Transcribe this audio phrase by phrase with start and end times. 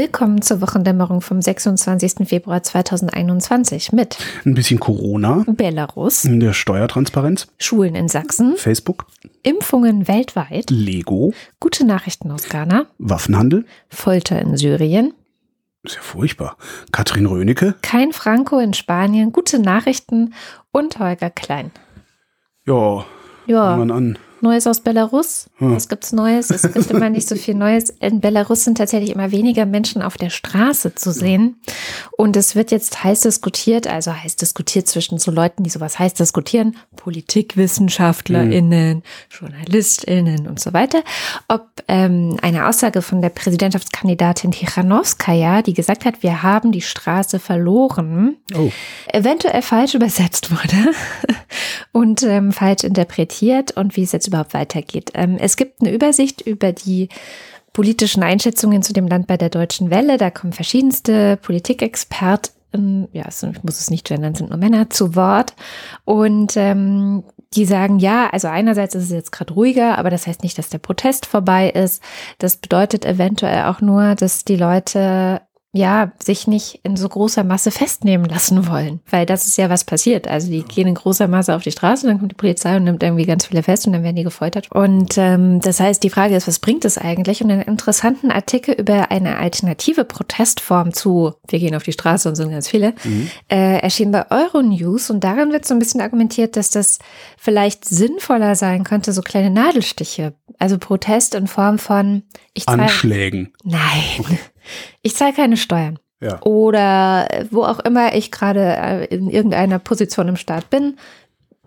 [0.00, 2.26] Willkommen zur Wochendämmerung vom 26.
[2.26, 9.04] Februar 2021 mit ein bisschen Corona, Belarus, der Steuertransparenz, Schulen in Sachsen, Facebook,
[9.42, 15.12] Impfungen weltweit, Lego, gute Nachrichten aus Ghana, Waffenhandel, Folter in Syrien,
[15.82, 16.56] ist ja furchtbar,
[16.92, 20.32] Katrin Rönecke, kein Franco in Spanien, gute Nachrichten.
[20.72, 21.72] Und Holger Klein.
[22.64, 23.04] Ja,
[23.44, 24.18] Ja, man an.
[24.42, 25.48] Neues aus Belarus.
[25.56, 25.74] Hm.
[25.74, 26.50] Was gibt's Neues?
[26.50, 27.90] Es gibt immer nicht so viel Neues.
[28.00, 31.56] In Belarus sind tatsächlich immer weniger Menschen auf der Straße zu sehen.
[32.16, 36.14] Und es wird jetzt heiß diskutiert, also heiß diskutiert zwischen so Leuten, die sowas heiß
[36.14, 41.02] diskutieren, PolitikwissenschaftlerInnen, JournalistInnen und so weiter,
[41.48, 47.38] ob ähm, eine Aussage von der Präsidentschaftskandidatin Tichanowskaja, die gesagt hat, wir haben die Straße
[47.38, 48.70] verloren, Oh,
[49.12, 50.92] eventuell falsch übersetzt wurde
[51.92, 55.10] und ähm, falsch interpretiert und wie es jetzt überhaupt weitergeht.
[55.14, 57.08] Ähm, es gibt eine Übersicht über die
[57.72, 60.16] politischen Einschätzungen zu dem Land bei der Deutschen Welle.
[60.16, 65.54] Da kommen verschiedenste Politikexperten, ja, ich muss es nicht gendern, sind nur Männer zu Wort.
[66.04, 70.42] Und ähm, die sagen, ja, also einerseits ist es jetzt gerade ruhiger, aber das heißt
[70.42, 72.02] nicht, dass der Protest vorbei ist.
[72.38, 75.40] Das bedeutet eventuell auch nur, dass die Leute
[75.72, 79.00] ja, sich nicht in so großer Masse festnehmen lassen wollen.
[79.08, 80.26] Weil das ist ja was passiert.
[80.26, 83.02] Also die gehen in großer Masse auf die Straße, dann kommt die Polizei und nimmt
[83.04, 84.70] irgendwie ganz viele fest und dann werden die gefoltert.
[84.72, 87.42] Und ähm, das heißt, die Frage ist, was bringt es eigentlich?
[87.42, 92.34] Und einen interessanten Artikel über eine alternative Protestform zu, wir gehen auf die Straße und
[92.34, 92.94] sind ganz viele,
[93.48, 96.98] äh, erschien bei Euronews und darin wird so ein bisschen argumentiert, dass das
[97.38, 100.34] vielleicht sinnvoller sein könnte, so kleine Nadelstiche.
[100.58, 102.24] Also Protest in Form von,
[102.54, 103.52] ich Anschlägen.
[103.62, 104.38] Nein.
[105.02, 105.98] Ich zahle keine Steuern.
[106.20, 106.40] Ja.
[106.42, 110.96] Oder wo auch immer ich gerade äh, in irgendeiner Position im Staat bin,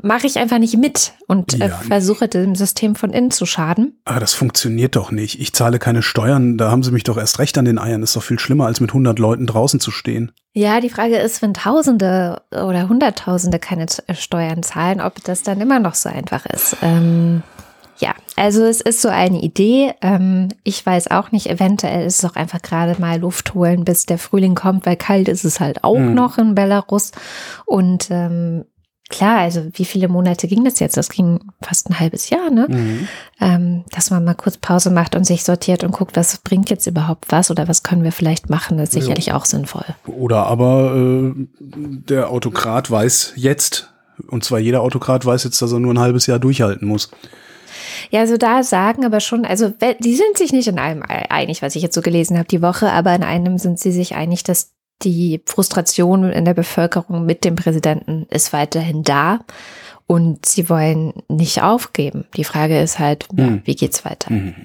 [0.02, 1.78] mache ich einfach nicht mit und äh, Ja.
[1.88, 4.00] versuche dem System von innen zu schaden.
[4.06, 5.40] Aber das funktioniert doch nicht.
[5.40, 8.02] Ich zahle keine Steuern, da haben sie mich doch erst recht an den Eiern.
[8.02, 10.32] Das ist doch viel schlimmer, als mit 100 Leuten draußen zu stehen.
[10.54, 15.62] Ja, die Frage ist, wenn Tausende oder Hunderttausende keine äh, Steuern zahlen, ob das dann
[15.62, 16.76] immer noch so einfach ist.
[16.84, 17.42] Ähm,
[18.00, 19.94] ja, also es ist so eine Idee.
[20.02, 24.06] Ähm, ich weiß auch nicht, eventuell ist es auch einfach gerade mal Luft holen, bis
[24.06, 26.14] der Frühling kommt, weil kalt ist es halt auch Mhm.
[26.14, 27.12] noch in Belarus.
[27.66, 28.66] Und ähm,
[29.10, 30.98] klar, also wie viele Monate ging das jetzt?
[30.98, 32.66] Das ging fast ein halbes Jahr, ne?
[32.68, 33.08] Mhm.
[33.40, 36.88] Ähm, dass man mal kurz Pause macht und sich sortiert und guckt, was bringt jetzt
[36.88, 39.02] überhaupt was oder was können wir vielleicht machen, das ist Jo.
[39.02, 39.86] sicherlich auch sinnvoll.
[40.08, 43.94] Oder aber äh, der Autokrat weiß jetzt,
[44.30, 47.12] und zwar jeder Autokrat weiß jetzt, dass er nur ein halbes Jahr durchhalten muss.
[48.12, 51.76] Ja, also da sagen aber schon, also die sind sich nicht in allem einig, was
[51.76, 54.72] ich jetzt so gelesen habe die Woche, aber in einem sind sie sich einig, dass
[55.02, 59.40] die Frustration in der Bevölkerung mit dem Präsidenten ist weiterhin da
[60.08, 62.26] und sie wollen nicht aufgeben.
[62.38, 63.62] Die Frage ist halt, ja, Hm.
[63.66, 64.32] wie geht's weiter?
[64.32, 64.56] Mhm.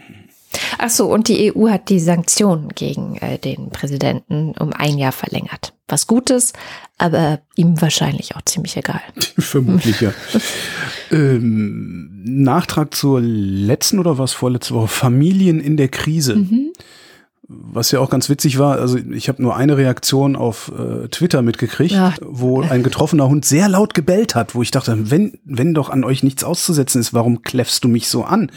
[0.78, 5.12] Ach so, und die EU hat die Sanktionen gegen äh, den Präsidenten um ein Jahr
[5.12, 5.74] verlängert.
[5.88, 6.52] Was Gutes,
[6.98, 9.00] aber ihm wahrscheinlich auch ziemlich egal.
[9.38, 10.12] Vermutlich, ja.
[11.10, 14.88] ähm, Nachtrag zur letzten oder was vorletzte Woche?
[14.88, 16.36] Familien in der Krise.
[16.36, 16.72] Mhm.
[17.50, 21.40] Was ja auch ganz witzig war, also ich habe nur eine Reaktion auf äh, Twitter
[21.40, 22.12] mitgekriegt, Ja.
[22.20, 26.04] wo ein getroffener Hund sehr laut gebellt hat, wo ich dachte, wenn, wenn doch an
[26.04, 28.52] euch nichts auszusetzen ist, warum kläffst du mich so an?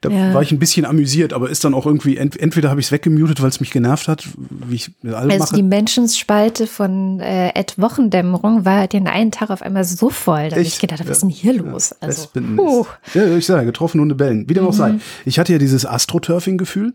[0.00, 0.32] Da Ja.
[0.32, 2.92] war ich ein bisschen amüsiert, aber ist dann auch irgendwie, ent entweder habe ich es
[2.92, 5.56] weggemutet, weil es mich genervt hat, wie ich mit allem Also mache.
[5.56, 10.58] die Menschenspalte von äh, Ed Wochendämmerung war den einen Tag auf einmal so voll, dass
[10.60, 11.92] ich gedacht habe, was ist denn hier los?
[12.00, 12.86] Also, Wespen- puh.
[13.12, 14.48] Ja, ich sage, getroffen Hunde bellen.
[14.48, 14.94] Wie dem auch sei.
[15.26, 16.94] Ich hatte ja dieses Astroturfing-Gefühl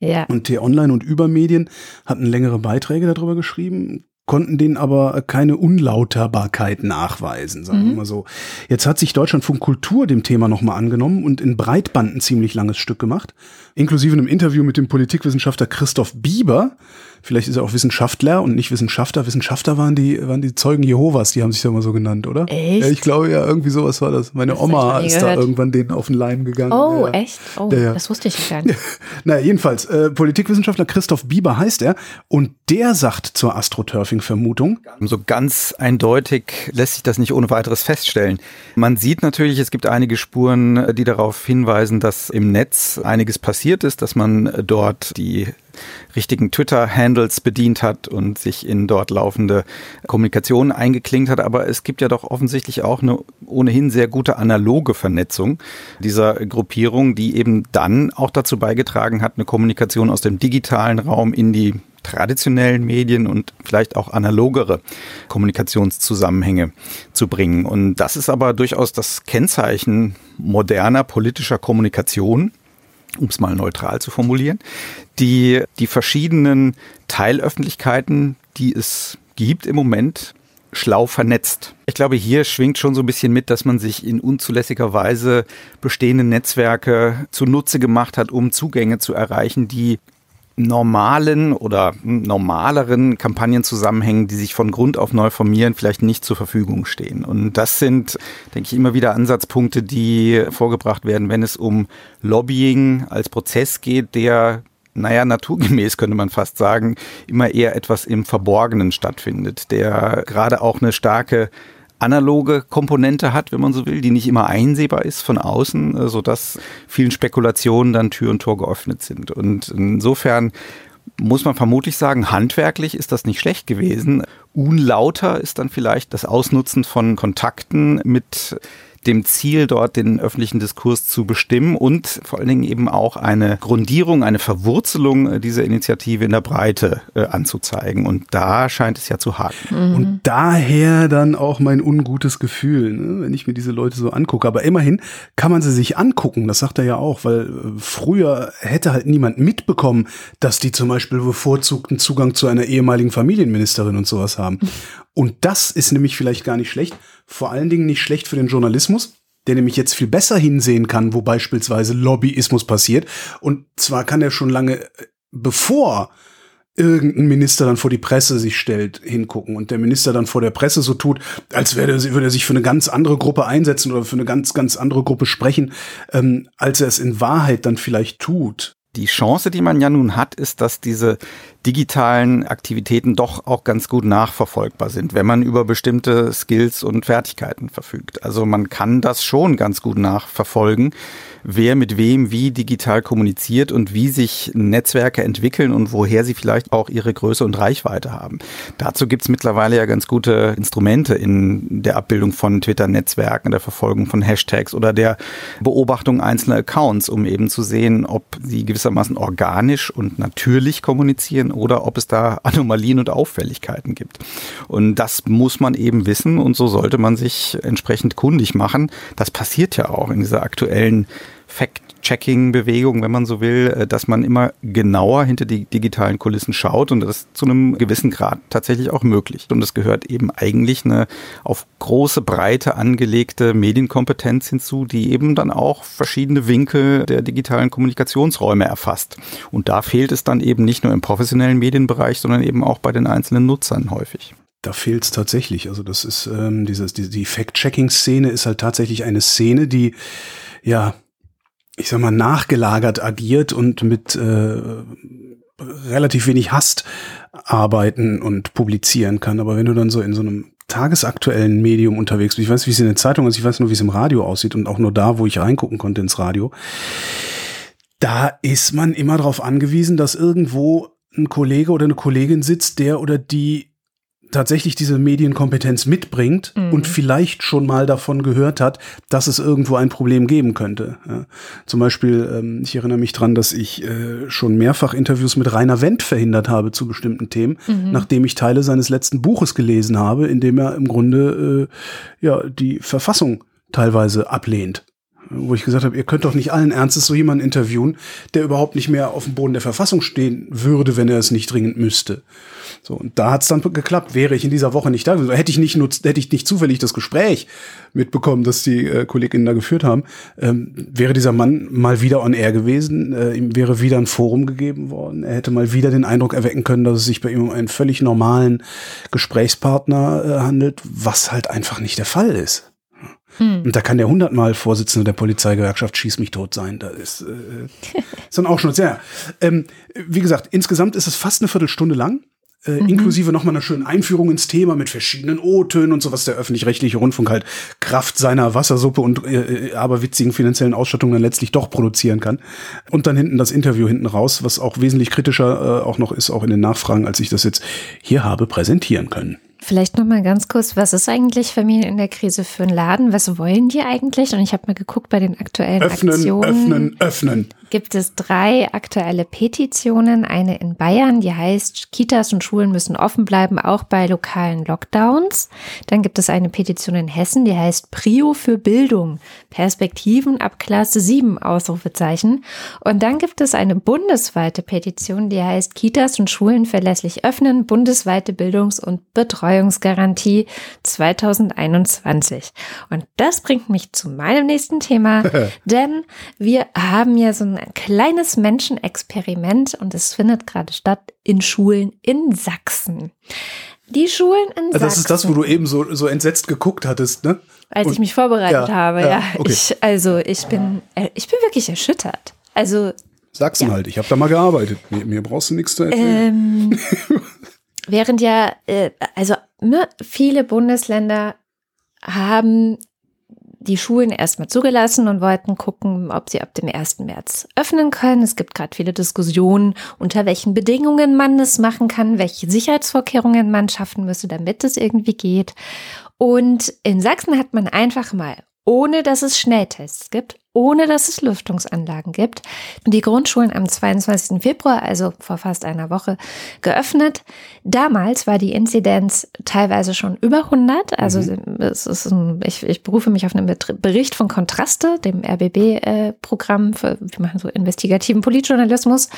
[0.00, 0.24] ja.
[0.24, 1.70] und T-Online und Übermedien
[2.06, 8.26] hatten längere Beiträge darüber geschrieben, konnten denen aber keine Unlauterbarkeit nachweisen, sagen wir mal so.
[8.68, 12.76] Jetzt hat sich Deutschlandfunk Kultur dem Thema nochmal angenommen und in Breitband ein ziemlich langes
[12.76, 13.34] Stück gemacht,
[13.74, 16.76] inklusive einem Interview mit dem Politikwissenschaftler Christoph Bieber.
[17.22, 19.26] Vielleicht ist er auch Wissenschaftler und nicht Wissenschaftler.
[19.26, 22.46] Wissenschaftler waren die, waren die Zeugen Jehovas, die haben sich ja mal so genannt, oder?
[22.48, 22.80] Echt?
[22.82, 24.34] Ja, ich glaube ja, irgendwie sowas war das.
[24.34, 25.38] Meine Das Oma ist da gehört.
[25.40, 26.72] irgendwann denen auf den Leim gegangen.
[26.72, 27.12] Oh, ja.
[27.12, 27.38] echt?
[27.56, 27.92] Oh, Ja, ja.
[27.94, 28.78] das wusste ich gar nicht.
[29.24, 31.96] Naja, jedenfalls, äh, Politikwissenschaftler Christoph Bieber heißt er
[32.28, 38.38] und der sagt zur Astroturfing-Vermutung, So ganz eindeutig lässt sich das nicht ohne weiteres feststellen.
[38.74, 43.84] Man sieht natürlich, es gibt einige Spuren, die darauf hinweisen, dass im Netz einiges passiert
[43.84, 45.48] ist, dass man dort die
[46.16, 49.64] richtigen Twitter-Handles bedient hat und sich in dort laufende
[50.06, 51.40] Kommunikation eingeklinkt hat.
[51.40, 55.58] Aber es gibt ja doch offensichtlich auch eine ohnehin sehr gute analoge Vernetzung
[56.00, 61.32] dieser Gruppierung, die eben dann auch dazu beigetragen hat, eine Kommunikation aus dem digitalen Raum
[61.32, 64.80] in die traditionellen Medien und vielleicht auch analogere
[65.28, 66.72] Kommunikationszusammenhänge
[67.12, 67.66] zu bringen.
[67.66, 72.52] Und das ist aber durchaus das Kennzeichen moderner politischer Kommunikation,
[73.18, 74.58] um es mal neutral zu formulieren,
[75.18, 76.74] die die verschiedenen
[77.08, 80.34] Teilöffentlichkeiten, die es gibt im Moment,
[80.72, 81.74] schlau vernetzt.
[81.86, 85.44] Ich glaube, hier schwingt schon so ein bisschen mit, dass man sich in unzulässiger Weise
[85.80, 89.98] bestehende Netzwerke zunutze gemacht hat, um Zugänge zu erreichen, die
[90.58, 96.84] normalen oder normaleren Kampagnenzusammenhängen, die sich von Grund auf neu formieren, vielleicht nicht zur Verfügung
[96.84, 97.24] stehen.
[97.24, 98.18] Und das sind,
[98.54, 101.86] denke ich, immer wieder Ansatzpunkte, die vorgebracht werden, wenn es um
[102.22, 104.62] Lobbying als Prozess geht, der
[104.94, 106.96] naja, naturgemäß könnte man fast sagen,
[107.28, 111.50] immer eher etwas im Verborgenen stattfindet, der gerade auch eine starke
[111.98, 116.08] analoge Komponente hat, wenn man so will, die nicht immer einsehbar ist von außen, äh,
[116.08, 119.30] so dass vielen Spekulationen dann Tür und Tor geöffnet sind.
[119.30, 120.52] Und insofern
[121.20, 124.22] muss man vermutlich sagen, handwerklich ist das nicht schlecht gewesen.
[124.52, 128.56] Unlauter ist dann vielleicht das Ausnutzen von Kontakten mit
[129.06, 133.58] dem Ziel, dort den öffentlichen Diskurs zu bestimmen und vor allen Dingen eben auch eine
[133.60, 138.06] Grundierung, eine Verwurzelung äh, dieser Initiative in der Breite äh, anzuzeigen.
[138.06, 139.54] Und da scheint es ja zu haken.
[139.70, 139.94] Mhm.
[139.94, 144.46] Und daher dann auch mein ungutes Gefühl, ne, wenn ich mir diese Leute so angucke.
[144.48, 145.00] Aber immerhin
[145.36, 149.06] kann man sie sich angucken, das sagt er ja auch, weil äh, früher hätte halt
[149.06, 150.08] niemand mitbekommen,
[150.40, 154.58] dass die zum Beispiel bevorzugten Zugang zu einer ehemaligen Familienministerin und sowas haben.
[155.18, 156.96] Und das ist nämlich vielleicht gar nicht schlecht,
[157.28, 159.12] vor allen Dingen nicht schlecht für den Journalismus,
[159.46, 163.06] der nämlich jetzt viel besser hinsehen kann, wo beispielsweise Lobbyismus passiert.
[163.40, 164.88] Und zwar kann er schon lange, äh,
[165.30, 166.10] bevor
[166.74, 170.50] irgendein Minister dann vor die Presse sich stellt, hingucken und der Minister dann vor der
[170.50, 171.18] Presse so tut,
[171.52, 174.54] als wäre würde er sich für eine ganz andere Gruppe einsetzen oder für eine ganz,
[174.54, 175.72] ganz andere Gruppe sprechen,
[176.12, 178.76] ähm, als er es in Wahrheit dann vielleicht tut.
[178.96, 181.18] Die Chance, die man ja nun hat, ist, dass diese
[181.66, 187.68] digitalen Aktivitäten doch auch ganz gut nachverfolgbar sind, wenn man über bestimmte Skills und Fertigkeiten
[187.68, 188.22] verfügt.
[188.22, 190.94] Also man kann das schon ganz gut nachverfolgen,
[191.42, 196.72] wer mit wem wie digital kommuniziert und wie sich Netzwerke entwickeln und woher sie vielleicht
[196.72, 198.38] auch ihre Größe und Reichweite haben.
[198.78, 204.06] Dazu gibt es mittlerweile ja ganz gute Instrumente in der Abbildung von Twitter-Netzwerken, der Verfolgung
[204.06, 205.16] von Hashtags oder der
[205.60, 211.86] Beobachtung einzelner Accounts, um eben zu sehen, ob sie gewissermaßen organisch und natürlich kommunizieren oder
[211.86, 214.18] ob es da Anomalien und Auffälligkeiten gibt.
[214.66, 218.90] Und das muss man eben wissen und so sollte man sich entsprechend kundig machen.
[219.16, 221.06] Das passiert ja auch in dieser aktuellen
[221.98, 226.92] Fact-Checking-Bewegung, wenn man so will, äh, dass man immer genauer hinter die digitalen Kulissen schaut
[226.92, 229.46] und das ist zu einem gewissen Grad tatsächlich auch möglich.
[229.50, 231.06] Und es gehört eben eigentlich eine
[231.44, 238.64] auf große Breite angelegte Medienkompetenz hinzu, die eben dann auch verschiedene Winkel der digitalen Kommunikationsräume
[238.64, 239.16] erfasst.
[239.50, 242.92] Und da fehlt es dann eben nicht nur im professionellen Medienbereich, sondern eben auch bei
[242.92, 245.68] den einzelnen Nutzern häufig da fehlt es tatsächlich.
[245.68, 249.94] Also das ist ähm, dieses, die, die Fact-Checking-Szene ist halt tatsächlich eine Szene, die
[250.64, 250.94] ja
[251.78, 254.60] ich sag mal, nachgelagert agiert und mit äh,
[255.88, 256.84] relativ wenig Hast
[257.32, 259.40] arbeiten und publizieren kann.
[259.40, 262.72] Aber wenn du dann so in so einem tagesaktuellen Medium unterwegs bist, ich weiß, wie
[262.72, 264.78] es in der Zeitung ist, ich weiß nur, wie es im Radio aussieht und auch
[264.78, 266.50] nur da, wo ich reingucken konnte ins Radio,
[268.00, 273.00] da ist man immer darauf angewiesen, dass irgendwo ein Kollege oder eine Kollegin sitzt, der
[273.00, 273.67] oder die
[274.30, 276.72] tatsächlich diese Medienkompetenz mitbringt mhm.
[276.72, 280.98] und vielleicht schon mal davon gehört hat, dass es irgendwo ein Problem geben könnte.
[281.08, 281.26] Ja.
[281.66, 285.80] Zum Beispiel, ähm, ich erinnere mich dran, dass ich äh, schon mehrfach Interviews mit Rainer
[285.80, 287.92] Wendt verhindert habe zu bestimmten Themen, mhm.
[287.92, 292.42] nachdem ich Teile seines letzten Buches gelesen habe, in dem er im Grunde äh, ja
[292.48, 294.84] die Verfassung teilweise ablehnt
[295.30, 297.96] wo ich gesagt habe, ihr könnt doch nicht allen Ernstes so jemanden interviewen,
[298.34, 301.52] der überhaupt nicht mehr auf dem Boden der Verfassung stehen würde, wenn er es nicht
[301.52, 302.22] dringend müsste.
[302.82, 304.14] So, und da hat es dann geklappt.
[304.14, 306.78] Wäre ich in dieser Woche nicht da, hätte ich nicht nutzt, hätte ich nicht zufällig
[306.78, 307.46] das Gespräch
[307.92, 310.04] mitbekommen, das die äh, Kolleginnen da geführt haben,
[310.38, 314.46] ähm, wäre dieser Mann mal wieder on air gewesen, äh, ihm wäre wieder ein Forum
[314.46, 315.24] gegeben worden.
[315.24, 317.68] Er hätte mal wieder den Eindruck erwecken können, dass es sich bei ihm um einen
[317.68, 318.62] völlig normalen
[319.10, 322.70] Gesprächspartner äh, handelt, was halt einfach nicht der Fall ist.
[323.38, 323.62] Hm.
[323.62, 326.78] Und da kann der hundertmal Vorsitzende der Polizeigewerkschaft schieß mich tot sein.
[326.78, 329.00] Da ist, äh, ist dann auch schon sehr.
[329.40, 332.20] Ähm, wie gesagt, insgesamt ist es fast eine Viertelstunde lang.
[332.66, 332.88] äh, mhm.
[332.88, 336.98] inklusive nochmal einer schönen Einführung ins Thema mit verschiedenen O-Tönen und so, was der öffentlich-rechtliche
[336.98, 337.44] Rundfunk halt
[337.80, 342.40] Kraft seiner Wassersuppe und äh, äh, aber witzigen finanziellen Ausstattung dann letztlich doch produzieren kann.
[342.90, 346.30] Und dann hinten das Interview hinten raus, was auch wesentlich kritischer äh, auch noch ist,
[346.30, 347.62] auch in den Nachfragen, als ich das jetzt
[348.02, 349.38] hier habe präsentieren können.
[349.60, 353.12] Vielleicht noch mal ganz kurz, was ist eigentlich Familien in der Krise für ein Laden?
[353.12, 354.32] Was wollen die eigentlich?
[354.32, 356.44] Und ich habe mal geguckt bei den aktuellen öffnen, Aktionen.
[356.44, 360.24] Öffnen, öffnen, Gibt es drei aktuelle Petitionen.
[360.24, 365.50] Eine in Bayern, die heißt, Kitas und Schulen müssen offen bleiben, auch bei lokalen Lockdowns.
[365.88, 369.18] Dann gibt es eine Petition in Hessen, die heißt Prio für Bildung.
[369.50, 372.44] Perspektiven ab Klasse 7, Ausrufezeichen.
[372.84, 378.32] Und dann gibt es eine bundesweite Petition, die heißt Kitas und Schulen verlässlich öffnen, bundesweite
[378.32, 380.46] Bildungs- und Betreuung Betreuungsgarantie
[380.82, 382.50] 2021.
[382.90, 385.22] Und das bringt mich zu meinem nächsten Thema,
[385.64, 386.04] denn
[386.38, 392.34] wir haben ja so ein kleines Menschenexperiment und es findet gerade statt in Schulen in
[392.34, 393.12] Sachsen.
[393.88, 394.80] Die Schulen in Sachsen.
[394.80, 397.40] Das ist das, wo du eben so, so entsetzt geguckt hattest, ne?
[397.70, 399.08] Als und, ich mich vorbereitet ja, habe, ja.
[399.08, 399.22] ja.
[399.38, 399.52] Okay.
[399.52, 402.34] Ich, also ich bin, äh, ich bin wirklich erschüttert.
[402.54, 402.92] Also
[403.32, 403.74] Sachsen ja.
[403.74, 404.78] halt, ich habe da mal gearbeitet.
[404.90, 406.72] Mir, mir brauchst du nichts zu erzählen.
[406.72, 406.78] Ähm,
[407.88, 411.34] Während ja, äh, also ne, viele Bundesländer
[412.02, 412.78] haben
[413.60, 417.00] die Schulen erstmal zugelassen und wollten gucken, ob sie ab dem 1.
[417.00, 418.22] März öffnen können.
[418.22, 423.68] Es gibt gerade viele Diskussionen, unter welchen Bedingungen man das machen kann, welche Sicherheitsvorkehrungen man
[423.68, 425.54] schaffen müsse, damit es irgendwie geht.
[426.18, 431.20] Und in Sachsen hat man einfach mal, ohne dass es Schnelltests gibt, ohne dass es
[431.20, 432.42] Lüftungsanlagen gibt.
[432.86, 434.42] Die Grundschulen am 22.
[434.42, 436.16] Februar, also vor fast einer Woche,
[436.62, 437.22] geöffnet.
[437.64, 440.98] Damals war die Inzidenz teilweise schon über 100.
[440.98, 441.60] Also mhm.
[441.60, 446.76] es ist ein, ich, ich berufe mich auf einen Bericht von Kontraste, dem RBB-Programm äh,
[446.76, 449.10] für, wir machen so investigativen Politjournalismus.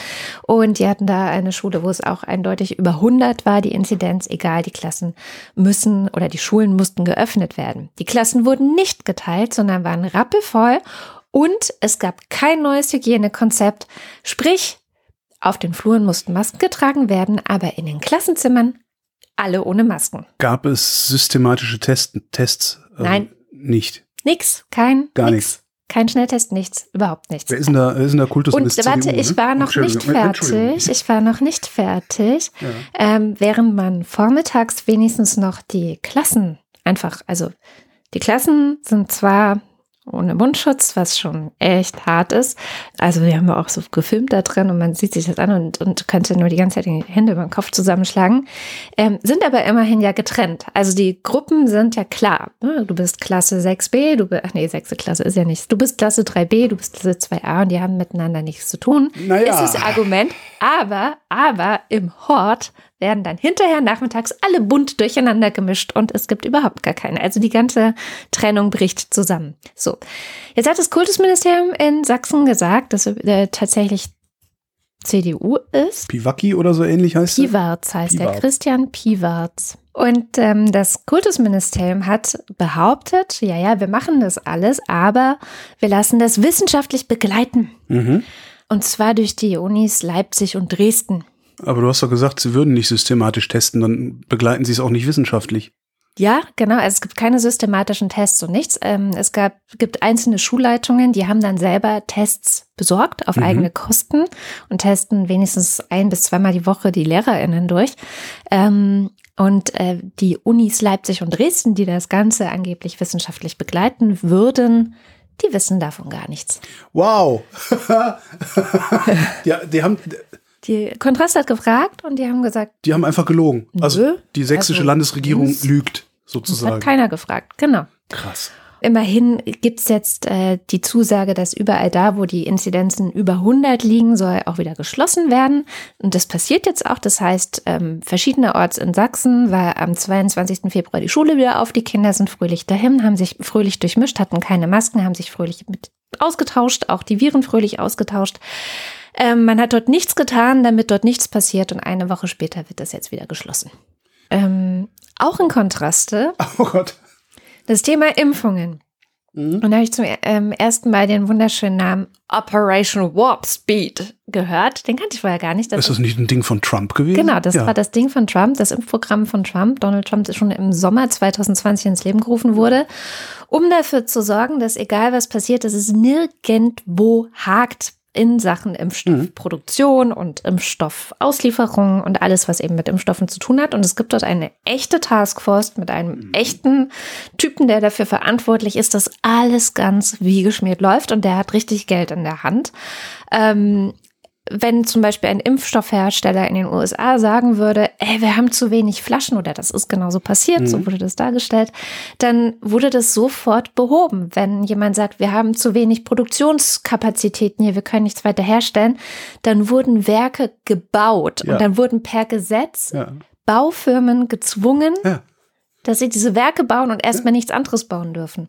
[0.47, 4.27] Und die hatten da eine Schule, wo es auch eindeutig über 100 war, die Inzidenz,
[4.29, 5.15] egal, die Klassen
[5.55, 7.89] müssen oder die Schulen mussten geöffnet werden.
[7.99, 10.81] Die Klassen wurden nicht geteilt, sondern waren rappelvoll
[11.31, 13.87] und es gab kein neues Hygienekonzept,
[14.23, 14.79] sprich,
[15.41, 18.79] auf den Fluren mussten Masken getragen werden, aber in den Klassenzimmern
[19.37, 20.27] alle ohne Masken.
[20.39, 22.81] Gab es systematische Test Tests?
[22.99, 23.31] Ähm, Nein.
[23.53, 24.05] Nicht.
[24.25, 25.09] Nix, kein.
[25.15, 25.63] Gar nichts.
[25.89, 27.51] Kein Schnelltest, nichts, überhaupt nichts.
[27.51, 29.37] Wer ist denn da, wer ist denn da Kultus Und warte, ich ne?
[29.37, 30.87] war noch nicht fertig.
[30.89, 32.53] Ich war noch nicht fertig.
[32.61, 32.69] Ja.
[32.95, 37.51] Ähm, während man vormittags wenigstens noch die Klassen einfach, also
[38.15, 39.61] die Klassen sind zwar
[40.13, 42.59] ohne Mundschutz, was schon echt hart ist.
[42.99, 45.81] Also wir haben auch so gefilmt da drin und man sieht sich das an und,
[45.81, 48.49] und könnte nur die ganze Zeit die Hände über den Kopf zusammenschlagen.
[48.97, 50.67] Ähm, sind aber immerhin ja getrennt.
[50.75, 52.51] Also die Gruppen sind ja klar.
[52.63, 52.85] Ne?
[52.87, 54.91] Du bist Klasse 6b, du bist, ach nee, 6.
[54.99, 55.69] Klasse ist ja nichts.
[55.69, 59.11] Du bist Klasse 3b, du bist Klasse 2a und die haben miteinander nichts zu tun.
[59.27, 59.53] Naja.
[59.53, 60.33] Ist das Argument.
[60.61, 66.45] Aber, aber im Hort werden dann hinterher nachmittags alle bunt durcheinander gemischt und es gibt
[66.45, 67.21] überhaupt gar keine.
[67.21, 67.95] Also die ganze
[68.31, 69.55] Trennung bricht zusammen.
[69.75, 69.99] So.
[70.55, 74.07] Jetzt hat das Kultusministerium in Sachsen gesagt, dass äh, tatsächlich
[75.03, 76.09] CDU ist.
[76.09, 77.47] Piwacki oder so ähnlich heißt er?
[77.47, 78.33] Piwarz heißt Piwarz.
[78.33, 79.79] der, Christian Piwarz.
[79.93, 85.39] Und ähm, das Kultusministerium hat behauptet, ja, ja, wir machen das alles, aber
[85.79, 87.71] wir lassen das wissenschaftlich begleiten.
[87.89, 88.23] Mhm.
[88.69, 91.25] Und zwar durch die Unis Leipzig und Dresden.
[91.65, 94.91] Aber du hast doch gesagt, sie würden nicht systematisch testen, dann begleiten sie es auch
[94.91, 95.73] nicht wissenschaftlich.
[96.19, 96.75] Ja, genau.
[96.75, 98.79] Also es gibt keine systematischen Tests und nichts.
[98.83, 103.43] Ähm, es gab, gibt einzelne Schulleitungen, die haben dann selber Tests besorgt auf mhm.
[103.45, 104.25] eigene Kosten
[104.69, 107.95] und testen wenigstens ein bis zweimal die Woche die LehrerInnen durch.
[108.51, 114.97] Ähm, und äh, die Unis Leipzig und Dresden, die das Ganze angeblich wissenschaftlich begleiten würden,
[115.43, 116.61] die wissen davon gar nichts.
[116.93, 117.43] Wow.
[119.45, 119.97] ja, die haben,
[120.65, 122.73] die Kontrast hat gefragt und die haben gesagt.
[122.85, 123.69] Die haben einfach gelogen.
[123.81, 126.75] Also die sächsische also, Landesregierung lügt sozusagen.
[126.75, 127.87] Hat keiner gefragt, genau.
[128.09, 128.51] Krass.
[128.83, 133.83] Immerhin gibt es jetzt äh, die Zusage, dass überall da, wo die Inzidenzen über 100
[133.83, 135.67] liegen, soll auch wieder geschlossen werden.
[135.99, 136.99] Und das passiert jetzt auch.
[136.99, 140.73] Das heißt, ähm, verschiedenerorts in Sachsen war am 22.
[140.73, 141.73] Februar die Schule wieder auf.
[141.73, 145.67] Die Kinder sind fröhlich dahin, haben sich fröhlich durchmischt, hatten keine Masken, haben sich fröhlich
[145.69, 148.41] mit ausgetauscht, auch die Viren fröhlich ausgetauscht.
[149.15, 152.81] Ähm, man hat dort nichts getan, damit dort nichts passiert und eine Woche später wird
[152.81, 153.71] das jetzt wieder geschlossen.
[154.31, 154.89] Ähm,
[155.19, 156.33] auch in Kontraste.
[156.59, 156.95] Oh Gott.
[157.67, 158.83] Das Thema Impfungen.
[159.33, 159.61] Mhm.
[159.63, 164.89] Und da habe ich zum ähm, ersten Mal den wunderschönen Namen Operation Warp Speed gehört.
[164.89, 165.71] Den kannte ich vorher gar nicht.
[165.71, 167.17] Das ist das nicht ein Ding von Trump gewesen?
[167.17, 167.67] Genau, das ja.
[167.67, 169.81] war das Ding von Trump, das Impfprogramm von Trump.
[169.81, 172.87] Donald Trump ist schon im Sommer 2020 ins Leben gerufen wurde,
[173.47, 180.09] um dafür zu sorgen, dass egal was passiert, dass es nirgendwo hakt in Sachen Impfstoffproduktion
[180.09, 180.15] mhm.
[180.15, 183.75] und Impfstoffauslieferung und alles, was eben mit Impfstoffen zu tun hat.
[183.75, 186.31] Und es gibt dort eine echte Taskforce mit einem mhm.
[186.33, 186.91] echten
[187.39, 191.87] Typen, der dafür verantwortlich ist, dass alles ganz wie geschmiert läuft und der hat richtig
[191.87, 192.73] Geld in der Hand.
[193.31, 193.95] Ähm,
[194.51, 199.03] wenn zum Beispiel ein Impfstoffhersteller in den USA sagen würde, ey, wir haben zu wenig
[199.03, 200.67] Flaschen oder das ist genauso passiert, mhm.
[200.67, 201.73] so wurde das dargestellt,
[202.19, 204.29] dann wurde das sofort behoben.
[204.35, 208.99] Wenn jemand sagt, wir haben zu wenig Produktionskapazitäten hier, wir können nichts weiter herstellen,
[209.43, 211.53] dann wurden Werke gebaut ja.
[211.53, 213.13] und dann wurden per Gesetz ja.
[213.47, 215.23] Baufirmen gezwungen, ja
[215.83, 218.49] dass sie diese Werke bauen und erstmal nichts anderes bauen dürfen.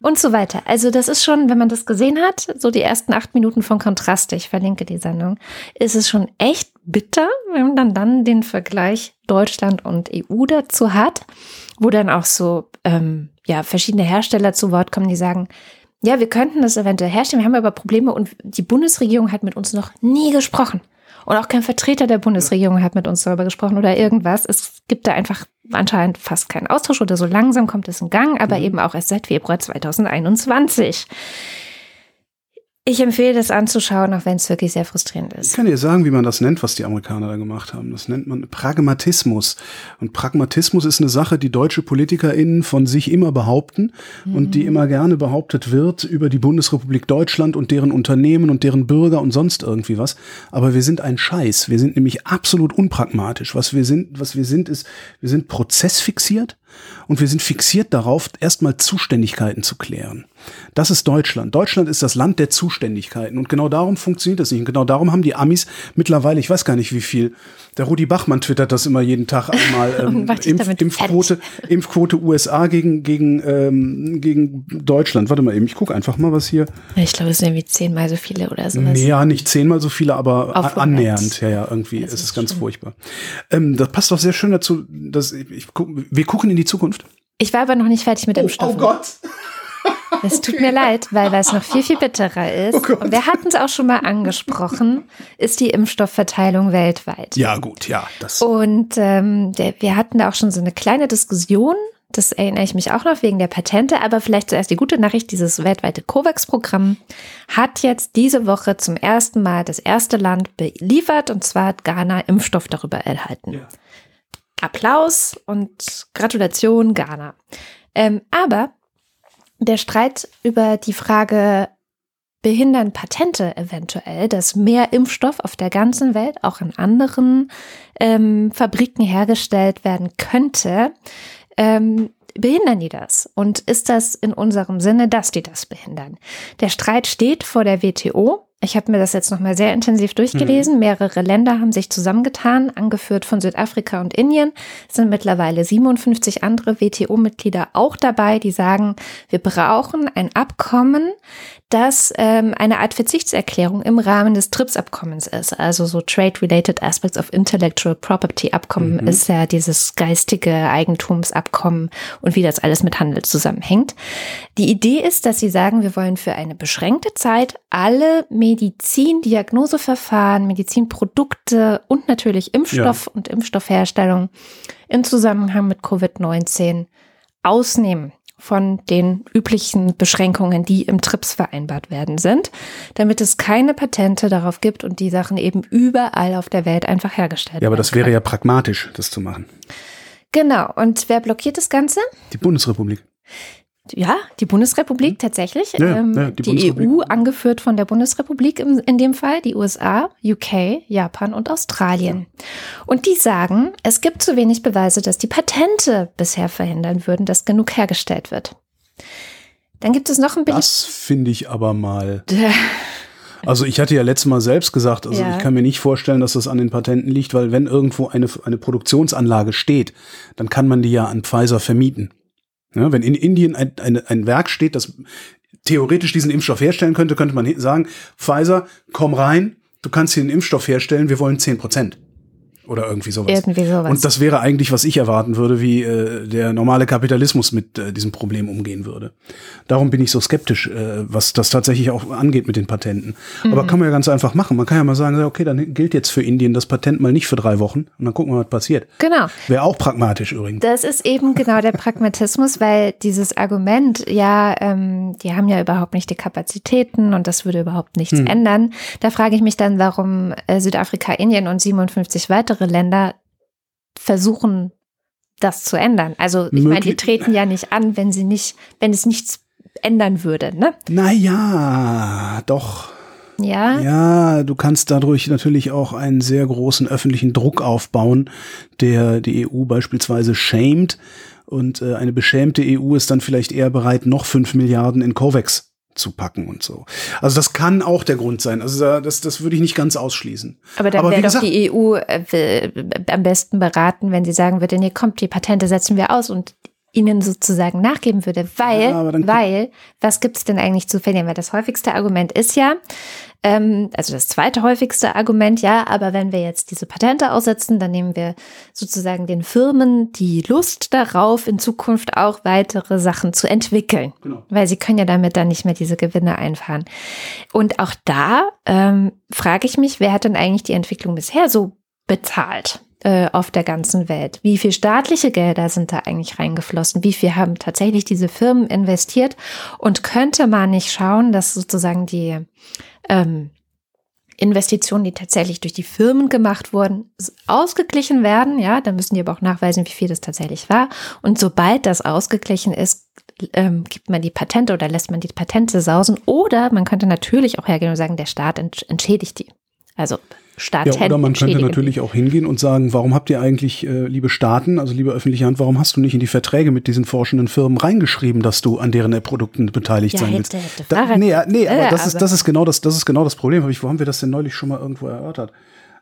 [0.00, 0.62] Und so weiter.
[0.66, 3.78] Also das ist schon, wenn man das gesehen hat, so die ersten acht Minuten von
[3.78, 5.38] Kontrast, ich verlinke die Sendung,
[5.78, 11.26] ist es schon echt bitter, wenn man dann den Vergleich Deutschland und EU dazu hat,
[11.78, 15.48] wo dann auch so ähm, ja verschiedene Hersteller zu Wort kommen, die sagen,
[16.02, 19.56] ja, wir könnten das eventuell herstellen, wir haben aber Probleme und die Bundesregierung hat mit
[19.56, 20.80] uns noch nie gesprochen.
[21.26, 24.44] Und auch kein Vertreter der Bundesregierung hat mit uns darüber gesprochen oder irgendwas.
[24.46, 28.40] Es gibt da einfach anscheinend fast keinen Austausch oder so langsam kommt es in Gang,
[28.40, 28.64] aber mhm.
[28.64, 31.06] eben auch erst seit Februar 2021.
[32.86, 35.50] Ich empfehle das anzuschauen, auch wenn es wirklich sehr frustrierend ist.
[35.50, 37.90] Ich kann dir sagen, wie man das nennt, was die Amerikaner da gemacht haben.
[37.90, 39.56] Das nennt man Pragmatismus.
[40.00, 43.92] Und Pragmatismus ist eine Sache, die deutsche PolitikerInnen von sich immer behaupten
[44.24, 44.34] mhm.
[44.34, 48.86] und die immer gerne behauptet wird über die Bundesrepublik Deutschland und deren Unternehmen und deren
[48.86, 50.16] Bürger und sonst irgendwie was.
[50.50, 51.68] Aber wir sind ein Scheiß.
[51.68, 53.54] Wir sind nämlich absolut unpragmatisch.
[53.54, 54.86] Was wir sind, was wir sind, ist,
[55.20, 56.56] wir sind prozessfixiert
[57.08, 60.26] und wir sind fixiert darauf, erstmal Zuständigkeiten zu klären.
[60.74, 61.54] Das ist Deutschland.
[61.54, 63.38] Deutschland ist das Land der Zuständigkeiten.
[63.38, 64.60] Und genau darum funktioniert das nicht.
[64.60, 67.34] Und genau darum haben die Amis mittlerweile, ich weiß gar nicht wie viel,
[67.76, 73.02] der Rudi Bachmann twittert das immer jeden Tag einmal, ähm, Impf, Impfquote, Impfquote USA gegen,
[73.02, 75.30] gegen, ähm, gegen Deutschland.
[75.30, 76.66] Warte mal eben, ich gucke einfach mal, was hier.
[76.96, 79.00] Ich glaube, es sind irgendwie zehnmal so viele oder sowas.
[79.00, 81.40] Ja, nicht zehnmal so viele, aber annähernd.
[81.40, 82.00] Ja, ja, irgendwie.
[82.00, 82.60] Das es ist ganz schön.
[82.60, 82.94] furchtbar.
[83.50, 86.59] Ähm, das passt doch sehr schön dazu, dass ich, ich guck, wir gucken in die
[86.64, 87.04] Zukunft.
[87.38, 88.74] Ich war aber noch nicht fertig mit dem oh, Stoff.
[88.74, 89.06] Oh Gott!
[90.22, 92.74] Es tut mir leid, weil es noch viel, viel bitterer ist.
[92.74, 95.04] Oh und wir hatten es auch schon mal angesprochen,
[95.38, 97.36] ist die Impfstoffverteilung weltweit.
[97.36, 98.06] Ja, gut, ja.
[98.18, 98.42] Das.
[98.42, 101.74] Und ähm, der, wir hatten da auch schon so eine kleine Diskussion.
[102.12, 104.02] Das erinnere ich mich auch noch wegen der Patente.
[104.02, 106.96] Aber vielleicht zuerst die gute Nachricht, dieses weltweite COVAX-Programm
[107.48, 111.30] hat jetzt diese Woche zum ersten Mal das erste Land beliefert.
[111.30, 113.52] Und zwar hat Ghana Impfstoff darüber erhalten.
[113.52, 113.60] Ja.
[114.62, 117.34] Applaus und Gratulation, Ghana.
[117.94, 118.72] Ähm, aber
[119.58, 121.68] der Streit über die Frage,
[122.42, 127.50] behindern Patente eventuell, dass mehr Impfstoff auf der ganzen Welt, auch in anderen
[127.98, 130.92] ähm, Fabriken hergestellt werden könnte,
[131.56, 133.30] ähm, behindern die das?
[133.34, 136.16] Und ist das in unserem Sinne, dass die das behindern?
[136.60, 138.46] Der Streit steht vor der WTO.
[138.62, 140.74] Ich habe mir das jetzt nochmal sehr intensiv durchgelesen.
[140.74, 140.80] Mhm.
[140.80, 144.52] Mehrere Länder haben sich zusammengetan, angeführt von Südafrika und Indien.
[144.86, 148.96] Es sind mittlerweile 57 andere WTO-Mitglieder auch dabei, die sagen,
[149.30, 151.10] wir brauchen ein Abkommen,
[151.70, 155.58] das ähm, eine Art Verzichtserklärung im Rahmen des TRIPS-Abkommens ist.
[155.58, 159.06] Also so Trade-Related Aspects of Intellectual Property-Abkommen mhm.
[159.06, 163.94] ist ja dieses geistige Eigentumsabkommen und wie das alles mit Handel zusammenhängt.
[164.58, 171.82] Die Idee ist, dass sie sagen, wir wollen für eine beschränkte Zeit alle Medizin-Diagnoseverfahren, Medizinprodukte
[171.86, 173.12] und natürlich Impfstoff ja.
[173.14, 174.28] und Impfstoffherstellung
[174.88, 176.86] in Zusammenhang mit Covid-19
[177.42, 182.50] ausnehmen von den üblichen Beschränkungen, die im TRIPS vereinbart werden sind,
[182.94, 187.16] damit es keine Patente darauf gibt und die Sachen eben überall auf der Welt einfach
[187.16, 187.64] hergestellt werden.
[187.64, 189.46] Ja, aber das wäre ja pragmatisch, das zu machen.
[190.32, 190.72] Genau.
[190.74, 192.00] Und wer blockiert das Ganze?
[192.32, 193.04] Die Bundesrepublik.
[193.96, 195.18] Ja, die Bundesrepublik mhm.
[195.18, 195.72] tatsächlich.
[195.72, 196.90] Ja, ähm, ja, die, die Bundesrepublik.
[196.90, 202.26] EU, angeführt von der Bundesrepublik im, in dem Fall, die USA, UK, Japan und Australien.
[202.86, 207.44] Und die sagen, es gibt zu wenig Beweise, dass die Patente bisher verhindern würden, dass
[207.44, 208.56] genug hergestellt wird.
[209.80, 210.58] Dann gibt es noch ein Bild.
[210.58, 212.24] Das finde ich aber mal.
[213.46, 215.36] Also ich hatte ja letztes Mal selbst gesagt, also ja.
[215.36, 218.26] ich kann mir nicht vorstellen, dass das an den Patenten liegt, weil wenn irgendwo eine,
[218.44, 219.94] eine Produktionsanlage steht,
[220.36, 222.10] dann kann man die ja an Pfizer vermieten.
[222.74, 224.92] Ja, wenn in Indien ein, ein, ein Werk steht, das
[225.64, 230.30] theoretisch diesen Impfstoff herstellen könnte, könnte man sagen, Pfizer, komm rein, du kannst hier einen
[230.30, 231.98] Impfstoff herstellen, wir wollen zehn Prozent.
[232.70, 233.32] Oder irgendwie sowas.
[233.32, 233.90] Irgendwie sowas.
[233.90, 237.92] Und das wäre eigentlich, was ich erwarten würde, wie äh, der normale Kapitalismus mit äh,
[237.92, 239.10] diesem Problem umgehen würde.
[239.66, 243.16] Darum bin ich so skeptisch, äh, was das tatsächlich auch angeht mit den Patenten.
[243.42, 243.52] Mhm.
[243.52, 244.56] Aber kann man ja ganz einfach machen.
[244.56, 247.26] Man kann ja mal sagen, okay, dann gilt jetzt für Indien das Patent mal nicht
[247.26, 248.86] für drei Wochen und dann gucken wir, was passiert.
[248.98, 249.26] genau.
[249.48, 250.60] Wäre auch pragmatisch übrigens.
[250.60, 255.94] Das ist eben genau der Pragmatismus, weil dieses Argument, ja, ähm, die haben ja überhaupt
[255.94, 258.26] nicht die Kapazitäten und das würde überhaupt nichts Hm.
[258.28, 258.72] ändern.
[259.00, 263.14] Da frage ich mich dann, warum äh, Südafrika, Indien und 57 weitere Länder
[263.98, 264.72] versuchen,
[265.40, 266.14] das zu ändern.
[266.18, 269.40] Also ich meine, die treten ja nicht an, wenn sie nicht, wenn es nichts
[269.82, 270.74] ändern würde, ne?
[270.88, 272.92] Naja, doch.
[273.38, 273.80] Ja.
[273.80, 278.28] Ja, du kannst dadurch natürlich auch einen sehr großen öffentlichen Druck aufbauen,
[278.80, 280.98] der die EU beispielsweise schämt.
[281.46, 285.69] Und äh, eine beschämte EU ist dann vielleicht eher bereit, noch fünf Milliarden in COVAX
[286.00, 286.84] zu packen und so.
[287.20, 288.62] Also das kann auch der Grund sein.
[288.62, 290.58] Also da- das, das würde ich nicht ganz ausschließen.
[290.78, 292.70] Aber dann wäre doch die EU äh,
[293.10, 296.54] am besten beraten, wenn sie sagen würde, nee, kommt, die Patente setzen wir aus und
[296.92, 298.48] ihnen sozusagen nachgeben würde.
[298.56, 301.26] Weil, Ja, weil, was gibt's denn eigentlich zu verlieren?
[301.26, 302.76] Weil das häufigste Argument ist ja,
[303.42, 307.90] ähm, also das zweite häufigste Argument, ja, aber wenn wir jetzt diese Patente aussetzen, dann
[307.90, 308.34] nehmen wir
[308.72, 314.12] sozusagen den Firmen die Lust darauf, in Zukunft auch weitere Sachen zu entwickeln.
[314.20, 314.42] Genau.
[314.50, 316.84] Weil sie können ja damit dann nicht mehr diese Gewinne einfahren.
[317.52, 321.72] Und auch da ähm, frage ich mich, wer hat denn eigentlich die Entwicklung bisher so
[322.06, 324.40] bezahlt äh, auf der ganzen Welt?
[324.42, 327.04] Wie viel staatliche Gelder sind da eigentlich reingeflossen?
[327.04, 329.36] Wie viel haben tatsächlich diese Firmen investiert?
[329.78, 332.38] Und könnte man nicht schauen, dass sozusagen die
[333.08, 333.50] ähm,
[334.36, 337.12] Investitionen, die tatsächlich durch die Firmen gemacht wurden,
[337.46, 338.58] ausgeglichen werden?
[338.58, 340.88] Ja, dann müssen die aber auch nachweisen, wie viel das tatsächlich war.
[341.22, 343.06] Und sobald das ausgeglichen ist,
[343.52, 346.18] ähm, gibt man die Patente oder lässt man die Patente sausen.
[346.26, 349.48] Oder man könnte natürlich auch hergehen und sagen, der Staat ent entschädigt die.
[349.96, 350.18] Also
[350.60, 354.06] Staat Ja, oder man könnte natürlich auch hingehen und sagen, warum habt ihr eigentlich, äh,
[354.06, 357.06] liebe Staaten, also liebe öffentliche Hand, warum hast du nicht in die Verträge mit diesen
[357.06, 360.52] forschenden Firmen reingeschrieben, dass du an deren Produkten beteiligt Ja, sein willst?
[360.52, 362.94] hätte Da, nee, ja, nee, aber Ja, das ist, aber- das ist genau das, das
[362.94, 363.62] ist genau das Problem.
[363.62, 365.50] Hab ich, wo haben wir das denn neulich schon mal irgendwo erörtert?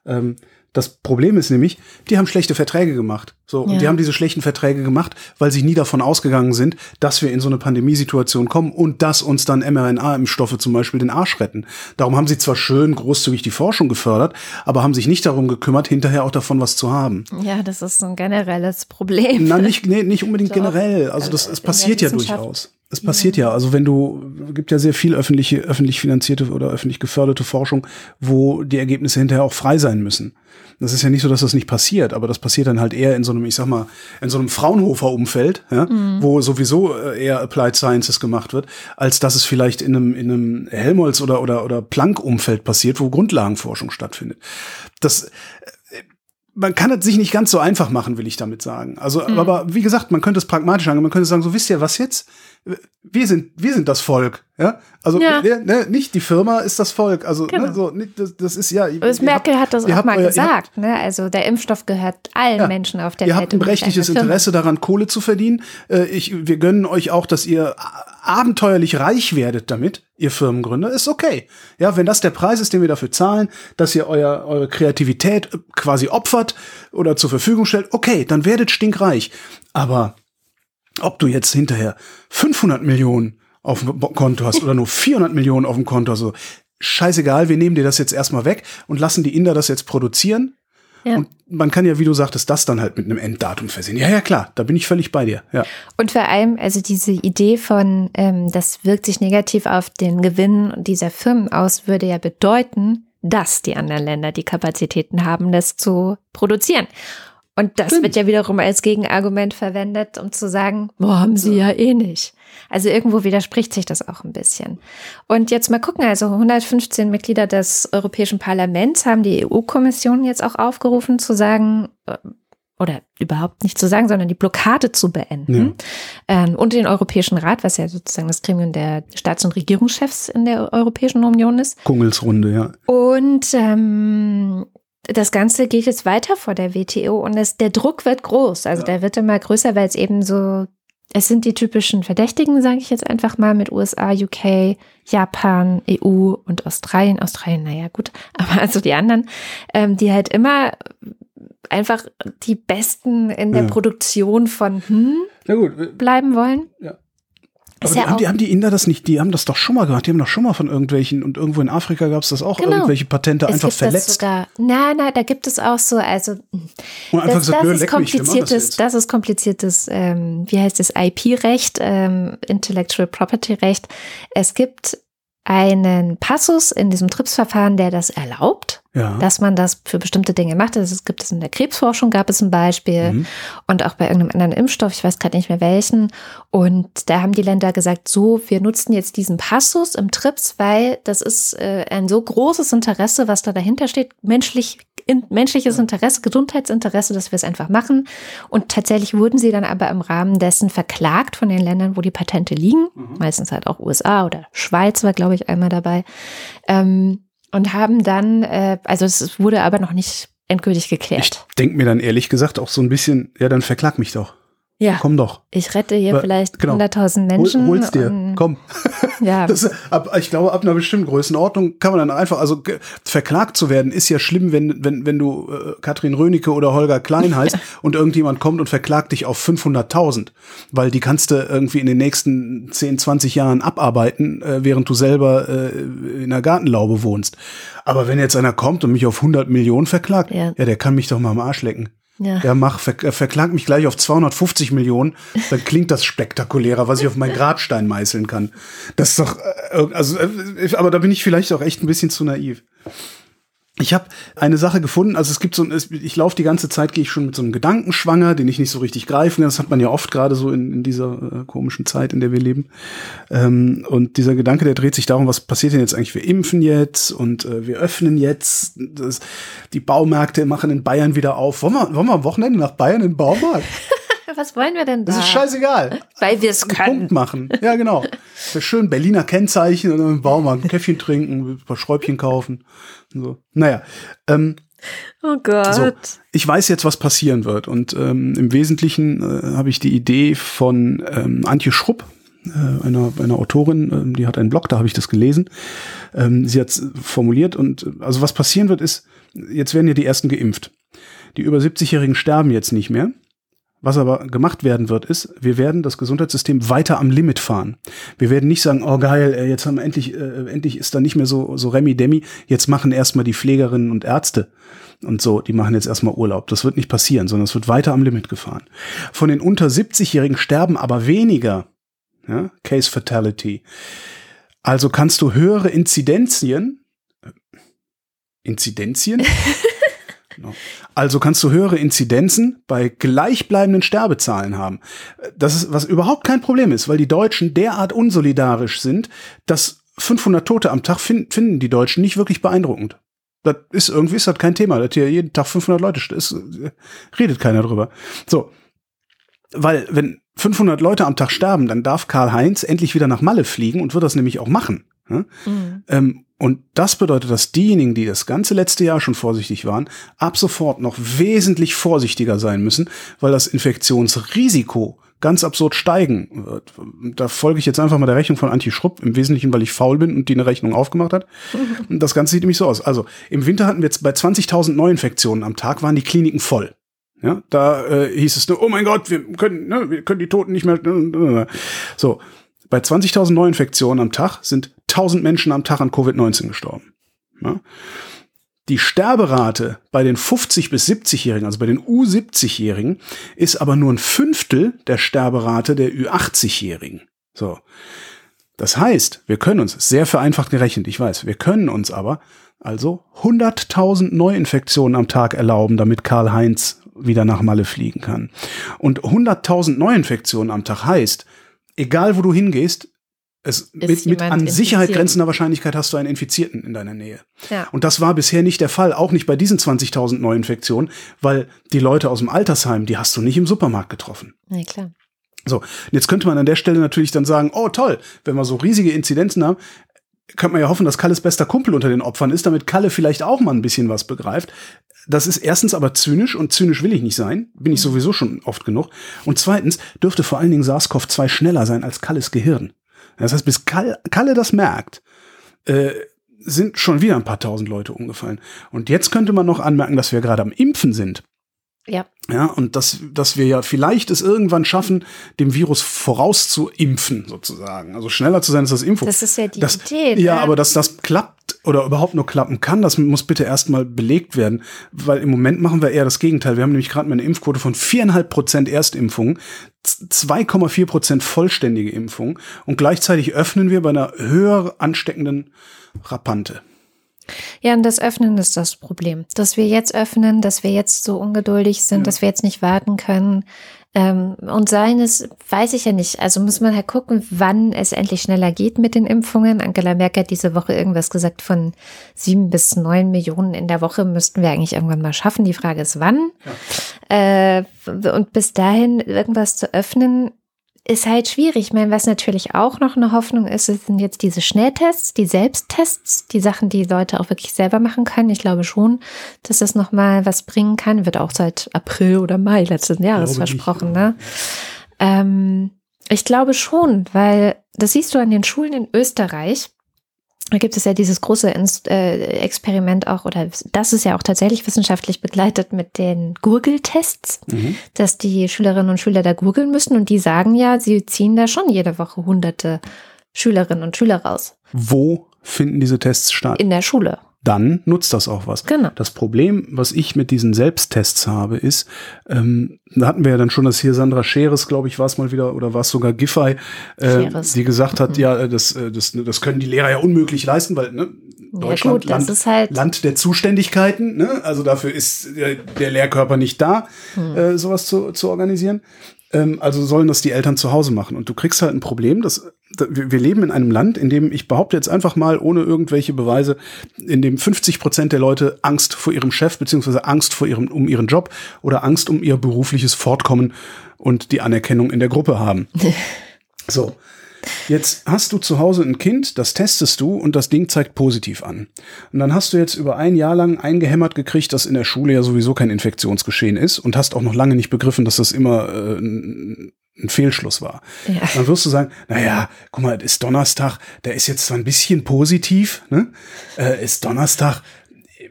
[0.04, 0.34] Ähm,
[0.72, 1.78] das Problem ist nämlich,
[2.09, 3.35] die haben schlechte Verträge gemacht.
[3.46, 3.78] So, und Ja.
[3.78, 7.40] die haben diese schlechten Verträge gemacht, weil sie nie davon ausgegangen sind, dass wir in
[7.40, 11.64] so eine Pandemiesituation kommen und dass uns dann mRNA-Impfstoffe zum Beispiel den Arsch retten.
[11.96, 14.35] Darum haben sie zwar schön großzügig die Forschung gefördert,
[14.66, 17.24] aber haben sich nicht darum gekümmert, hinterher auch davon was zu haben.
[17.42, 19.46] Ja, das ist ein generelles Problem.
[19.48, 20.57] Na, nicht, nee, nicht unbedingt Doch.
[20.57, 21.11] generell.
[21.11, 22.74] Also das, Also es passiert ja durchaus.
[22.90, 23.50] Es passiert ja.
[23.50, 24.22] Also wenn du,
[24.54, 27.87] gibt ja sehr viel öffentliche, öffentlich finanzierte oder öffentlich geförderte Forschung,
[28.18, 30.35] wo die Ergebnisse hinterher auch frei sein müssen.
[30.80, 33.16] Das ist ja nicht so, dass das nicht passiert, aber das passiert dann halt eher
[33.16, 33.86] in so einem, ich sag mal,
[34.20, 35.88] in so einem Fraunhofer-Umfeld, ja,
[36.20, 38.66] wo sowieso äh, eher Applied Sciences gemacht wird,
[38.96, 43.10] als dass es vielleicht in einem, in einem Helmholtz oder, oder, oder Planck-Umfeld passiert, wo
[43.10, 44.38] Grundlagenforschung stattfindet.
[45.00, 45.30] Das,
[46.54, 48.98] man kann es sich nicht ganz so einfach machen, will ich damit sagen.
[48.98, 49.38] Also, Mhm.
[49.38, 51.02] aber wie gesagt, man könnte es pragmatisch angehen.
[51.02, 52.28] Man könnte sagen, so wisst ihr was jetzt?
[53.10, 54.80] Wir sind, wir sind das Volk, ja.
[55.02, 55.40] Also Ja.
[55.40, 57.24] Ne, ne, nicht die Firma ist das Volk.
[57.24, 57.66] Also Genau.
[57.68, 58.86] ne, so, das, das ist ja.
[58.86, 60.76] Ihr Merkel habt- hat das ihr auch habt mal euer- ihr gesagt.
[60.76, 60.94] Ne?
[60.94, 62.66] Also der Impfstoff gehört allen Ja.
[62.68, 63.42] Menschen auf der Ihr Welt.
[63.44, 64.20] habt ein berechtigtes Firma.
[64.20, 65.62] Interesse daran, Kohle zu verdienen.
[65.88, 67.74] Äh, Ich, wir gönnen euch auch, dass ihr
[68.22, 70.90] abenteuerlich reich werdet damit, ihr Firmengründer.
[70.90, 71.48] Ist okay.
[71.78, 75.48] Ja, wenn das der Preis ist, den wir dafür zahlen, dass ihr euer, eure Kreativität
[75.74, 76.54] quasi opfert
[76.92, 79.30] oder zur Verfügung stellt, okay, dann werdet stinkreich.
[79.72, 80.16] Aber
[81.02, 81.96] ob du jetzt hinterher
[82.30, 86.32] 500 Millionen auf dem Konto hast oder nur 400 Millionen auf dem Konto, so
[86.80, 90.54] scheißegal, wir nehmen dir das jetzt erstmal weg und lassen die Inder das jetzt produzieren.
[91.04, 91.16] Ja.
[91.16, 93.96] Und man kann ja, wie du sagtest, das dann halt mit einem Enddatum versehen.
[93.96, 95.42] Ja, ja, klar, da bin ich völlig bei dir.
[95.52, 95.64] Ja.
[95.96, 100.72] Und vor allem, also diese Idee von, ähm, das wirkt sich negativ auf den Gewinn
[100.76, 106.16] dieser Firmen aus, würde ja bedeuten, dass die anderen Länder die Kapazitäten haben, das zu
[106.32, 106.87] produzieren.
[107.58, 108.04] Und das Stimmt.
[108.04, 112.32] wird ja wiederum als Gegenargument verwendet, um zu sagen, boah, haben sie ja eh nicht.
[112.70, 114.78] Also irgendwo widerspricht sich das auch ein bisschen.
[115.26, 120.54] Und jetzt mal gucken, also 115 Mitglieder des Europäischen Parlaments haben die EU-Kommission jetzt auch
[120.54, 122.16] aufgerufen zu sagen, äh,
[122.78, 125.74] oder überhaupt nicht zu sagen, sondern die Blockade zu beenden.
[126.28, 130.44] Ähm, und den Europäischen Rat, was ja sozusagen das Gremium der Staats- und Regierungschefs in
[130.44, 131.82] der Europäischen Union ist.
[131.82, 132.72] Kungelsrunde, ja.
[132.86, 134.66] Und ähm,
[135.04, 138.66] das Ganze geht jetzt weiter vor der WTO und es, der Druck wird groß.
[138.66, 140.66] Also der wird immer größer, weil es eben so,
[141.14, 146.34] es sind die typischen Verdächtigen, sage ich jetzt einfach mal, mit USA, UK, Japan, EU
[146.44, 147.20] und Australien.
[147.20, 149.28] Australien, naja, gut, aber also die anderen,
[149.72, 150.72] ähm, die halt immer
[151.70, 152.04] einfach
[152.42, 153.68] die Besten in der Ja.
[153.68, 156.70] Produktion von hm äh, bleiben wollen.
[156.80, 156.98] Aber
[157.82, 159.76] Ist die, ja haben, die, haben die Inder das nicht, die haben das doch schon
[159.76, 162.30] mal gemacht, die haben doch schon mal von irgendwelchen, und irgendwo in Afrika gab es
[162.30, 162.72] das auch, Genau.
[162.72, 164.10] irgendwelche Patente Es einfach gibt das verletzt.
[164.20, 164.48] sogar.
[164.58, 166.32] Nein, nein, da gibt es auch so, also
[167.12, 170.92] und einfach das, gesagt, das ist das kompliziertes, das ist kompliziertes, ähm, wie heißt es,
[170.96, 173.86] IP-Recht, ähm, Intellectual Property-Recht.
[174.34, 174.98] Es gibt
[175.48, 179.16] einen Passus in diesem TRIPS-Verfahren, der das erlaubt, Ja.
[179.18, 180.76] dass man das für bestimmte Dinge macht.
[180.76, 183.26] Das gibt es in der Krebsforschung, gab es ein Beispiel Mhm.
[183.66, 186.12] und auch bei irgendeinem anderen Impfstoff, ich weiß gerade nicht mehr welchen.
[186.50, 190.98] Und da haben die Länder gesagt, so, wir nutzen jetzt diesen Passus im TRIPS, weil
[191.04, 196.20] das ist äh, ein so großes Interesse, was da dahinter steht, menschlich, in, menschliches Interesse,
[196.20, 198.06] Gesundheitsinteresse, dass wir es einfach machen.
[198.50, 202.10] Und tatsächlich wurden sie dann aber im Rahmen dessen verklagt von den Ländern, wo die
[202.10, 202.88] Patente liegen.
[203.18, 206.04] Meistens halt auch USA oder Schweiz war, glaube ich, einmal dabei.
[206.68, 211.46] Ähm, und haben dann, äh, also es wurde aber noch nicht endgültig Ich geklärt.
[211.58, 214.34] denke mir dann ehrlich gesagt auch so ein bisschen, ja, dann verklag mich doch.
[214.78, 215.42] Ja, Komm doch.
[215.50, 216.76] ich rette hier Weil- vielleicht genau.
[216.76, 217.66] 100.000 Hol, Menschen.
[217.66, 218.32] hol's dir.
[218.36, 218.56] Komm.
[219.20, 222.62] Ja, Das, ab, ich glaube, ab einer bestimmten Größenordnung kann man dann einfach, also
[223.04, 227.00] verklagt zu werden, ist ja schlimm, wenn, wenn, wenn du äh, Katrin Rönecke oder Holger
[227.00, 230.28] Klein heißt und irgendjemand kommt und verklagt dich auf 500.000,
[230.70, 234.94] weil die kannst du irgendwie in den nächsten 10, 20 Jahren abarbeiten, äh, während du
[234.94, 237.36] selber äh, in der Gartenlaube wohnst.
[237.84, 240.52] Aber wenn jetzt einer kommt und mich auf 100 Millionen verklagt, Ja.
[240.56, 241.88] ja, der kann mich doch mal am Arsch lecken.
[242.18, 242.40] Ja.
[242.42, 245.16] Ja, mach, ver äh, verklag mich gleich auf 250 Millionen,
[245.50, 248.52] dann klingt das spektakulärer, was ich auf meinen Grabstein meißeln kann.
[248.96, 252.11] Das ist doch, äh, also, äh, aber da bin ich vielleicht auch echt ein bisschen
[252.11, 252.62] zu naiv.
[253.80, 256.92] Ich habe eine Sache gefunden, also es gibt so ein, ich laufe die ganze Zeit,
[256.92, 259.44] gehe ich schon mit so einem Gedanken schwanger, den ich nicht so richtig greifen kann.
[259.44, 262.32] Das hat man ja oft gerade so in, in dieser äh, komischen Zeit, in der
[262.32, 262.66] wir leben.
[263.30, 266.14] Ähm, und dieser Gedanke, der dreht sich darum, was passiert denn jetzt eigentlich?
[266.14, 268.74] Wir impfen jetzt und äh, wir öffnen jetzt.
[268.76, 269.20] Das,
[269.72, 271.62] die Baumärkte machen in Bayern wieder auf.
[271.62, 273.64] Wollen wir, wollen wir am Wochenende nach Bayern in den Baumarkt?
[274.36, 275.12] Was wollen wir denn da?
[275.12, 276.00] Das ist scheißegal.
[276.20, 276.98] Weil wir es können.
[276.98, 277.48] Punkt machen.
[277.60, 278.04] Ja, genau.
[278.54, 282.64] Das schön Berliner Kennzeichen und dann im Baumarkt ein Käffchen trinken, ein paar Schräubchen kaufen.
[283.14, 283.38] und So.
[283.52, 283.82] Naja,
[284.28, 284.56] ähm,
[285.24, 285.74] Oh Gott.
[285.74, 285.90] so,
[286.30, 287.66] ich weiß jetzt, was passieren wird.
[287.66, 292.04] Und ähm, im Wesentlichen äh, habe ich die Idee von ähm, Antje Schrupp,
[292.46, 295.50] äh, einer, einer Autorin, ähm, die hat einen Blog, da habe ich das gelesen.
[296.14, 300.28] Ähm, sie hat formuliert und also was passieren wird, ist, jetzt werden ja die ersten
[300.28, 300.70] geimpft.
[301.36, 303.10] Die über 70-Jährigen sterben jetzt nicht mehr.
[303.80, 307.76] Was aber gemacht werden wird, ist, wir werden das Gesundheitssystem weiter am Limit fahren.
[308.18, 311.00] Wir werden nicht sagen, oh geil, ey, jetzt haben wir endlich, äh, endlich ist da
[311.00, 314.50] nicht mehr so, so Remi-Demi, jetzt machen erstmal die Pflegerinnen und Ärzte
[315.04, 316.48] und so, die machen jetzt erstmal Urlaub.
[316.48, 318.64] Das wird nicht passieren, sondern es wird weiter am Limit gefahren.
[319.12, 321.68] Von den unter 70-Jährigen sterben aber weniger.
[322.26, 322.50] Ja?
[322.64, 323.62] Case Fatality.
[324.62, 326.84] Also kannst du höhere Inzidenzien,
[327.22, 327.30] äh,
[328.42, 329.22] Inzidenzien?
[330.40, 330.55] Genau.
[330.94, 334.81] Also kannst du höhere Inzidenzen bei gleichbleibenden Sterbezahlen haben.
[335.37, 339.09] Das ist, was überhaupt kein Problem ist, weil die Deutschen derart unsolidarisch sind,
[339.46, 342.98] dass 500 Tote am Tag fin finden die Deutschen nicht wirklich beeindruckend.
[343.42, 344.79] Das ist irgendwie ist das kein Thema.
[344.79, 346.70] Das hier jeden Tag 500 Leute st- ist, äh,
[347.18, 347.90] redet keiner drüber.
[348.27, 348.53] So,
[349.53, 353.44] weil wenn 500 Leute am Tag sterben, dann darf Karl Heinz endlich wieder nach Malle
[353.44, 354.85] fliegen und wird das nämlich auch machen.
[355.09, 355.24] Ja?
[355.46, 355.83] Mhm.
[355.88, 360.37] Ähm, und das bedeutet, dass diejenigen, die das ganze letzte Jahr schon vorsichtig waren, ab
[360.37, 366.72] sofort noch wesentlich vorsichtiger sein müssen, weil das Infektionsrisiko ganz absurd steigen wird.
[367.16, 369.72] Da folge ich jetzt einfach mal der Rechnung von Antje Schrupp, im Wesentlichen, weil ich
[369.72, 371.27] faul bin und die eine Rechnung aufgemacht hat.
[371.88, 372.81] Und das Ganze sieht nämlich so aus.
[372.81, 376.74] Also im Winter hatten wir jetzt bei 20.000 Neuinfektionen am Tag, waren die Kliniken voll.
[377.20, 380.29] Ja, da äh, hieß es nur, oh mein Gott, wir können, ne, wir können die
[380.29, 381.48] Toten nicht mehr.
[381.96, 382.20] So,
[382.70, 386.94] bei 20.000 Neuinfektionen am Tag sind 1000 Menschen am Tag an Covid-19 gestorben.
[387.40, 387.61] Ja?
[388.68, 392.98] Die Sterberate bei den 50 bis 70-Jährigen, also bei den U70-Jährigen,
[393.37, 397.02] ist aber nur ein Fünftel der Sterberate der Ü80-Jährigen.
[397.33, 397.59] So.
[398.59, 402.20] Das heißt, wir können uns, sehr vereinfacht gerechnet, ich weiß, wir können uns aber
[402.61, 408.31] also 100.000 Neuinfektionen am Tag erlauben, damit Karl-Heinz wieder nach Malle fliegen kann.
[408.78, 411.24] Und 100.000 Neuinfektionen am Tag heißt,
[411.78, 412.88] egal wo du hingehst,
[413.44, 417.20] es mit, mit an Sicherheit grenzender Wahrscheinlichkeit hast du einen Infizierten in deiner Nähe.
[417.50, 417.68] Ja.
[417.70, 421.78] Und das war bisher nicht der Fall, auch nicht bei diesen 20.000 Neuinfektionen, weil die
[421.78, 424.34] Leute aus dem Altersheim, die hast du nicht im Supermarkt getroffen.
[424.50, 424.90] Ja, klar.
[425.46, 428.44] So, und jetzt könnte man an der Stelle natürlich dann sagen, oh toll, wenn wir
[428.44, 429.56] so riesige Inzidenzen haben,
[430.36, 433.22] könnte man ja hoffen, dass Kalles bester Kumpel unter den Opfern ist, damit Kalle vielleicht
[433.22, 434.52] auch mal ein bisschen was begreift.
[435.08, 438.42] Das ist erstens aber zynisch und zynisch will ich nicht sein, bin ich sowieso schon
[438.44, 438.90] oft genug.
[439.24, 442.74] Und zweitens dürfte vor allen Dingen SARS-CoV-2 schneller sein als Kalles Gehirn.
[443.16, 445.02] Das heißt, bis Kalle, Kalle das merkt,
[445.64, 445.90] äh,
[446.38, 448.40] sind schon wieder ein paar tausend Leute umgefallen.
[448.70, 451.22] Und jetzt könnte man noch anmerken, dass wir gerade am Impfen sind.
[451.88, 452.07] Ja.
[452.31, 455.07] Ja, und dass, dass wir ja vielleicht es irgendwann schaffen,
[455.40, 457.94] dem Virus vorauszuimpfen, sozusagen.
[457.94, 459.07] Also schneller zu sein als das Impfung.
[459.07, 460.20] Das ist ja die das, Idee.
[460.20, 460.40] Ja, ne?
[460.42, 464.62] aber dass das klappt oder überhaupt nur klappen kann, das muss bitte erstmal belegt werden.
[464.92, 466.57] Weil im Moment machen wir eher das Gegenteil.
[466.57, 469.38] Wir haben nämlich gerade mal eine Impfquote von viereinhalb Prozent Erstimpfungen,
[469.87, 475.51] 2,4 Prozent vollständige Impfung und gleichzeitig öffnen wir bei einer höher ansteckenden
[476.05, 476.61] Rappante.
[477.60, 479.26] Ja, und das Öffnen ist das Problem.
[479.34, 482.96] Dass wir jetzt öffnen, dass wir jetzt so ungeduldig sind, dass wir jetzt nicht warten
[482.96, 483.44] können.
[483.94, 486.20] Ähm, und seines weiß ich ja nicht.
[486.20, 489.60] Also muss man halt gucken, wann es endlich schneller geht mit den Impfungen.
[489.62, 491.72] Angela Merkel hat diese Woche irgendwas gesagt von
[492.14, 495.44] sieben bis neun Millionen in der Woche müssten wir eigentlich irgendwann mal schaffen.
[495.44, 496.30] Die Frage ist, wann.
[497.08, 500.32] Äh, und bis dahin irgendwas zu öffnen,
[500.88, 501.66] ist halt schwierig.
[501.66, 506.27] Ich meine, was natürlich auch noch eine Hoffnung ist, sind jetzt diese Schnelltests, die Selbsttests,
[506.29, 508.31] die Sachen, die Leute auch wirklich selber machen können.
[508.31, 509.01] Ich glaube schon,
[509.42, 511.05] dass das nochmal was bringen kann.
[511.05, 514.16] Wird auch seit April oder Mai letzten Jahres Glaube nicht, versprochen, ne?
[514.98, 515.72] Ähm,
[516.09, 519.70] ich glaube schon, weil das siehst du an den Schulen in Österreich.
[520.50, 521.52] Da gibt es ja dieses große
[521.88, 527.76] äh, Experiment auch, oder das ist ja auch tatsächlich wissenschaftlich begleitet mit den Gurgeltests, Mhm.
[527.94, 531.46] dass die Schülerinnen und Schüler da gurgeln müssen und die sagen ja, sie ziehen da
[531.46, 532.80] schon jede Woche hunderte
[533.34, 534.56] Schülerinnen und Schüler raus.
[534.72, 536.61] Wo finden diese Tests statt?
[536.61, 537.18] In der Schule.
[537.44, 538.64] Dann nutzt das auch was.
[538.64, 538.90] Genau.
[538.96, 541.88] Das Problem, was ich mit diesen Selbsttests habe, ist,
[542.29, 545.18] ähm, da hatten wir ja dann schon, dass hier Sandra Scheres, glaube ich, war es
[545.18, 546.57] mal wieder, oder war es sogar Giffey,
[546.96, 550.44] äh, die gesagt hat, ja, äh, das, äh, das, das können die Lehrer ja unmöglich
[550.46, 551.11] leisten, weil ne,
[551.53, 554.42] Ja, Deutschland gut, das Land, ist halt- Land der Zuständigkeiten, ne?
[554.44, 557.37] also dafür ist der, der Lehrkörper nicht da, Hm.
[557.37, 558.83] äh, sowas zu, zu organisieren.
[559.33, 561.16] Ähm, also sollen das die Eltern zu Hause machen.
[561.16, 562.51] Und du kriegst halt ein Problem, dass da-
[562.88, 566.56] wir leben in einem Land, in dem ich behaupte jetzt einfach mal ohne irgendwelche Beweise,
[566.96, 570.88] in dem 50 Prozent der Leute Angst vor ihrem Chef beziehungsweise Angst vor ihrem um
[570.88, 571.30] ihren Job
[571.62, 573.52] oder Angst um ihr berufliches Fortkommen
[573.96, 575.68] und die Anerkennung in der Gruppe haben.
[576.70, 576.94] So.
[577.68, 581.42] Jetzt hast du zu Hause ein Kind, das testest du und das Ding zeigt positiv
[581.42, 581.68] an.
[582.12, 585.14] Und dann hast du jetzt über ein Jahr lang eingehämmert gekriegt, dass in der Schule
[585.14, 588.68] ja sowieso kein Infektionsgeschehen ist und hast auch noch lange nicht begriffen, dass das immer
[588.68, 590.82] äh, ein ein Fehlschluss war.
[591.06, 591.20] Ja.
[591.34, 594.64] Dann wirst du sagen, naja, guck mal, es ist Donnerstag, der ist jetzt zwar ein
[594.64, 596.08] bisschen positiv, ne?
[596.56, 597.62] Äh, ist Donnerstag,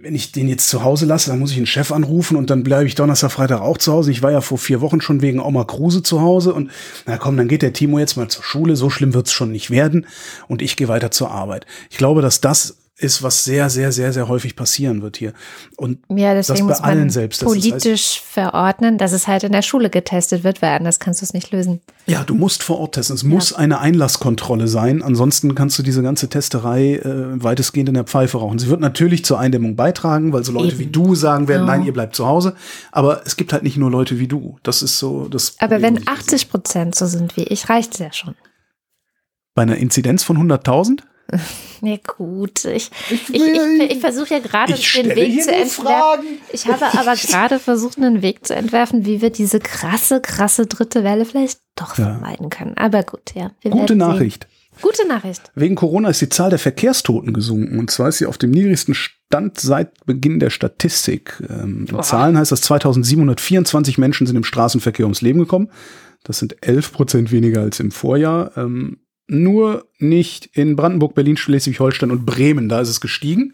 [0.02, 2.64] wenn ich den jetzt zu Hause lasse, dann muss ich einen Chef anrufen und dann
[2.64, 4.12] bleibe ich Donnerstag, Freitag auch zu Hause.
[4.12, 6.72] Ich war ja vor vier Wochen schon wegen Oma Kruse zu Hause und
[7.06, 8.76] na komm, dann geht der Timo jetzt mal zur Schule.
[8.76, 10.08] So schlimm wird's schon nicht werden
[10.48, 11.66] und ich gehe weiter zur Arbeit.
[11.90, 15.34] Ich glaube, dass das ist, was sehr, sehr, sehr, sehr häufig passieren wird hier.
[15.76, 17.44] Und Ja, das muss bei allen selbst.
[17.44, 21.22] Das heißt, politisch verordnen, dass es halt in der Schule getestet wird, weil anders kannst
[21.22, 21.82] du es nicht lösen.
[22.08, 23.16] Ja, du musst vor Ort testen.
[23.16, 25.04] Es muss eine Einlasskontrolle sein.
[25.04, 28.58] Ansonsten kannst du diese ganze Testerei äh, weitestgehend in der Pfeife rauchen.
[28.58, 30.80] Sie wird natürlich zur Eindämmung beitragen, weil so Leute Eben.
[30.80, 31.78] wie du sagen werden, Ja.
[31.78, 32.56] nein, ihr bleibt zu Hause.
[32.92, 34.58] Aber es gibt halt nicht nur Leute wie du.
[34.64, 35.54] Das ist so das.
[35.60, 38.34] Aber Problem, wenn was ich 80 Prozent so sind wie ich, reicht es ja schon.
[39.54, 41.02] Bei einer Inzidenz von 100.000?
[41.82, 42.66] Nee, gut.
[42.66, 46.26] Ich, ich, ich, ich, versuche ja gerade Ich den Weg zu entwerfen.
[46.52, 51.04] Ich habe aber gerade versucht, einen Weg zu entwerfen, wie wir diese krasse, krasse dritte
[51.04, 52.06] Welle vielleicht doch Ja.
[52.18, 52.76] vermeiden können.
[52.78, 53.52] Aber gut, ja.
[53.64, 53.98] Gute werden sehen.
[53.98, 54.48] Nachricht.
[54.82, 55.52] Gute Nachricht.
[55.56, 57.80] Wegen Corona ist die Zahl der Verkehrstoten gesunken.
[57.80, 61.44] Und zwar ist sie auf dem niedrigsten Stand seit Beginn der Statistik.
[61.50, 62.02] Ähm, in.
[62.02, 65.70] Zahlen heißt das, 2724 Menschen sind im Straßenverkehr ums Leben gekommen.
[66.24, 68.52] Das sind 11 Prozent weniger als im Vorjahr.
[68.58, 72.70] Ähm, nur nicht in Brandenburg, Berlin, Schleswig-Holstein und Bremen.
[72.70, 73.54] Da ist es gestiegen.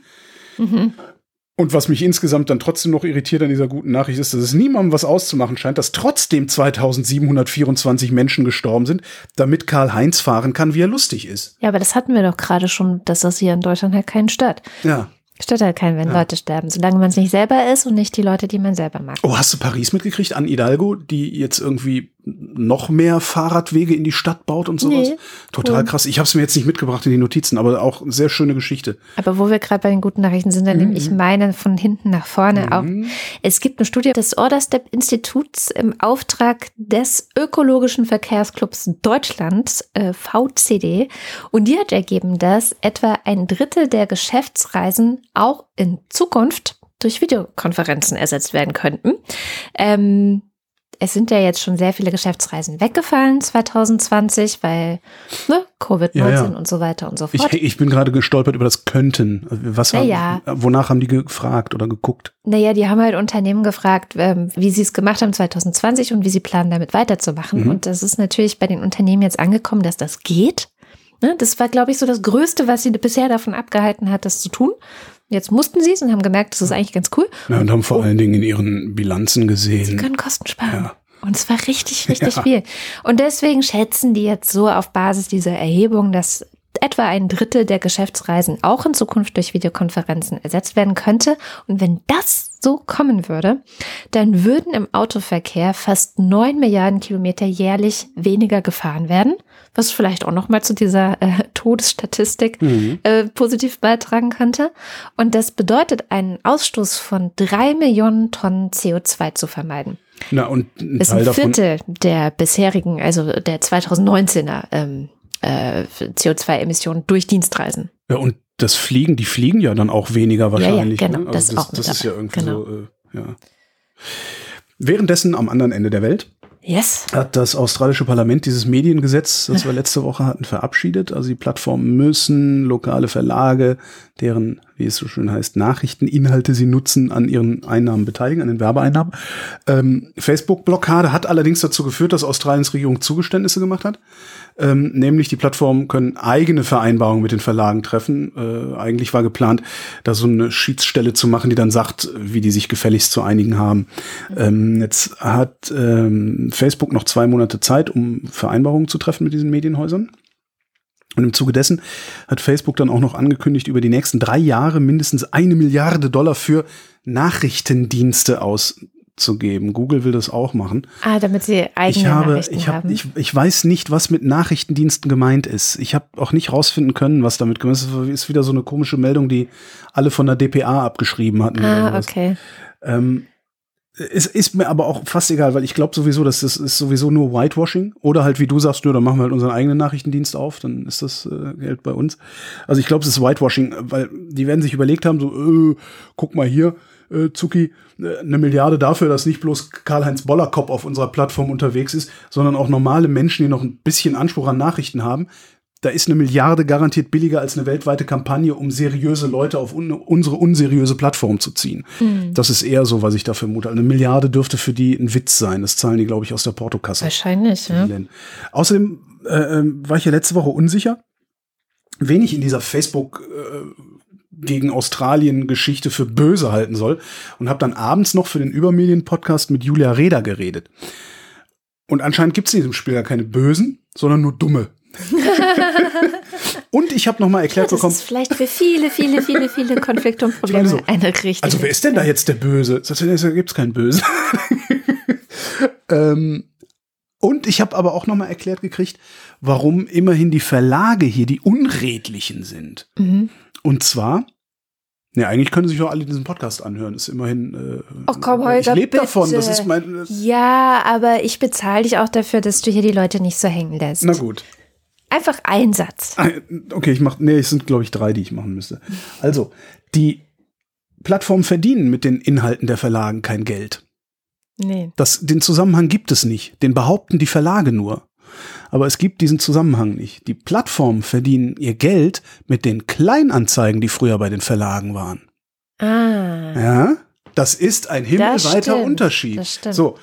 [1.55, 4.53] Und was mich insgesamt dann trotzdem noch irritiert an dieser guten Nachricht ist, dass es
[4.53, 9.01] niemandem was auszumachen scheint, dass trotzdem 2724 Menschen gestorben sind,
[9.35, 11.57] damit Karl-Heinz fahren kann, wie er lustig ist.
[11.59, 14.29] Ja, aber das hatten wir doch gerade schon, dass das hier in Deutschland halt keinen
[14.29, 14.63] stört.
[14.83, 15.09] Ja.
[15.39, 16.19] Stört halt keinen, wenn Ja.
[16.19, 18.99] Leute sterben, solange man es nicht selber ist und nicht die Leute, die man selber
[18.99, 19.17] mag.
[19.23, 24.11] Oh, hast du Paris mitgekriegt an Hidalgo, die jetzt irgendwie noch mehr Fahrradwege in die
[24.11, 25.09] Stadt baut und sowas?
[25.09, 25.17] Nee.
[25.51, 25.85] Total Cool.
[25.85, 26.05] krass.
[26.05, 28.53] Ich habe es mir jetzt nicht mitgebracht in die Notizen, aber auch eine sehr schöne
[28.53, 28.97] Geschichte.
[29.17, 32.09] Aber wo wir gerade bei den guten Nachrichten sind, dann nehme ich meine von hinten
[32.11, 32.83] nach vorne auch.
[33.41, 41.09] Es gibt eine Studie des Orderstep Instituts im Auftrag des Ökologischen Verkehrsclubs Deutschland, äh, VCD.
[41.51, 48.15] Und die hat ergeben, dass etwa ein Drittel der Geschäftsreisen auch in Zukunft durch Videokonferenzen
[48.15, 49.15] ersetzt werden könnten.
[49.77, 50.43] Ähm,
[50.99, 54.99] es sind ja jetzt schon sehr viele Geschäftsreisen weggefallen 2020, weil
[55.47, 56.41] ne, Covid-19 Ja, ja.
[56.43, 57.53] und so weiter und so Ich, fort.
[57.53, 59.45] ich bin gerade gestolpert über das Könnten.
[59.49, 60.41] Was haben, Naja.
[60.45, 62.33] Wonach haben die gefragt oder geguckt?
[62.43, 66.29] Naja, die haben halt Unternehmen gefragt, ähm, wie sie es gemacht haben 2020 und wie
[66.29, 67.63] sie planen, damit weiterzumachen.
[67.63, 67.69] Mhm.
[67.69, 70.69] Und das ist natürlich bei den Unternehmen jetzt angekommen, dass das geht.
[71.21, 74.41] Ne, Das war, glaube ich, so das Größte, was sie bisher davon abgehalten hat, das
[74.41, 74.71] zu tun.
[75.33, 77.27] Jetzt mussten sie es und haben gemerkt, das ist eigentlich ganz cool.
[77.49, 79.85] Ja, und haben vor allen Dingen in ihren Bilanzen gesehen.
[79.85, 80.85] Sie können Kosten sparen.
[80.85, 80.95] Ja.
[81.21, 82.41] Und zwar richtig, richtig Ja.
[82.43, 82.63] viel.
[83.03, 86.45] Und deswegen schätzen die jetzt so auf Basis dieser Erhebung, dass
[86.81, 91.37] etwa ein Drittel der Geschäftsreisen auch in Zukunft durch Videokonferenzen ersetzt werden könnte.
[91.67, 93.61] Und wenn das so kommen würde,
[94.11, 99.35] dann würden im Autoverkehr fast neun Milliarden Kilometer jährlich weniger gefahren werden,
[99.75, 102.59] was vielleicht auch nochmal zu dieser äh, Todesstatistik
[103.03, 104.71] äh, positiv beitragen könnte.
[105.17, 109.97] Und das bedeutet einen Ausstoß von drei Millionen Tonnen CO2 zu vermeiden
[110.31, 111.25] Na, und ein ist ein.
[111.33, 115.09] Viertel der bisherigen, also der 2019er ähm,
[115.41, 117.89] äh, CO2-Emissionen durch Dienstreisen.
[118.09, 120.99] Ja, und das Fliegen, die fliegen ja dann auch weniger ja, wahrscheinlich.
[120.99, 121.31] genau, ne?
[121.31, 122.63] das Also auch das ist ja irgendwie Genau.
[122.63, 123.35] so, äh, ja.
[124.79, 126.31] Währenddessen am anderen Ende der Welt
[126.65, 127.05] Yes.
[127.13, 131.11] hat das australische Parlament dieses Mediengesetz, das wir letzte Woche hatten, verabschiedet.
[131.11, 133.77] Also die Plattformen müssen lokale Verlage,
[134.21, 138.59] deren, wie es so schön heißt, Nachrichteninhalte sie nutzen, an ihren Einnahmen beteiligen, an den
[138.59, 139.13] Werbeeinnahmen.
[139.65, 143.99] Ähm, Facebook-Blockade hat allerdings dazu geführt, dass Australiens Regierung Zugeständnisse gemacht hat.
[144.57, 148.33] Ähm, nämlich die Plattformen können eigene Vereinbarungen mit den Verlagen treffen.
[148.35, 149.63] Äh, eigentlich war geplant,
[150.03, 153.57] da so eine Schiedsstelle zu machen, die dann sagt, wie die sich gefälligst zu einigen
[153.57, 153.87] haben.
[154.35, 159.49] Ähm, jetzt hat ähm, Facebook noch zwei Monate Zeit, um Vereinbarungen zu treffen mit diesen
[159.49, 160.11] Medienhäusern.
[161.15, 161.81] Und im Zuge dessen
[162.27, 166.35] hat Facebook dann auch noch angekündigt, über die nächsten drei Jahre mindestens eine Milliarde Dollar
[166.35, 166.65] für
[167.05, 169.73] Nachrichtendienste auszugeben.
[169.73, 170.87] Google will das auch machen.
[171.01, 172.89] Ah, damit sie eigene Ich habe, Nachrichten ich, hab, haben.
[172.89, 175.77] ich, ich weiß nicht, was mit Nachrichtendiensten gemeint ist.
[175.77, 177.89] Ich habe auch nicht rausfinden können, was damit gemeint ist.
[177.91, 179.49] Es ist wieder so eine komische Meldung, die
[179.91, 181.63] alle von der DPA abgeschrieben hatten.
[181.63, 182.37] ah, okay.
[182.81, 183.27] Ähm,
[183.95, 187.11] es ist mir aber auch fast egal, weil ich glaube sowieso, dass das ist sowieso
[187.11, 187.93] nur Whitewashing.
[188.01, 190.87] Oder halt, wie du sagst, nur, dann machen wir halt unseren eigenen Nachrichtendienst auf, dann
[190.87, 192.17] ist das äh, Geld bei uns.
[192.65, 195.75] Also ich glaube, es ist Whitewashing, weil die werden sich überlegt haben, so, äh,
[196.15, 196.75] guck mal hier,
[197.11, 201.93] äh, Zucki, äh, eine Milliarde dafür, dass nicht bloß Karl-Heinz Bollerkopf auf unserer Plattform unterwegs
[201.93, 205.27] ist, sondern auch normale Menschen, die noch ein bisschen Anspruch an Nachrichten haben.
[205.83, 209.91] Da ist eine Milliarde garantiert billiger als eine weltweite Kampagne, um seriöse Leute auf un
[209.91, 211.83] unsere unseriöse Plattform zu ziehen.
[212.33, 213.69] Das ist eher so, was ich da vermute.
[213.69, 215.61] Eine Milliarde dürfte für die ein Witz sein.
[215.61, 217.03] Das zahlen die, glaube ich, aus der Portokasse.
[217.03, 217.85] Wahrscheinlich, ja.
[218.53, 221.03] Außerdem äh, ähm, war ich ja letzte Woche unsicher,
[221.99, 223.83] wen ich in dieser Facebook äh,
[224.31, 226.99] gegen Australien Geschichte für böse halten soll
[227.39, 230.69] und habe dann abends noch für den Übermedien-Podcast mit Julia Reda geredet.
[231.89, 234.69] Und anscheinend gibt es in diesem Spiel ja keine Bösen, sondern nur Dumme.
[236.71, 239.75] und ich habe noch mal erklärt Das bekommen, ist vielleicht für viele, viele, viele, viele
[239.75, 241.43] Konflikte und Probleme so, eine richtige.
[241.43, 242.81] also wer ist denn da jetzt der Böse?
[242.81, 244.03] Da gibt's keinen Bösen.
[245.89, 246.45] ähm,
[247.19, 248.99] und ich habe aber auch noch mal erklärt gekriegt,
[249.39, 252.89] warum immerhin die Verlage hier die Unredlichen sind.
[252.99, 253.29] Mhm.
[253.61, 254.27] Und zwar,
[255.15, 256.93] ne, eigentlich können sich doch alle diesen Podcast anhören.
[256.95, 257.53] Ist immerhin.
[257.53, 259.31] Äh, Ach komm, ich Holger, lebe davon.
[259.31, 259.93] Das ist mein.
[259.93, 263.47] Das, Ja, aber ich bezahle dich auch dafür, dass du hier die Leute nicht so
[263.47, 264.03] hängen lässt.
[264.03, 264.43] na gut.
[265.13, 266.15] Einfach ein Satz.
[266.17, 266.29] Ah,
[266.71, 268.81] Okay, ich mach, nee, es sind glaube ich drei, die ich machen müsste.
[269.21, 269.51] Also,
[269.93, 270.21] die
[271.03, 273.85] Plattformen verdienen mit den Inhalten der Verlagen kein Geld.
[274.57, 274.91] Nee.
[274.95, 276.61] Das, den Zusammenhang gibt es nicht.
[276.63, 278.07] Den behaupten die Verlage nur.
[278.71, 280.27] Aber es gibt diesen Zusammenhang nicht.
[280.27, 285.21] Die Plattformen verdienen ihr Geld mit den Kleinanzeigen, die früher bei den Verlagen waren.
[285.79, 286.59] Ah.
[286.59, 286.97] Ja?
[287.35, 289.37] Das ist ein himmelweiter Unterschied.
[289.37, 289.75] das stimmt.
[289.75, 289.97] So.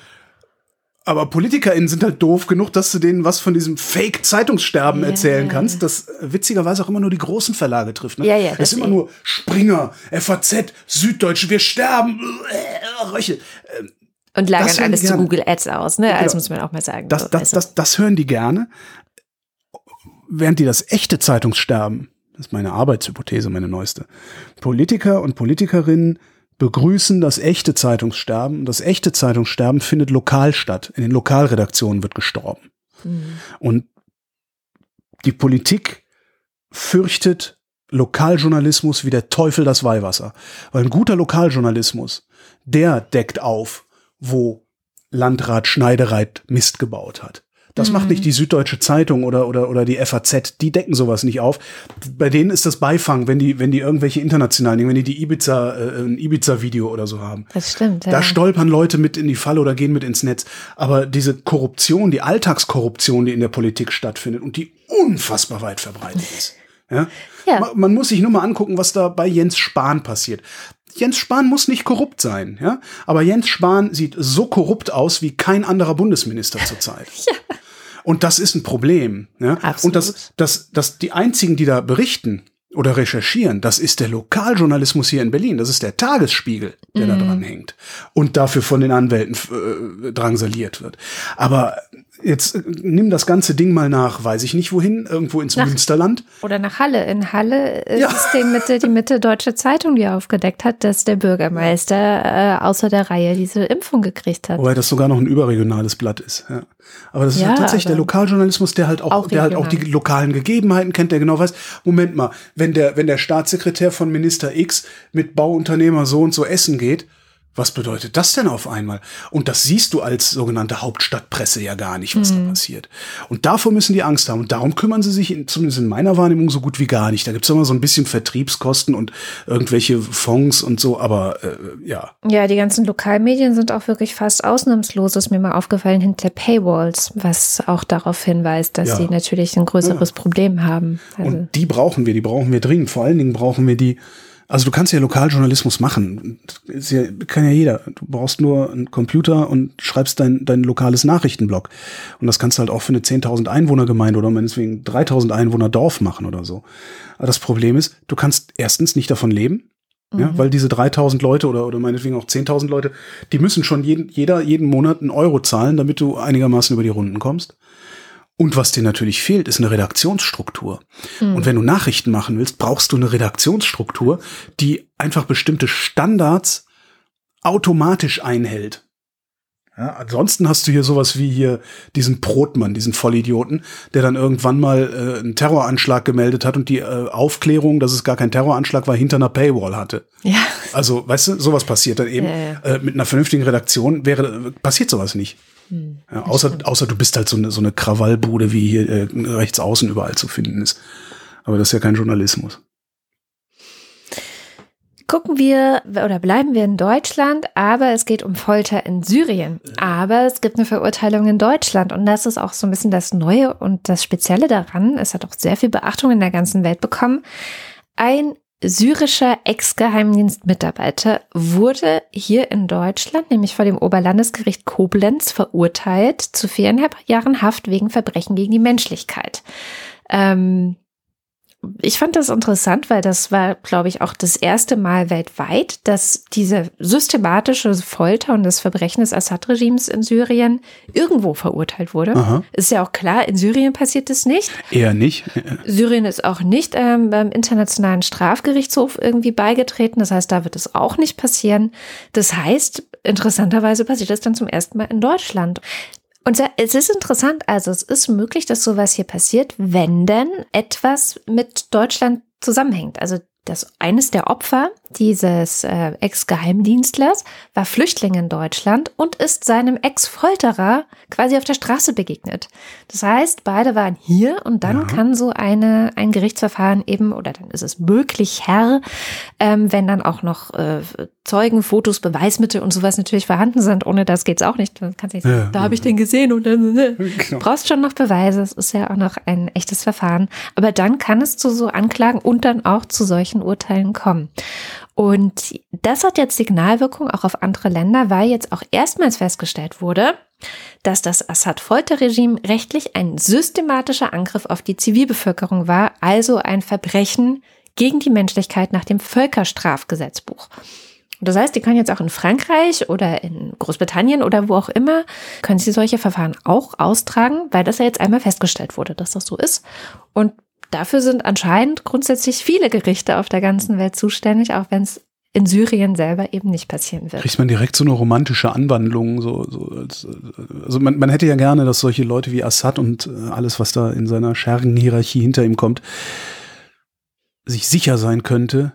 [1.03, 5.07] Aber PolitikerInnen sind halt doof genug, dass du denen was von diesem Fake-Zeitungssterben Ja.
[5.09, 8.19] erzählen kannst, das äh, witzigerweise auch immer nur die großen Verlage trifft.
[8.19, 8.27] Ne?
[8.27, 8.91] Ja, ja, das, das ist immer eh.
[8.91, 12.19] nur Springer, FAZ, Süddeutsche, wir sterben,
[12.51, 13.39] äh, Röche.
[14.35, 15.17] Und lagern Das alles zu.
[15.17, 16.07] Google Ads aus, ne?
[16.07, 16.19] Genau.
[16.19, 17.09] Also muss man auch mal sagen.
[17.09, 17.55] Das, das, also.
[17.55, 18.69] das, das hören die gerne.
[20.29, 24.05] Während die das echte Zeitungssterben, das ist meine Arbeitshypothese, meine neueste,
[24.61, 26.19] Politiker und Politikerinnen
[26.61, 28.59] begrüßen das echte Zeitungssterben.
[28.59, 30.93] Und Das echte Zeitungssterben findet lokal statt.
[30.95, 32.69] In den Lokalredaktionen wird gestorben.
[33.57, 33.85] Und
[35.25, 36.05] die Politik
[36.71, 37.59] fürchtet
[37.89, 40.33] Lokaljournalismus wie der Teufel das Weihwasser.
[40.71, 42.27] Weil ein guter Lokaljournalismus,
[42.63, 43.87] der deckt auf,
[44.19, 44.67] wo
[45.09, 47.43] Landrat Schneidereit Mist gebaut hat.
[47.75, 50.57] Das macht nicht die Süddeutsche Zeitung oder, oder, oder die FAZ.
[50.59, 51.59] Die decken sowas nicht auf.
[52.17, 55.73] Bei denen ist das Beifang, wenn die, wenn die irgendwelche internationalen wenn die die Ibiza,
[55.75, 57.45] äh, ein Ibiza-Video oder so haben.
[57.53, 58.05] das stimmt.
[58.05, 58.11] Ja.
[58.11, 60.45] Da stolpern Leute mit in die Falle oder gehen mit ins Netz.
[60.75, 66.21] Aber diese Korruption, die Alltagskorruption, die in der Politik stattfindet und die unfassbar weit verbreitet
[66.37, 66.55] ist.
[66.89, 67.07] Ja?
[67.45, 67.59] Ja.
[67.59, 70.41] Ma- Man muss sich nur mal angucken, was da bei Jens Spahn passiert.
[70.95, 72.81] Jens Spahn muss nicht korrupt sein, ja.
[73.05, 77.07] Aber Jens Spahn sieht so korrupt aus wie kein anderer Bundesminister zurzeit.
[77.27, 77.33] ja.
[78.03, 79.53] Und das ist ein Problem, ja.
[79.55, 79.83] Absolut.
[79.83, 85.09] Und das, das, das, die einzigen, die da berichten, oder recherchieren, das ist der Lokaljournalismus
[85.09, 87.75] hier in Berlin, das ist der Tagesspiegel, der da dran hängt
[88.13, 90.97] und dafür von den Anwälten äh, drangsaliert wird.
[91.35, 91.75] Aber
[92.23, 95.65] jetzt äh, nimm das ganze Ding mal nach, weiß ich nicht wohin, irgendwo ins Nach-
[95.65, 96.23] Münsterland.
[96.41, 97.05] Oder nach Halle.
[97.05, 98.09] In Halle ist Ja.
[98.09, 102.89] es die Mitte, die Mitte Deutsche Zeitung, die aufgedeckt hat, dass der Bürgermeister äh, außer
[102.89, 104.59] der Reihe diese Impfung gekriegt hat.
[104.59, 106.45] Wobei das sogar noch ein überregionales Blatt ist.
[106.49, 106.61] Ja.
[107.13, 109.67] Aber das ist Ja, halt tatsächlich der Lokaljournalismus, der halt auch, Auch der halt auch
[109.67, 111.53] die lokalen Gegebenheiten kennt, der genau weiß,
[111.83, 116.45] Moment mal, wenn der, wenn der Staatssekretär von Minister X mit Bauunternehmer so und so
[116.45, 117.05] essen geht,
[117.55, 119.01] was bedeutet das denn auf einmal?
[119.29, 122.43] Und das siehst du als sogenannte Hauptstadtpresse ja gar nicht, was Mhm.
[122.45, 122.89] da passiert.
[123.27, 124.39] Und davor müssen die Angst haben.
[124.39, 127.27] Und darum kümmern sie sich, in, zumindest in meiner Wahrnehmung, so gut wie gar nicht.
[127.27, 129.11] Da gibt's immer so ein bisschen Vertriebskosten und
[129.47, 132.11] irgendwelche Fonds und so, aber äh, ja.
[132.29, 137.11] Ja, die ganzen Lokalmedien sind auch wirklich fast ausnahmslos, ist mir mal aufgefallen, hinter Paywalls,
[137.15, 138.95] was auch darauf hinweist, dass Ja.
[138.95, 140.99] sie natürlich ein größeres Problem haben.
[141.17, 142.89] Also, Und die brauchen wir, die brauchen wir dringend.
[142.89, 143.97] Vor allen Dingen brauchen wir die.
[144.51, 146.37] Also du kannst ja Lokaljournalismus machen.
[146.67, 147.79] Ist ja, kann ja jeder.
[147.95, 151.69] Du brauchst nur einen Computer und schreibst dein, dein lokales Nachrichtenblog.
[152.19, 156.01] Und das kannst du halt auch für eine 10.000 Einwohnergemeinde oder meinetwegen 3.000 Einwohner Dorf
[156.01, 156.63] machen oder so.
[157.17, 159.69] Aber das Problem ist, du kannst erstens nicht davon leben.
[160.13, 162.91] Ja, weil diese 3000 Leute oder, oder meinetwegen auch 10.000 Leute,
[163.31, 166.89] die müssen schon jeden, jeder jeden Monat einen Euro zahlen, damit du einigermaßen über die
[166.89, 167.55] Runden kommst.
[168.41, 170.79] Und was dir natürlich fehlt, ist eine Redaktionsstruktur.
[171.35, 174.19] Und wenn du Nachrichten machen willst, brauchst du eine Redaktionsstruktur,
[174.59, 176.65] die einfach bestimmte Standards
[177.43, 178.83] automatisch einhält.
[179.77, 181.59] Ja, ansonsten hast du hier sowas wie hier
[181.95, 183.63] diesen Brotmann, diesen Vollidioten,
[183.93, 188.03] der dann irgendwann mal äh, einen Terroranschlag gemeldet hat und die äh, Aufklärung, dass es
[188.03, 190.07] gar kein Terroranschlag war, hinter einer Paywall hatte.
[190.23, 190.39] ja,
[190.73, 192.25] Also, weißt du, sowas passiert dann eben.
[192.25, 192.59] Ja, ja.
[192.61, 195.37] Äh, mit einer vernünftigen Redaktion wäre, passiert sowas nicht.
[195.71, 199.07] Hm, ja, außer, außer du bist halt so eine, so eine Krawallbude, wie hier äh,
[199.13, 200.79] rechts außen überall zu finden ist.
[201.43, 202.59] Aber das ist ja kein Journalismus.
[205.11, 209.59] gucken wir oder bleiben wir in Deutschland, aber es geht um Folter in Syrien.
[209.77, 213.13] Aber es gibt eine Verurteilung in Deutschland und das ist auch so ein bisschen das
[213.13, 214.97] Neue und das Spezielle daran.
[214.97, 217.23] Es hat auch sehr viel Beachtung in der ganzen Welt bekommen.
[217.97, 226.95] Ein syrischer Ex-Geheimdienstmitarbeiter wurde hier in Deutschland, nämlich vor dem Oberlandesgericht Koblenz, verurteilt zu viereinhalb
[227.05, 229.43] Jahren Haft wegen Verbrechen gegen die Menschlichkeit.
[230.09, 230.75] Ähm,
[231.81, 236.25] ich fand das interessant, weil das war, glaube ich, auch das erste Mal weltweit, dass
[236.33, 240.61] diese systematische Folter und das Verbrechen des Assad-Regimes in Syrien
[240.93, 242.15] irgendwo verurteilt wurde.
[242.15, 242.43] Aha.
[242.51, 244.49] Ist ja auch klar, in Syrien passiert es nicht.
[244.71, 245.25] Eher nicht.
[245.65, 249.99] Syrien ist auch nicht ähm, beim Internationalen Strafgerichtshof irgendwie beigetreten.
[249.99, 251.71] Das heißt, da wird es auch nicht passieren.
[252.13, 255.61] Das heißt, interessanterweise passiert es dann zum ersten Mal in Deutschland.
[256.23, 261.19] Und es ist interessant, also es ist möglich, dass sowas hier passiert, wenn denn etwas
[261.25, 263.01] mit Deutschland zusammenhängt.
[263.01, 267.23] Also das eines der Opfer dieses äh, Ex-Geheimdienstlers
[267.53, 272.49] war Flüchtling in Deutschland und ist seinem Ex-Folterer quasi auf der Straße begegnet.
[272.89, 274.85] Das heißt, beide waren hier und dann Ja.
[274.87, 278.81] kann so eine ein Gerichtsverfahren eben oder dann ist es möglich, Herr,
[279.39, 280.81] ähm, wenn dann auch noch äh,
[281.23, 283.85] Zeugen, Fotos, Beweismittel und sowas natürlich vorhanden sind.
[283.85, 284.81] Ohne das geht's auch nicht.
[284.81, 285.49] Du kannst nicht sagen, Ja.
[285.51, 286.73] da habe ich den gesehen und dann.
[286.73, 286.95] Ne.
[286.97, 287.11] Genau.
[287.29, 288.41] Du brauchst schon noch Beweise.
[288.41, 290.29] Es ist ja auch noch ein echtes Verfahren.
[290.55, 294.29] Aber dann kann es zu so Anklagen und dann auch zu solchen Urteilen kommen.
[294.95, 300.15] Und das hat jetzt Signalwirkung auch auf andere Länder, weil jetzt auch erstmals festgestellt wurde,
[300.83, 307.43] dass das Assad-Folterregime rechtlich ein systematischer Angriff auf die Zivilbevölkerung war, also ein Verbrechen
[307.75, 310.49] gegen die Menschlichkeit nach dem Völkerstrafgesetzbuch.
[311.21, 315.05] Das heißt, die können jetzt auch in Frankreich oder in Großbritannien oder wo auch immer,
[315.43, 319.27] können sie solche Verfahren auch austragen, weil das ja jetzt einmal festgestellt wurde, dass das
[319.27, 319.63] so ist.
[320.13, 320.33] Und
[320.71, 325.01] dafür sind anscheinend grundsätzlich viele Gerichte auf der ganzen Welt zuständig, auch wenn es
[325.33, 327.21] in Syrien selber eben nicht passieren wird.
[327.21, 330.05] Kriegt man direkt so eine romantische Anwandlung, so, so als,
[330.65, 333.71] also man, man hätte ja gerne, dass solche Leute wie Assad und äh, alles, was
[333.71, 335.81] da in seiner Schergenhierarchie hinter ihm kommt,
[337.45, 338.73] sich sicher sein könnte,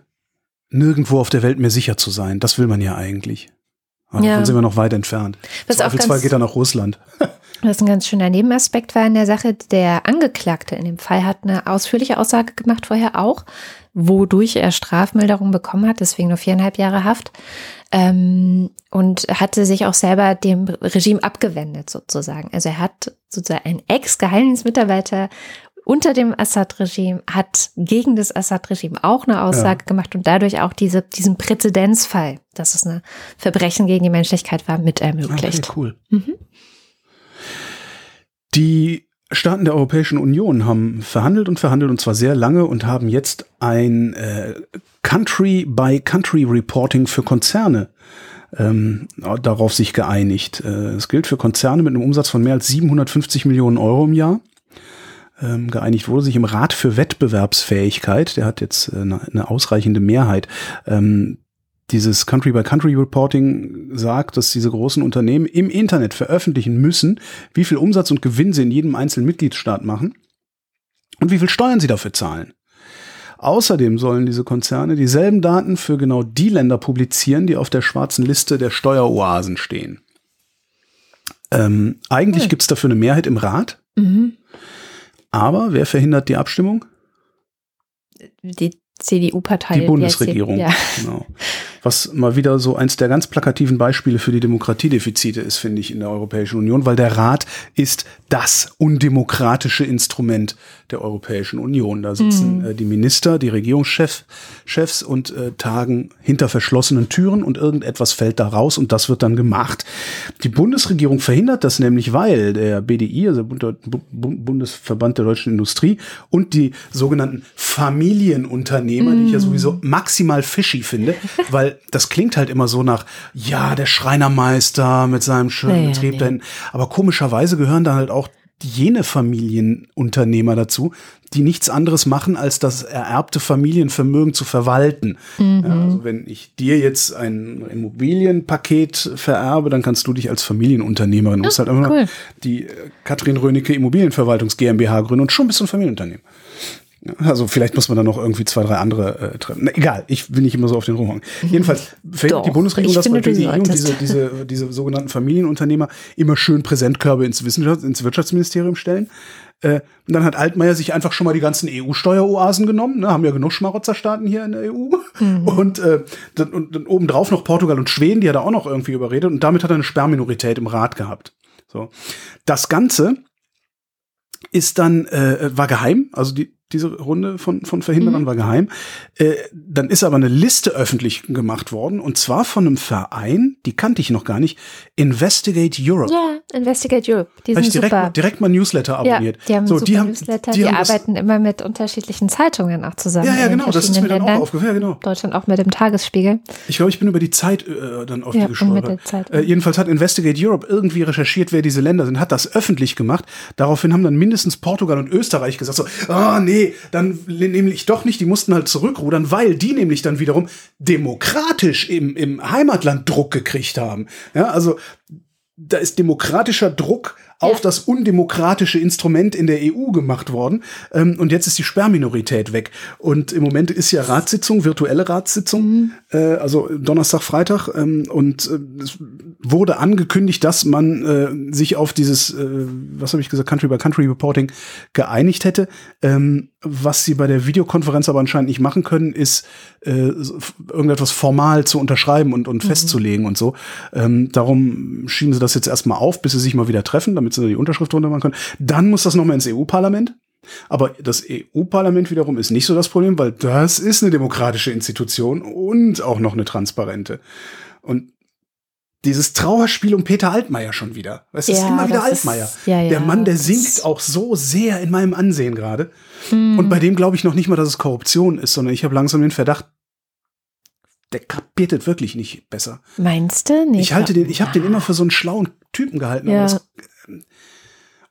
[0.69, 2.39] nirgendwo auf der Welt mehr sicher zu sein.
[2.39, 3.49] Das will man ja eigentlich.
[4.09, 4.31] Aber Ja.
[4.31, 5.37] davon sind wir noch weit entfernt.
[5.67, 6.99] Was auch Zweifelsfall ganz- geht er nach Russland.
[7.61, 11.39] Was ein ganz schöner Nebenaspekt war in der Sache, der Angeklagte in dem Fall hat
[11.43, 13.45] eine ausführliche Aussage gemacht vorher auch,
[13.93, 17.31] wodurch er Strafmilderung bekommen hat, deswegen nur viereinhalb Jahre Haft.
[17.91, 22.49] Ähm, und hatte sich auch selber dem Regime abgewendet sozusagen.
[22.51, 25.29] Also er hat sozusagen ein Ex-Geheimdienstmitarbeiter
[25.87, 31.01] unter dem Assad-Regime hat gegen das Assad-Regime auch eine Aussage gemacht und dadurch auch diese,
[31.01, 33.01] diesen Präzedenzfall, dass es eine
[33.37, 35.69] Verbrechen gegen die Menschlichkeit war, mit ermöglicht.
[35.69, 35.95] Okay, cool.
[36.09, 36.35] Mhm.
[38.57, 43.07] Die Staaten der Europäischen Union haben verhandelt und verhandelt und zwar sehr lange und haben
[43.07, 44.55] jetzt ein äh,
[45.03, 47.89] Country-by-Country-Reporting für Konzerne
[48.57, 49.07] ähm,
[49.43, 50.63] darauf sich geeinigt.
[50.65, 54.13] Äh, es gilt für Konzerne mit einem Umsatz von mehr als 750 Millionen Euro im
[54.13, 54.39] Jahr.
[55.39, 59.99] Ähm, geeinigt wurde sich im Rat für Wettbewerbsfähigkeit, der hat jetzt äh, eine, eine ausreichende
[59.99, 60.47] Mehrheit,
[60.87, 61.37] ähm,
[61.91, 67.19] dieses Country-by-Country-Reporting sagt, dass diese großen Unternehmen im Internet veröffentlichen müssen,
[67.53, 70.15] wie viel Umsatz und Gewinn sie in jedem einzelnen Mitgliedstaat machen
[71.21, 72.53] und wie viel Steuern sie dafür zahlen.
[73.37, 78.25] Außerdem sollen diese Konzerne dieselben Daten für genau die Länder publizieren, die auf der schwarzen
[78.25, 80.01] Liste der Steueroasen stehen.
[81.51, 82.49] Ähm, eigentlich hm.
[82.49, 83.79] gibt es dafür eine Mehrheit im Rat.
[83.95, 84.33] Mhm.
[85.31, 86.85] Aber wer verhindert die Abstimmung?
[88.41, 89.81] Die CDU-Partei.
[89.81, 90.57] Die Bundesregierung.
[90.57, 90.73] Ja.
[90.97, 91.25] Genau.
[91.83, 95.91] Was mal wieder so eins der ganz plakativen Beispiele für die Demokratiedefizite ist, finde ich,
[95.91, 100.55] in der Europäischen Union, weil der Rat ist das undemokratische Instrument
[100.91, 102.03] der Europäischen Union.
[102.03, 102.65] Da sitzen mhm.
[102.65, 104.25] äh, die Minister, die Regierungschefs
[104.65, 109.23] Chefs und äh, tagen hinter verschlossenen Türen und irgendetwas fällt da raus und das wird
[109.23, 109.85] dann gemacht.
[110.43, 113.75] Die Bundesregierung verhindert das nämlich, weil der BDI, also der
[114.11, 115.97] Bundesverband der deutschen Industrie
[116.29, 119.19] und die sogenannten Familienunternehmer, mhm.
[119.19, 119.43] die ich ja mhm.
[119.43, 121.15] sowieso maximal fishy finde,
[121.49, 126.13] weil das klingt halt immer so nach, ja, der Schreinermeister mit seinem schönen nee, Betrieb
[126.13, 126.17] nee.
[126.19, 126.41] dahin.
[126.71, 128.29] Aber komischerweise gehören da halt auch
[128.63, 130.91] jene Familienunternehmer dazu,
[131.33, 135.17] die nichts anderes machen, als das ererbte Familienvermögen zu verwalten.
[135.37, 135.63] Mhm.
[135.65, 141.41] Ja, also wenn ich dir jetzt ein Immobilienpaket vererbe, dann kannst du dich als Familienunternehmerin,
[141.41, 142.05] du musst halt einfach cool.
[142.43, 146.23] die äh, Katrin Rönecke Immobilienverwaltungs GmbH gründen und schon bist du ein Familienunternehmen.
[147.19, 149.61] Also vielleicht muss man da noch irgendwie zwei, drei andere äh, treffen.
[149.65, 151.21] Na, egal, ich will nicht immer so auf den rumhauen.
[151.43, 156.63] Jedenfalls verhindert die Bundesregierung, dass bei BDI und diese, diese, diese sogenannten Familienunternehmer immer schön
[156.63, 159.09] Präsentkörbe ins, Wissenschafts-, ins Wirtschaftsministerium stellen.
[159.61, 163.25] Äh, und dann hat Altmaier sich einfach schon mal die ganzen EU-Steueroasen genommen, ne, haben
[163.25, 164.89] ja genug Schmarotzerstaaten hier in der EU.
[165.19, 165.47] Mhm.
[165.47, 166.03] Und, äh,
[166.35, 169.31] dann, und dann obendrauf noch Portugal und Schweden, die hat er auch noch irgendwie überredet.
[169.31, 171.33] Und damit hat er eine Sperrminorität im Rat gehabt.
[171.67, 171.89] So.
[172.45, 173.17] Das Ganze
[174.51, 178.25] ist dann, äh, war geheim, also die, diese Runde von, von Verhinderern mhm.
[178.25, 178.69] war geheim.
[179.15, 183.75] Äh, dann ist aber eine Liste öffentlich gemacht worden und zwar von einem Verein, die
[183.75, 184.57] kannte ich noch gar nicht,
[184.95, 186.11] Investigate Europe.
[186.11, 187.31] Ja, Investigate Europe.
[187.45, 188.09] Die sind ich direkt, super.
[188.09, 189.37] direkt mal Newsletter abonniert.
[189.37, 192.83] Ja, die haben so, die haben, Newsletter, die, die haben arbeiten immer mit unterschiedlichen Zeitungen
[192.83, 193.27] auch zusammen.
[193.27, 194.67] Ja, ja, genau, das ist mir dann auch aufgefallen.
[194.67, 194.93] Ja, genau.
[195.01, 196.39] Deutschland auch mit dem Tagesspiegel.
[196.67, 198.99] Ich glaube, ich bin über die Zeit äh, dann auf ja, die gestolpert.
[199.31, 203.25] Äh, jedenfalls hat Investigate Europe irgendwie recherchiert, wer diese Länder sind, hat das öffentlich gemacht.
[203.55, 206.56] Daraufhin haben dann mindestens Portugal und Österreich gesagt so, ah oh, nee,
[206.91, 210.49] dann nämlich doch nicht, die mussten halt zurückrudern, weil die nämlich dann wiederum
[210.79, 214.07] demokratisch im, im Heimatland Druck gekriegt haben.
[214.33, 214.77] Ja, also
[215.57, 220.63] da ist demokratischer Druck auf das undemokratische Instrument in der EU gemacht worden.
[220.91, 222.71] Ähm, und jetzt ist die Sperrminorität weg.
[222.97, 225.91] Und im Moment ist ja Ratssitzung, virtuelle Ratssitzung, mhm.
[226.11, 227.69] äh, also Donnerstag, Freitag.
[227.75, 228.97] Ähm, und äh, es
[229.43, 232.65] wurde angekündigt, dass man äh, sich auf dieses, äh,
[232.95, 234.51] was habe ich gesagt, Country by Country Reporting
[234.93, 235.67] geeinigt hätte.
[236.01, 239.45] Ähm, was sie bei der Videokonferenz aber anscheinend nicht machen können, ist
[239.81, 240.11] äh,
[240.71, 242.67] irgendetwas formal zu unterschreiben und, und mhm.
[242.67, 243.53] festzulegen und so.
[243.93, 247.26] Ähm, darum schieben sie das jetzt erstmal auf, bis sie sich mal wieder treffen, damit
[247.33, 248.35] sie da die Unterschrift drunter machen können.
[248.59, 250.15] Dann muss das nochmal ins EU-Parlament.
[250.69, 255.41] Aber das EU-Parlament wiederum ist nicht so das Problem, weil das ist eine demokratische Institution
[255.41, 257.19] und auch noch eine transparente.
[257.81, 258.11] Und
[259.05, 261.27] dieses Trauerspiel um Peter Altmaier schon wieder.
[261.31, 262.49] Es ist ja, immer wieder Altmaier.
[262.65, 265.91] Ja, ja, der Mann, der sinkt auch so sehr in meinem Ansehen gerade.
[266.29, 266.57] Hm.
[266.57, 268.95] Und bei dem glaube ich noch nicht mal, dass es Korruption ist, sondern ich habe
[268.95, 269.67] langsam den Verdacht,
[271.13, 272.81] der kapiert es wirklich nicht besser.
[272.97, 273.65] Meinst du?
[273.69, 276.29] Nee, ich halte den, ich habe den immer für so einen schlauen Typen gehalten.
[276.29, 276.43] Ja.
[276.43, 276.67] Das,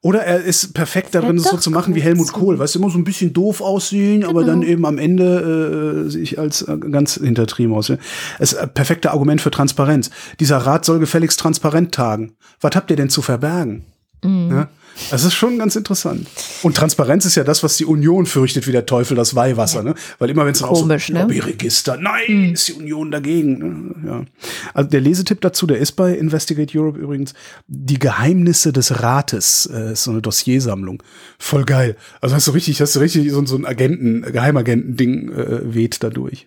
[0.03, 2.90] oder er ist perfekt darin, es so zu machen wie Helmut Kohl, weißt du, immer
[2.90, 4.30] so ein bisschen doof aussehen, genau.
[4.30, 7.99] aber dann eben am Ende äh, sich als äh, ganz hintertrieben aussehen.
[8.38, 10.11] Es ist ein perfekter Argument für Transparenz.
[10.38, 12.36] Dieser Rat soll gefälligst transparent tagen.
[12.61, 13.84] Was habt ihr denn zu verbergen?
[14.27, 14.51] Mhm.
[14.51, 14.68] Ja?
[15.11, 16.27] Das ist schon ganz interessant.
[16.62, 19.95] Und Transparenz ist ja das, was die Union fürchtet, wie der Teufel das Weihwasser, ne?
[20.18, 20.99] Weil immer wenn es auch so ne?
[21.09, 22.53] Lobbyregister, nein, mhm.
[22.55, 23.59] ist die Union dagegen.
[23.59, 24.09] Ne?
[24.09, 24.24] Ja.
[24.72, 27.35] Also der Lesetipp dazu, der ist bei Investigate Europe übrigens,
[27.66, 31.03] die Geheimnisse des Rates, äh, ist so eine Dossiersammlung.
[31.39, 31.97] Voll geil.
[32.20, 36.47] Also hast du richtig, hast du richtig so, so ein Agenten, Geheimagenten-Ding äh, weht dadurch.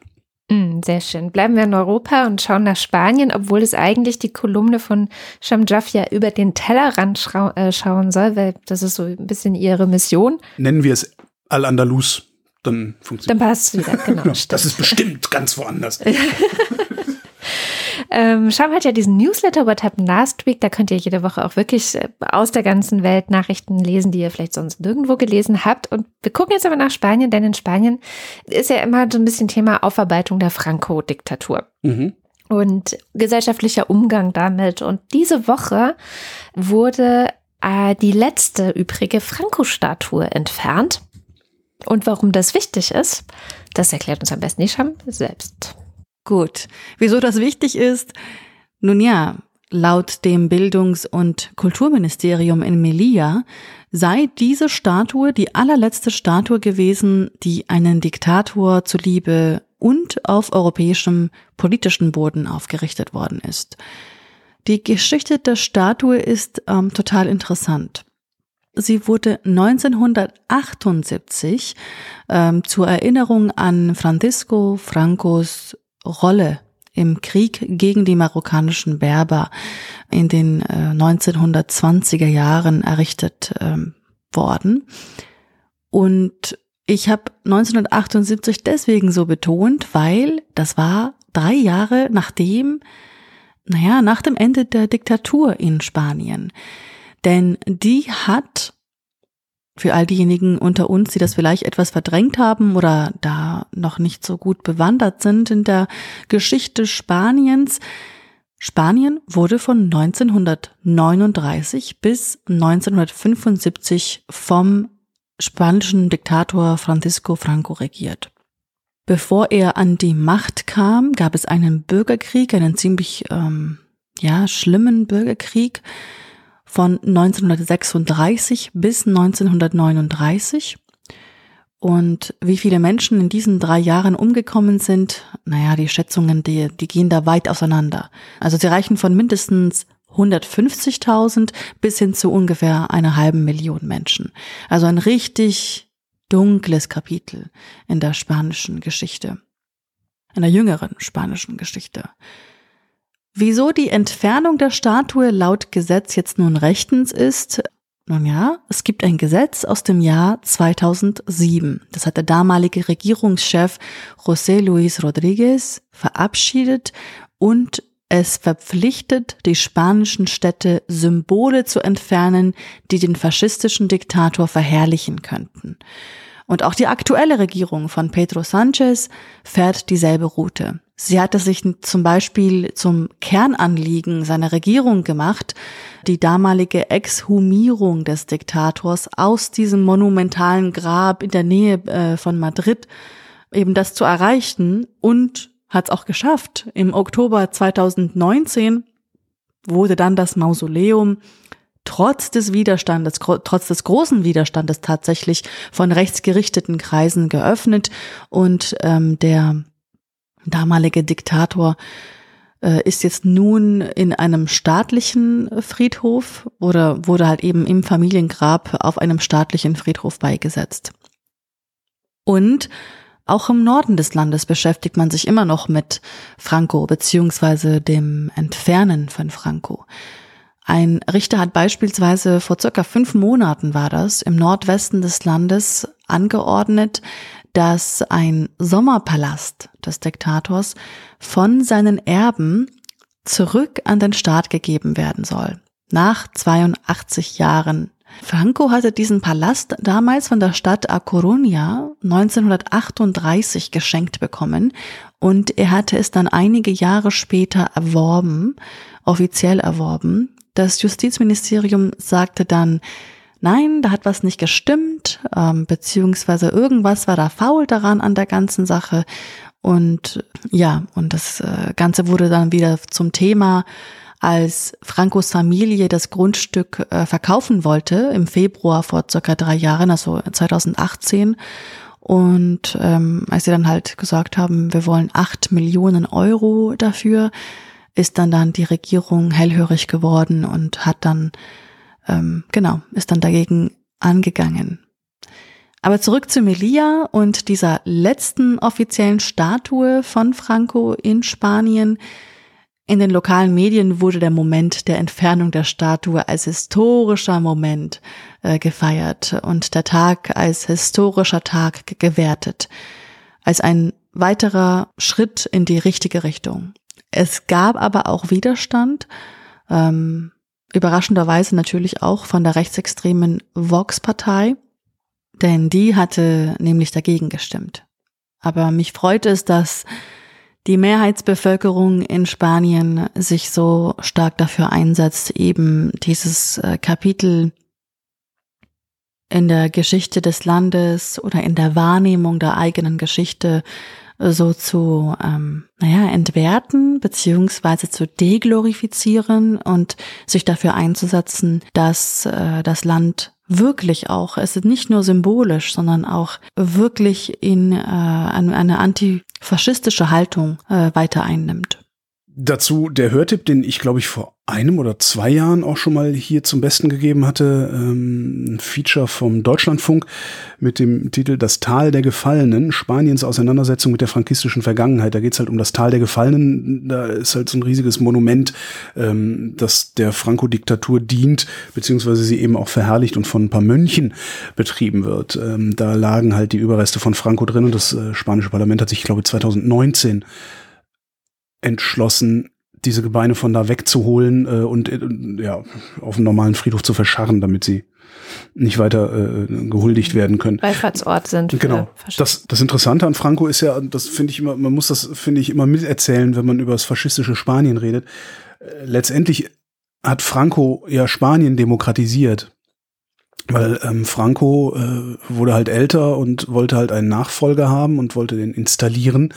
[0.49, 1.31] Mm, sehr schön.
[1.31, 5.09] Bleiben wir in Europa und schauen nach Spanien, obwohl es eigentlich die Kolumne von
[5.41, 9.53] Shamjaf ja über den Tellerrand schau äh, schauen soll, weil das ist so ein bisschen
[9.53, 10.39] ihre Mission.
[10.57, 11.11] Nennen wir es
[11.49, 12.23] Al-Andalus,
[12.63, 14.23] dann funktioniert Dann passt es wieder, genau.
[14.23, 15.99] das ist bestimmt ganz woanders.
[18.12, 20.60] Ähm, Scham hat ja diesen Newsletter What Happened Last Week.
[20.60, 24.20] Da könnt ihr jede Woche auch wirklich äh, aus der ganzen Welt Nachrichten lesen, die
[24.20, 25.91] ihr vielleicht sonst nirgendwo gelesen habt.
[25.91, 27.99] Und wir gucken jetzt aber nach Spanien, denn in Spanien
[28.45, 31.68] ist ja immer so ein bisschen Thema Aufarbeitung der Franco-Diktatur.
[31.84, 32.14] Mhm
[32.49, 34.82] und gesellschaftlicher Umgang damit.
[34.82, 35.95] Und diese Woche
[36.55, 37.30] wurde
[37.62, 41.01] äh, die letzte übrige Franco-Statue entfernt.
[41.86, 43.24] Und warum das wichtig ist,
[43.74, 45.76] das erklärt uns am besten Isham selbst.
[46.30, 46.67] Gut.
[46.99, 48.13] Wieso das wichtig ist?
[48.82, 49.38] Nun ja,
[49.71, 53.45] laut dem Bildungs- und Kulturministerium in Melilla
[53.91, 62.11] sei diese Statue die allerletzte Statue gewesen, die einen Diktator zuliebe und auf europäischem politischen
[62.11, 63.77] Boden aufgerichtet worden ist.
[64.67, 68.05] Die Geschichte der Statue ist ähm, total interessant.
[68.75, 71.75] Sie wurde 1978
[72.30, 75.75] ähm, zur Erinnerung an Francisco Francos
[76.10, 76.60] Rolle
[76.93, 79.51] im Krieg gegen die marokkanischen Berber
[80.12, 83.95] in den äh, 1920er Jahren errichtet ähm,
[84.34, 84.88] worden.
[85.89, 92.82] Und ich habe 1978 deswegen so betont, weil das war drei Jahre nachdem
[93.70, 96.51] naja, nach dem Ende der Diktatur in Spanien.
[97.24, 98.74] Denn die hat
[99.80, 104.25] für all diejenigen unter uns, die das vielleicht etwas verdrängt haben oder da noch nicht
[104.25, 105.88] so gut bewandert sind in der
[106.27, 107.80] Geschichte Spaniens,
[108.59, 114.89] Spanien wurde von 1939 bis 1975 vom
[115.39, 118.34] spanischen Diktator Francisco Franco regiert.
[119.05, 123.77] Bevor er an die Macht kam, gab es einen Bürgerkrieg, einen ziemlich ähm,
[124.19, 125.82] ja schlimmen Bürgerkrieg
[126.70, 130.78] von 1936 bis 1939.
[131.80, 136.88] Und wie viele Menschen in diesen drei Jahren umgekommen sind, naja, die Schätzungen, die, die
[136.88, 138.11] gehen da weit auseinander.
[138.39, 144.32] Also sie reichen von mindestens 150.000 bis hin zu ungefähr einer halben Million Menschen.
[144.67, 145.89] Also ein richtig
[146.28, 147.49] dunkles Kapitel
[147.88, 149.39] in der spanischen Geschichte,
[150.36, 152.09] in der jüngeren spanischen Geschichte.
[153.34, 157.61] Wieso die Entfernung der Statue laut Gesetz jetzt nun rechtens ist,
[158.07, 161.82] nun ja, es gibt ein Gesetz aus dem Jahr 2007.
[161.91, 163.77] Das hat der damalige Regierungschef
[164.17, 166.91] José Luis Rodríguez verabschiedet
[167.38, 172.55] und es verpflichtet die spanischen Städte, Symbole zu entfernen,
[172.89, 175.77] die den faschistischen Diktator verherrlichen könnten.
[176.47, 179.09] Und auch die aktuelle Regierung von Pedro Sanchez
[179.43, 180.80] fährt dieselbe Route.
[181.01, 185.55] Sie hat es sich zum Beispiel zum Kernanliegen seiner Regierung gemacht,
[186.05, 192.85] die damalige Exhumierung des Diktators aus diesem monumentalen Grab in der Nähe äh, von Madrid
[193.53, 196.69] eben das zu erreichen und hat es auch geschafft.
[196.73, 198.83] Im Oktober 2019
[199.65, 201.19] wurde dann das Mausoleum
[201.85, 207.89] trotz des Widerstandes, trotz des großen Widerstandes tatsächlich von rechtsgerichteten Kreisen geöffnet
[208.27, 209.63] und ähm, der
[210.49, 211.75] damalige Diktator
[212.61, 218.97] äh, ist jetzt nun in einem staatlichen Friedhof oder wurde halt eben im Familiengrab auf
[218.97, 220.91] einem staatlichen Friedhof beigesetzt.
[222.25, 222.69] Und
[223.25, 226.01] auch im Norden des Landes beschäftigt man sich immer noch mit
[226.37, 229.85] Franco beziehungsweise dem Entfernen von Franco.
[230.65, 237.01] Ein Richter hat beispielsweise vor circa fünf Monaten war das im Nordwesten des Landes angeordnet,
[237.53, 240.75] dass ein Sommerpalast des Diktators
[241.19, 242.69] von seinen Erben
[243.25, 245.59] zurück an den Staat gegeben werden soll.
[245.91, 247.91] Nach 82 Jahren
[248.23, 254.73] Franco hatte diesen Palast damals von der Stadt A Coruña 1938 geschenkt bekommen
[255.19, 258.55] und er hatte es dann einige Jahre später erworben,
[259.05, 260.35] offiziell erworben.
[260.53, 262.81] Das Justizministerium sagte dann,
[263.41, 268.25] nein, da hat was nicht gestimmt, ähm, beziehungsweise irgendwas war da faul daran an der
[268.25, 269.05] ganzen Sache.
[269.61, 273.65] Und ja, und das äh, Ganze wurde dann wieder zum Thema
[274.19, 280.21] als Francos Familie das Grundstück äh, verkaufen wollte im Februar vor circa drei Jahren, also
[280.31, 281.37] 2018.
[281.99, 287.31] Und ähm, als sie dann halt gesagt haben, wir wollen acht Millionen Euro dafür,
[287.95, 291.31] ist dann dann die Regierung hellhörig geworden und hat dann
[292.10, 294.80] ähm, genau ist dann dagegen angegangen.
[295.82, 301.97] Aber zurück zu Melilla und dieser letzten offiziellen Statue von Franco in Spanien.
[302.86, 308.01] In den lokalen Medien wurde der Moment der Entfernung der Statue als historischer Moment
[308.41, 312.68] äh, gefeiert und der Tag als historischer Tag gewertet,
[313.43, 316.74] als ein weiterer Schritt in die richtige Richtung.
[317.12, 319.07] Es gab aber auch Widerstand,
[319.70, 320.32] ähm,
[320.74, 324.55] überraschenderweise natürlich auch von der rechtsextremen Vox-Partei,
[325.41, 327.86] denn die hatte nämlich dagegen gestimmt.
[328.39, 329.86] Aber mich freut es, dass
[330.67, 337.51] die Mehrheitsbevölkerung in Spanien sich so stark dafür einsetzt, eben dieses äh, Kapitel
[339.30, 343.63] in der Geschichte des Landes oder in der Wahrnehmung der eigenen Geschichte
[344.20, 349.95] so zu, ähm, naja, entwerten beziehungsweise zu deglorifizieren und
[350.28, 356.05] sich dafür einzusetzen, dass äh, das Land wirklich auch, es ist nicht nur symbolisch, sondern
[356.05, 361.78] auch wirklich in äh, eine antifaschistische Haltung äh, weiter einnimmt.
[362.41, 366.13] Dazu der Hörtipp, den ich glaube ich vor einem oder zwei Jahren auch schon mal
[366.13, 370.05] hier zum Besten gegeben hatte, ähm, ein Feature vom Deutschlandfunk
[370.57, 375.13] mit dem Titel Das Tal der Gefallenen, Spaniens Auseinandersetzung mit der frankistischen Vergangenheit.
[375.13, 376.87] Da geht's halt um das Tal der Gefallenen.
[376.87, 378.53] Da ist halt so ein riesiges Monument,
[378.95, 384.13] ähm, das der Franco-Diktatur dient, beziehungsweise sie eben auch verherrlicht und von ein paar Mönchen
[384.55, 385.35] betrieben wird.
[385.35, 388.87] Ähm, da lagen halt die Überreste von Franco drin und das äh, spanische Parlament hat
[388.87, 390.23] sich, ich glaube, 2019
[391.62, 392.49] entschlossen,
[392.86, 394.99] diese Gebeine von da wegzuholen äh, und äh,
[395.41, 395.64] ja,
[396.01, 397.84] auf dem normalen Friedhof zu verscharren, damit sie
[398.53, 400.62] nicht weiter äh, gehuldigt werden können.
[400.62, 401.60] Wallfahrtsort sind.
[401.60, 401.89] Genau.
[402.18, 405.41] Das, das Interessante an Franco ist ja, das finde ich immer, man muss das, finde
[405.41, 408.05] ich, immer miterzählen, wenn man über das faschistische Spanien redet.
[408.60, 409.49] Äh, letztendlich
[410.03, 412.55] hat Franco ja Spanien demokratisiert.
[413.49, 418.35] Weil ähm, Franco äh, wurde halt älter und wollte halt einen Nachfolger haben und wollte
[418.35, 419.33] den installieren.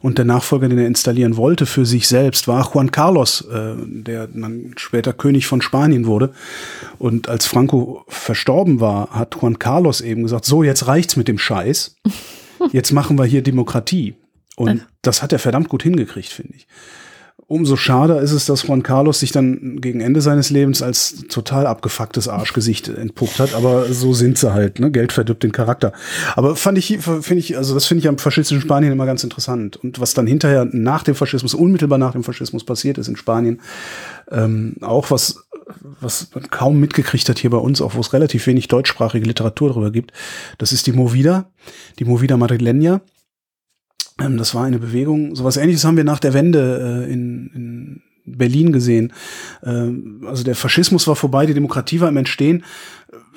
[0.00, 4.28] Und der Nachfolger, den er installieren wollte für sich selbst, war Juan Carlos, äh, der
[4.28, 6.32] dann später König von Spanien wurde.
[6.98, 11.38] Und als Franco verstorben war, hat Juan Carlos eben gesagt, so, jetzt reicht's mit dem
[11.38, 11.96] Scheiß.
[12.72, 14.14] Jetzt machen wir hier Demokratie.
[14.56, 16.66] Und das hat er verdammt gut hingekriegt, finde ich
[17.48, 21.66] umso schade ist es, dass Juan Carlos sich dann gegen Ende seines Lebens als total
[21.66, 23.54] abgefucktes Arschgesicht entpuppt hat.
[23.54, 24.90] Aber so sind sie halt, ne?
[24.90, 25.92] Geld verdirbt den Charakter.
[26.34, 29.76] Aber fand ich, finde ich, also das finde ich am faschistischen Spanien immer ganz interessant.
[29.76, 33.60] Und was dann hinterher nach dem Faschismus, unmittelbar nach dem Faschismus passiert ist in Spanien,
[34.30, 35.46] ähm, auch was
[36.00, 39.70] was man kaum mitgekriegt hat hier bei uns, auch wo es relativ wenig deutschsprachige Literatur
[39.70, 40.12] darüber gibt,
[40.58, 41.50] das ist die Movida,
[41.98, 43.00] die Movida Madrileña
[44.20, 48.02] ähm, das war eine Bewegung, sowas ähnliches haben wir nach der Wende äh, in, in
[48.26, 49.12] Berlin gesehen.
[49.62, 52.64] Ähm, also der Faschismus war vorbei, die Demokratie war im Entstehen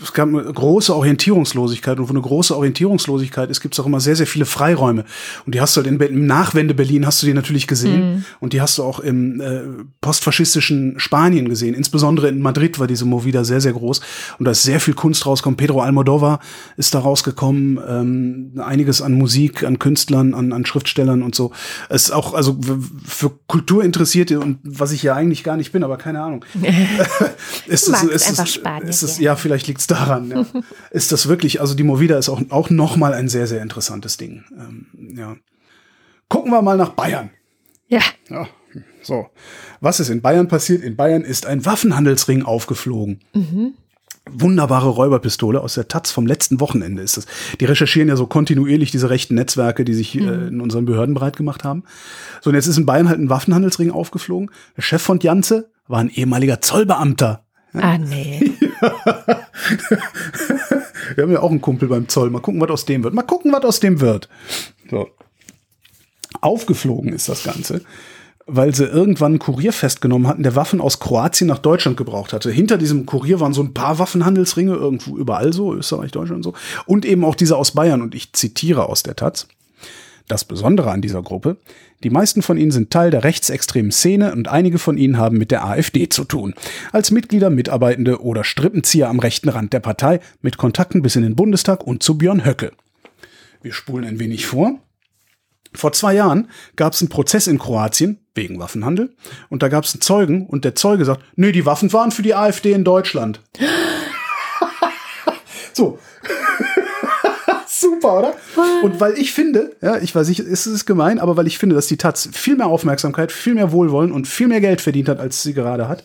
[0.01, 3.99] es gab eine große Orientierungslosigkeit und wo eine große Orientierungslosigkeit ist, gibt es auch immer
[3.99, 5.03] sehr, sehr viele Freiräume.
[5.45, 8.25] Und die hast du halt in, im Nachwende-Berlin hast du die natürlich gesehen mhm.
[8.39, 9.61] und die hast du auch im äh,
[10.01, 11.75] postfaschistischen Spanien gesehen.
[11.75, 14.01] Insbesondere in Madrid war diese Movida sehr, sehr groß
[14.39, 15.57] und da ist sehr viel Kunst rausgekommen.
[15.57, 16.39] Pedro Almodovar
[16.77, 21.51] ist da rausgekommen, ähm, einiges an Musik, an Künstlern, an, an Schriftstellern und so.
[21.89, 22.57] Es ist auch, also
[23.05, 26.45] für Kulturinteressierte und was ich ja eigentlich gar nicht bin, aber keine Ahnung.
[27.67, 30.29] ist es, ist es, Spanien, ist es, ja, vielleicht liegt es daran.
[30.29, 30.45] Ja.
[30.91, 34.17] ist das wirklich, also die Movida ist auch, auch noch mal ein sehr, sehr interessantes
[34.17, 34.43] Ding.
[34.51, 35.37] Ähm, ja.
[36.27, 37.29] Gucken wir mal nach Bayern.
[37.87, 38.01] Ja.
[38.29, 38.47] ja.
[39.01, 39.27] So,
[39.81, 40.83] was ist in Bayern passiert?
[40.83, 43.21] In Bayern ist ein Waffenhandelsring aufgeflogen.
[43.33, 43.73] Mhm.
[44.31, 47.25] Wunderbare Räuberpistole aus der Taz vom letzten Wochenende ist das.
[47.59, 50.27] Die recherchieren ja so kontinuierlich diese rechten Netzwerke, die sich äh, mhm.
[50.27, 51.83] äh, in unseren Behörden bereit gemacht haben.
[52.41, 54.51] So, und jetzt ist in Bayern halt ein Waffenhandelsring aufgeflogen.
[54.77, 57.45] Der Chef von Janze war ein ehemaliger Zollbeamter.
[57.73, 58.39] Ah, nee.
[61.15, 62.29] Wir haben ja auch einen Kumpel beim Zoll.
[62.29, 63.13] Mal gucken, was aus dem wird.
[63.13, 64.29] Mal gucken, was aus dem wird.
[64.89, 65.09] So.
[66.41, 67.81] Aufgeflogen ist das Ganze,
[68.45, 72.49] weil sie irgendwann einen Kurier festgenommen hatten, der Waffen aus Kroatien nach Deutschland gebraucht hatte.
[72.51, 76.53] Hinter diesem Kurier waren so ein paar Waffenhandelsringe, irgendwo überall so, Österreich, Deutschland und so.
[76.85, 78.01] Und eben auch dieser aus Bayern.
[78.01, 79.47] Und ich zitiere aus der Taz.
[80.29, 81.57] Das Besondere an dieser Gruppe,
[82.03, 85.49] die meisten von ihnen sind Teil der rechtsextremen Szene und einige von ihnen haben mit
[85.49, 86.53] der AfD zu tun.
[86.91, 91.35] Als Mitglieder, Mitarbeitende oder Strippenzieher am rechten Rand der Partei mit Kontakten bis in den
[91.35, 92.73] Bundestag und zu Björn Höcke.
[93.63, 94.79] Wir spulen ein wenig vor.
[95.73, 99.15] Vor zwei Jahren gab es einen Prozess in Kroatien wegen Waffenhandel
[99.49, 102.21] und da gab es einen Zeugen und der Zeuge sagt, nee, die Waffen waren für
[102.21, 103.41] die AfD in Deutschland.
[105.73, 105.97] so,
[107.89, 108.33] super, oder?
[108.83, 111.75] Und weil ich finde, ja, ich weiß nicht, ist es gemein, aber weil ich finde,
[111.75, 115.19] dass die Taz viel mehr Aufmerksamkeit, viel mehr Wohlwollen und viel mehr Geld verdient hat,
[115.19, 116.03] als sie gerade hat,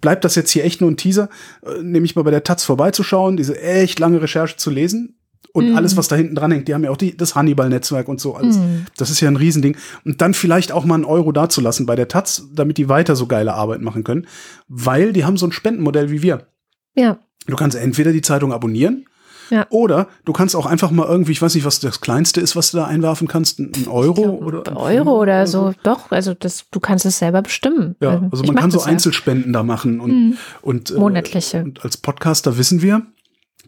[0.00, 1.28] bleibt das jetzt hier echt nur ein Teaser,
[1.64, 5.18] äh, nämlich mal bei der Taz vorbeizuschauen, diese echt lange Recherche zu lesen.
[5.52, 5.76] Und mm.
[5.76, 8.34] alles, was da hinten dran hängt, die haben ja auch die, das Hannibal-Netzwerk und so
[8.34, 8.56] alles.
[8.56, 8.86] Mm.
[8.96, 9.76] Das ist ja ein Riesending.
[10.04, 13.28] Und dann vielleicht auch mal einen Euro dazulassen bei der Taz, damit die weiter so
[13.28, 14.26] geile Arbeit machen können.
[14.66, 16.48] Weil die haben so ein Spendenmodell wie wir.
[16.96, 17.20] Ja.
[17.46, 19.06] Du kannst entweder die Zeitung abonnieren
[19.50, 19.66] Ja.
[19.70, 22.70] Oder du kannst auch einfach mal irgendwie, ich weiß nicht, was das Kleinste ist, was
[22.70, 25.72] du da einwerfen kannst, ein Euro oder ein Euro oder so.
[25.82, 27.96] Doch, also das, du kannst es selber bestimmen.
[28.00, 28.92] Ja, also ich man kann so das ja.
[28.92, 30.36] Einzelspenden da machen und, Mhm.
[30.62, 31.62] und äh, Monatliche.
[31.62, 33.02] Und als Podcaster wissen wir,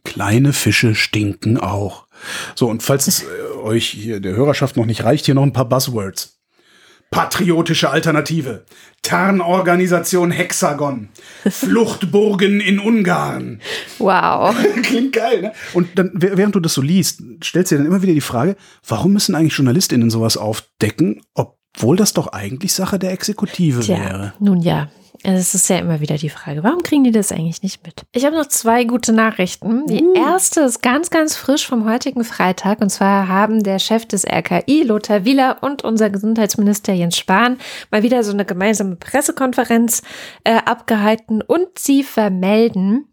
[0.04, 2.06] kleine Fische stinken auch.
[2.54, 3.26] So, und falls es äh,
[3.62, 6.35] euch hier der Hörerschaft noch nicht reicht, hier noch ein paar Buzzwords.
[7.10, 8.64] Patriotische Alternative.
[9.02, 11.08] Tarnorganisation Hexagon.
[11.50, 13.60] Fluchtburgen in Ungarn.
[13.98, 14.54] Wow.
[14.82, 15.52] Klingt geil, ne?
[15.74, 18.20] Und dann, wäh- während du das so liest, stellst du dir dann immer wieder die
[18.20, 23.98] Frage, warum müssen eigentlich JournalistInnen sowas aufdecken, obwohl das doch eigentlich Sache der Exekutive Tja,
[23.98, 24.32] wäre?
[24.40, 24.88] nun ja.
[25.28, 28.02] Es ist ja immer wieder die Frage, warum kriegen die das eigentlich nicht mit?
[28.12, 29.84] Ich habe noch zwei gute Nachrichten.
[29.88, 32.80] Die erste ist ganz, ganz frisch vom heutigen Freitag.
[32.80, 37.58] Und zwar haben der Chef des RKI, Lothar Wieler, und unser Gesundheitsminister Jens Spahn
[37.90, 40.02] mal wieder so eine gemeinsame Pressekonferenz
[40.44, 41.42] äh, abgehalten.
[41.42, 43.08] Und sie vermelden,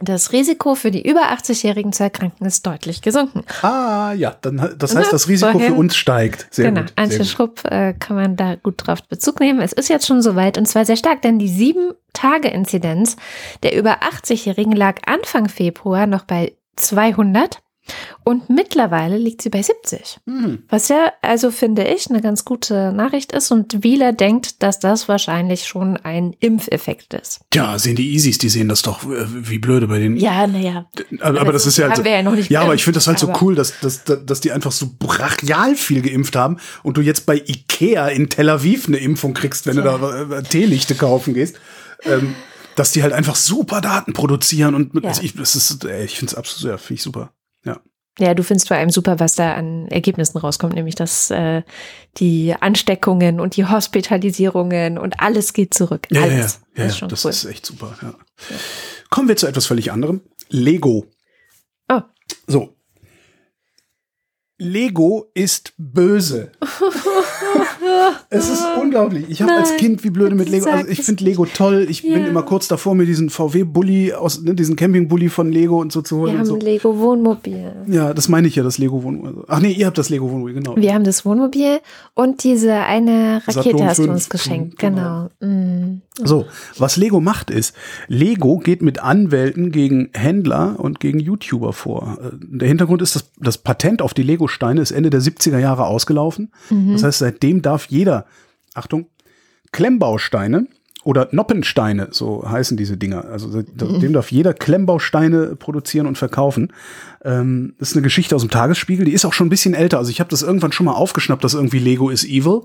[0.00, 3.44] das Risiko für die über 80-Jährigen zu erkranken ist deutlich gesunken.
[3.62, 6.46] Ah, ja, dann, das heißt, das Risiko Vorhin- für uns steigt.
[6.50, 6.92] Sehr genau, gut.
[6.96, 7.24] Antje.
[7.24, 9.60] Schrupp äh, kann man da gut drauf Bezug nehmen.
[9.60, 13.16] Es ist jetzt schon soweit und zwar sehr stark, denn die sieben Tage Inzidenz
[13.62, 17.60] der über 80-Jährigen lag Anfang Februar noch bei 200
[18.24, 20.18] und mittlerweile liegt sie bei 70.
[20.26, 20.62] Hm.
[20.68, 25.08] Was ja, also finde ich, eine ganz gute Nachricht ist und Wieler denkt, dass das
[25.08, 27.40] wahrscheinlich schon ein Impfeffekt ist.
[27.50, 30.16] Tja, sehen die Easys, die sehen das doch äh, wie blöde bei den.
[30.16, 30.86] Ja, naja.
[31.20, 32.84] aber, aber das ist ja halt haben so, wir ja noch nicht Ja, aber ich
[32.84, 36.58] finde das halt so cool, dass, dass, dass die einfach so brachial viel geimpft haben
[36.82, 40.42] und du jetzt bei Ikea in Tel Aviv eine Impfung kriegst, wenn du da äh,
[40.42, 41.58] Teelichte kaufen gehst.
[42.04, 42.34] Ähm,
[42.76, 45.10] dass die halt einfach super Daten produzieren und mit, Ja.
[45.10, 47.32] also ich, das ist, ey, ich finde es absolut, ja, finde ich super.
[48.20, 48.28] Ja.
[48.28, 51.62] Ja, du findest vor allem super, was da an Ergebnissen rauskommt, nämlich dass äh,
[52.18, 56.06] die Ansteckungen und die Hospitalisierungen und alles geht zurück.
[56.10, 56.60] Ja, ja, ja, alles.
[56.76, 57.30] ja, das ist das cool.
[57.30, 57.96] ist echt super.
[58.02, 58.14] Ja.
[59.10, 60.20] Kommen wir zu etwas völlig anderem.
[60.48, 61.06] Lego.
[61.88, 62.02] Oh.
[62.46, 62.76] So.
[64.60, 66.52] Lego ist böse.
[68.30, 69.24] es ist unglaublich.
[69.28, 70.68] Ich habe als Kind wie blöde mit Lego.
[70.68, 71.86] Also ich finde Lego toll.
[71.88, 72.26] Ich bin Ja.
[72.28, 76.18] immer kurz davor, mir diesen VW-Bully aus, ne, diesen Camping-Bully von Lego und so zu
[76.18, 76.32] holen.
[76.32, 76.54] Wir haben so.
[76.54, 77.72] ein Lego Wohnmobil.
[77.88, 79.44] Ja, das meine ich ja, das Lego Wohnmobil.
[79.48, 80.76] Ach nee, ihr habt das Lego Wohnmobil, genau.
[80.76, 81.80] Wir haben das Wohnmobil
[82.14, 84.14] und diese eine Rakete Saturn hast du 5.
[84.14, 84.74] uns geschenkt.
[84.74, 85.30] Mhm, Genau.
[85.40, 86.02] Mm.
[86.22, 86.44] So,
[86.76, 87.74] was Lego macht ist,
[88.08, 92.18] Lego geht mit Anwälten gegen Händler und gegen YouTuber vor.
[92.22, 95.86] Äh, Der Hintergrund ist, dass das Patent auf die Lego-Steine ist Ende der 70er Jahre
[95.86, 96.52] ausgelaufen.
[96.92, 98.26] Das heißt, seitdem darf jeder,
[98.74, 99.06] Achtung,
[99.72, 100.66] Klemmbausteine
[101.02, 103.24] oder Noppensteine, so heißen diese Dinger.
[103.24, 106.72] Also seitdem darf jeder Klemmbausteine produzieren und verkaufen.
[107.24, 109.96] Ähm, das ist eine Geschichte aus dem Tagesspiegel, die ist auch schon ein bisschen älter.
[109.96, 112.62] Also ich habe das irgendwann schon mal aufgeschnappt, dass irgendwie Lego ist evil.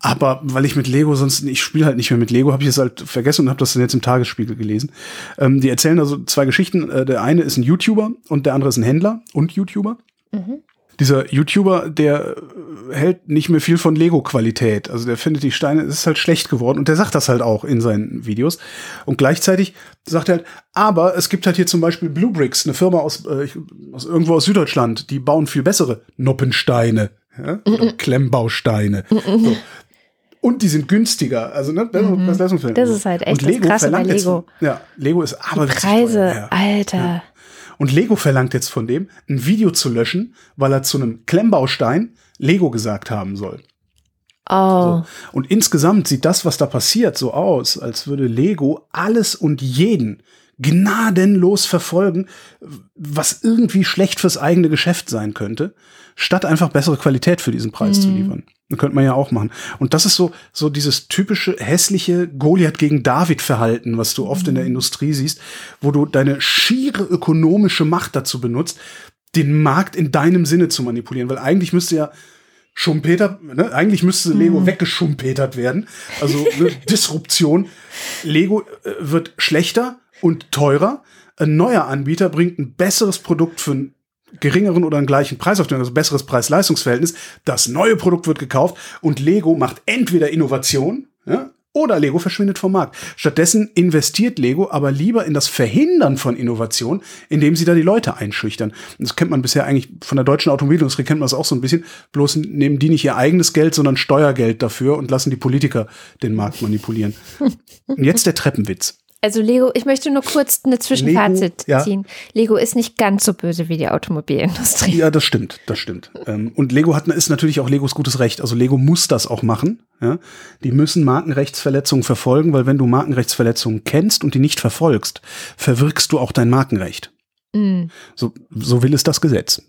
[0.00, 2.68] Aber weil ich mit Lego sonst, ich spiele halt nicht mehr mit Lego, habe ich
[2.70, 4.92] es halt vergessen und habe das dann jetzt im Tagesspiegel gelesen.
[5.36, 6.90] Ähm, die erzählen also zwei Geschichten.
[6.90, 9.98] Äh, der eine ist ein YouTuber und der andere ist ein Händler und YouTuber.
[11.00, 12.36] Dieser YouTuber, der
[12.90, 14.90] äh, hält nicht mehr viel von Lego-Qualität.
[14.90, 17.42] Also der findet die Steine, es ist halt schlecht geworden und der sagt das halt
[17.42, 18.58] auch in seinen Videos.
[19.04, 19.74] Und gleichzeitig
[20.06, 23.24] sagt er halt, aber es gibt halt hier zum Beispiel Blue Bricks, eine Firma aus,
[23.26, 23.48] äh,
[23.92, 27.60] aus irgendwo aus Süddeutschland, die bauen viel bessere Noppensteine, ja?
[27.64, 29.04] oder Klemmbausteine.
[29.10, 29.56] So.
[30.44, 34.02] Und die sind günstiger, also ne, das, das, Das ist halt echt das Krasse bei
[34.02, 34.44] Lego.
[34.60, 36.48] Jetzt, ja, Lego ist aber witzig Preise, teuer, ja.
[36.50, 37.22] Alter.
[37.78, 42.14] Und Lego verlangt jetzt von dem, ein Video zu löschen, weil er zu einem Klemmbaustein
[42.38, 43.60] Lego gesagt haben soll.
[44.48, 45.02] Oh.
[45.32, 50.22] Und insgesamt sieht das, was da passiert, so aus, als würde Lego alles und jeden
[50.58, 52.28] gnadenlos verfolgen,
[52.94, 55.74] was irgendwie schlecht fürs eigene Geschäft sein könnte,
[56.14, 58.44] statt einfach bessere Qualität für diesen Preis zu liefern.
[58.78, 59.52] Könnte man ja auch machen.
[59.78, 64.48] Und das ist so, so dieses typische hässliche Goliath gegen David Verhalten, was du oft
[64.48, 65.40] in der Industrie siehst,
[65.82, 68.78] wo du deine schiere ökonomische Macht dazu benutzt,
[69.36, 72.12] den Markt in deinem Sinne zu manipulieren, weil eigentlich müsste ja
[72.72, 73.72] Schumpeter, ne?
[73.72, 75.86] eigentlich müsste Lego weggeschumpetert werden.
[76.20, 77.68] Also ne, Disruption.
[78.24, 81.04] Lego äh, wird schlechter und teurer.
[81.36, 83.94] Ein neuer Anbieter bringt ein besseres Produkt für einen
[84.40, 87.14] geringeren oder einen gleichen Preis auf den, also besseres Preis-Leistungs-Verhältnis.
[87.44, 92.72] Das neue Produkt wird gekauft und Lego macht entweder Innovation, ja, oder Lego verschwindet vom
[92.72, 92.96] Markt.
[93.16, 98.16] Stattdessen investiert Lego aber lieber in das Verhindern von Innovation, indem sie da die Leute
[98.16, 98.72] einschüchtern.
[99.00, 101.60] Das kennt man bisher eigentlich von der deutschen Automobilindustrie, kennt man das auch so ein
[101.60, 101.84] bisschen.
[102.12, 105.88] Bloß nehmen die nicht ihr eigenes Geld, sondern Steuergeld dafür und lassen die Politiker
[106.22, 107.14] den Markt manipulieren.
[107.86, 109.03] Und jetzt der Treppenwitz.
[109.24, 111.82] Also Lego, ich möchte nur kurz eine Zwischenfazit Lego, ja.
[111.82, 112.04] ziehen.
[112.34, 114.96] Lego ist nicht ganz so böse wie die Automobilindustrie.
[114.96, 116.10] Ja, das stimmt, das stimmt.
[116.26, 118.42] Ähm, und Lego hat, ist natürlich auch Legos gutes Recht.
[118.42, 119.82] Also Lego muss das auch machen.
[120.02, 120.18] Ja?
[120.62, 125.22] Die müssen Markenrechtsverletzungen verfolgen, weil wenn du Markenrechtsverletzungen kennst und die nicht verfolgst,
[125.56, 127.10] verwirkst du auch dein Markenrecht.
[127.54, 127.84] Mm.
[128.16, 129.62] So, so will es das Gesetz.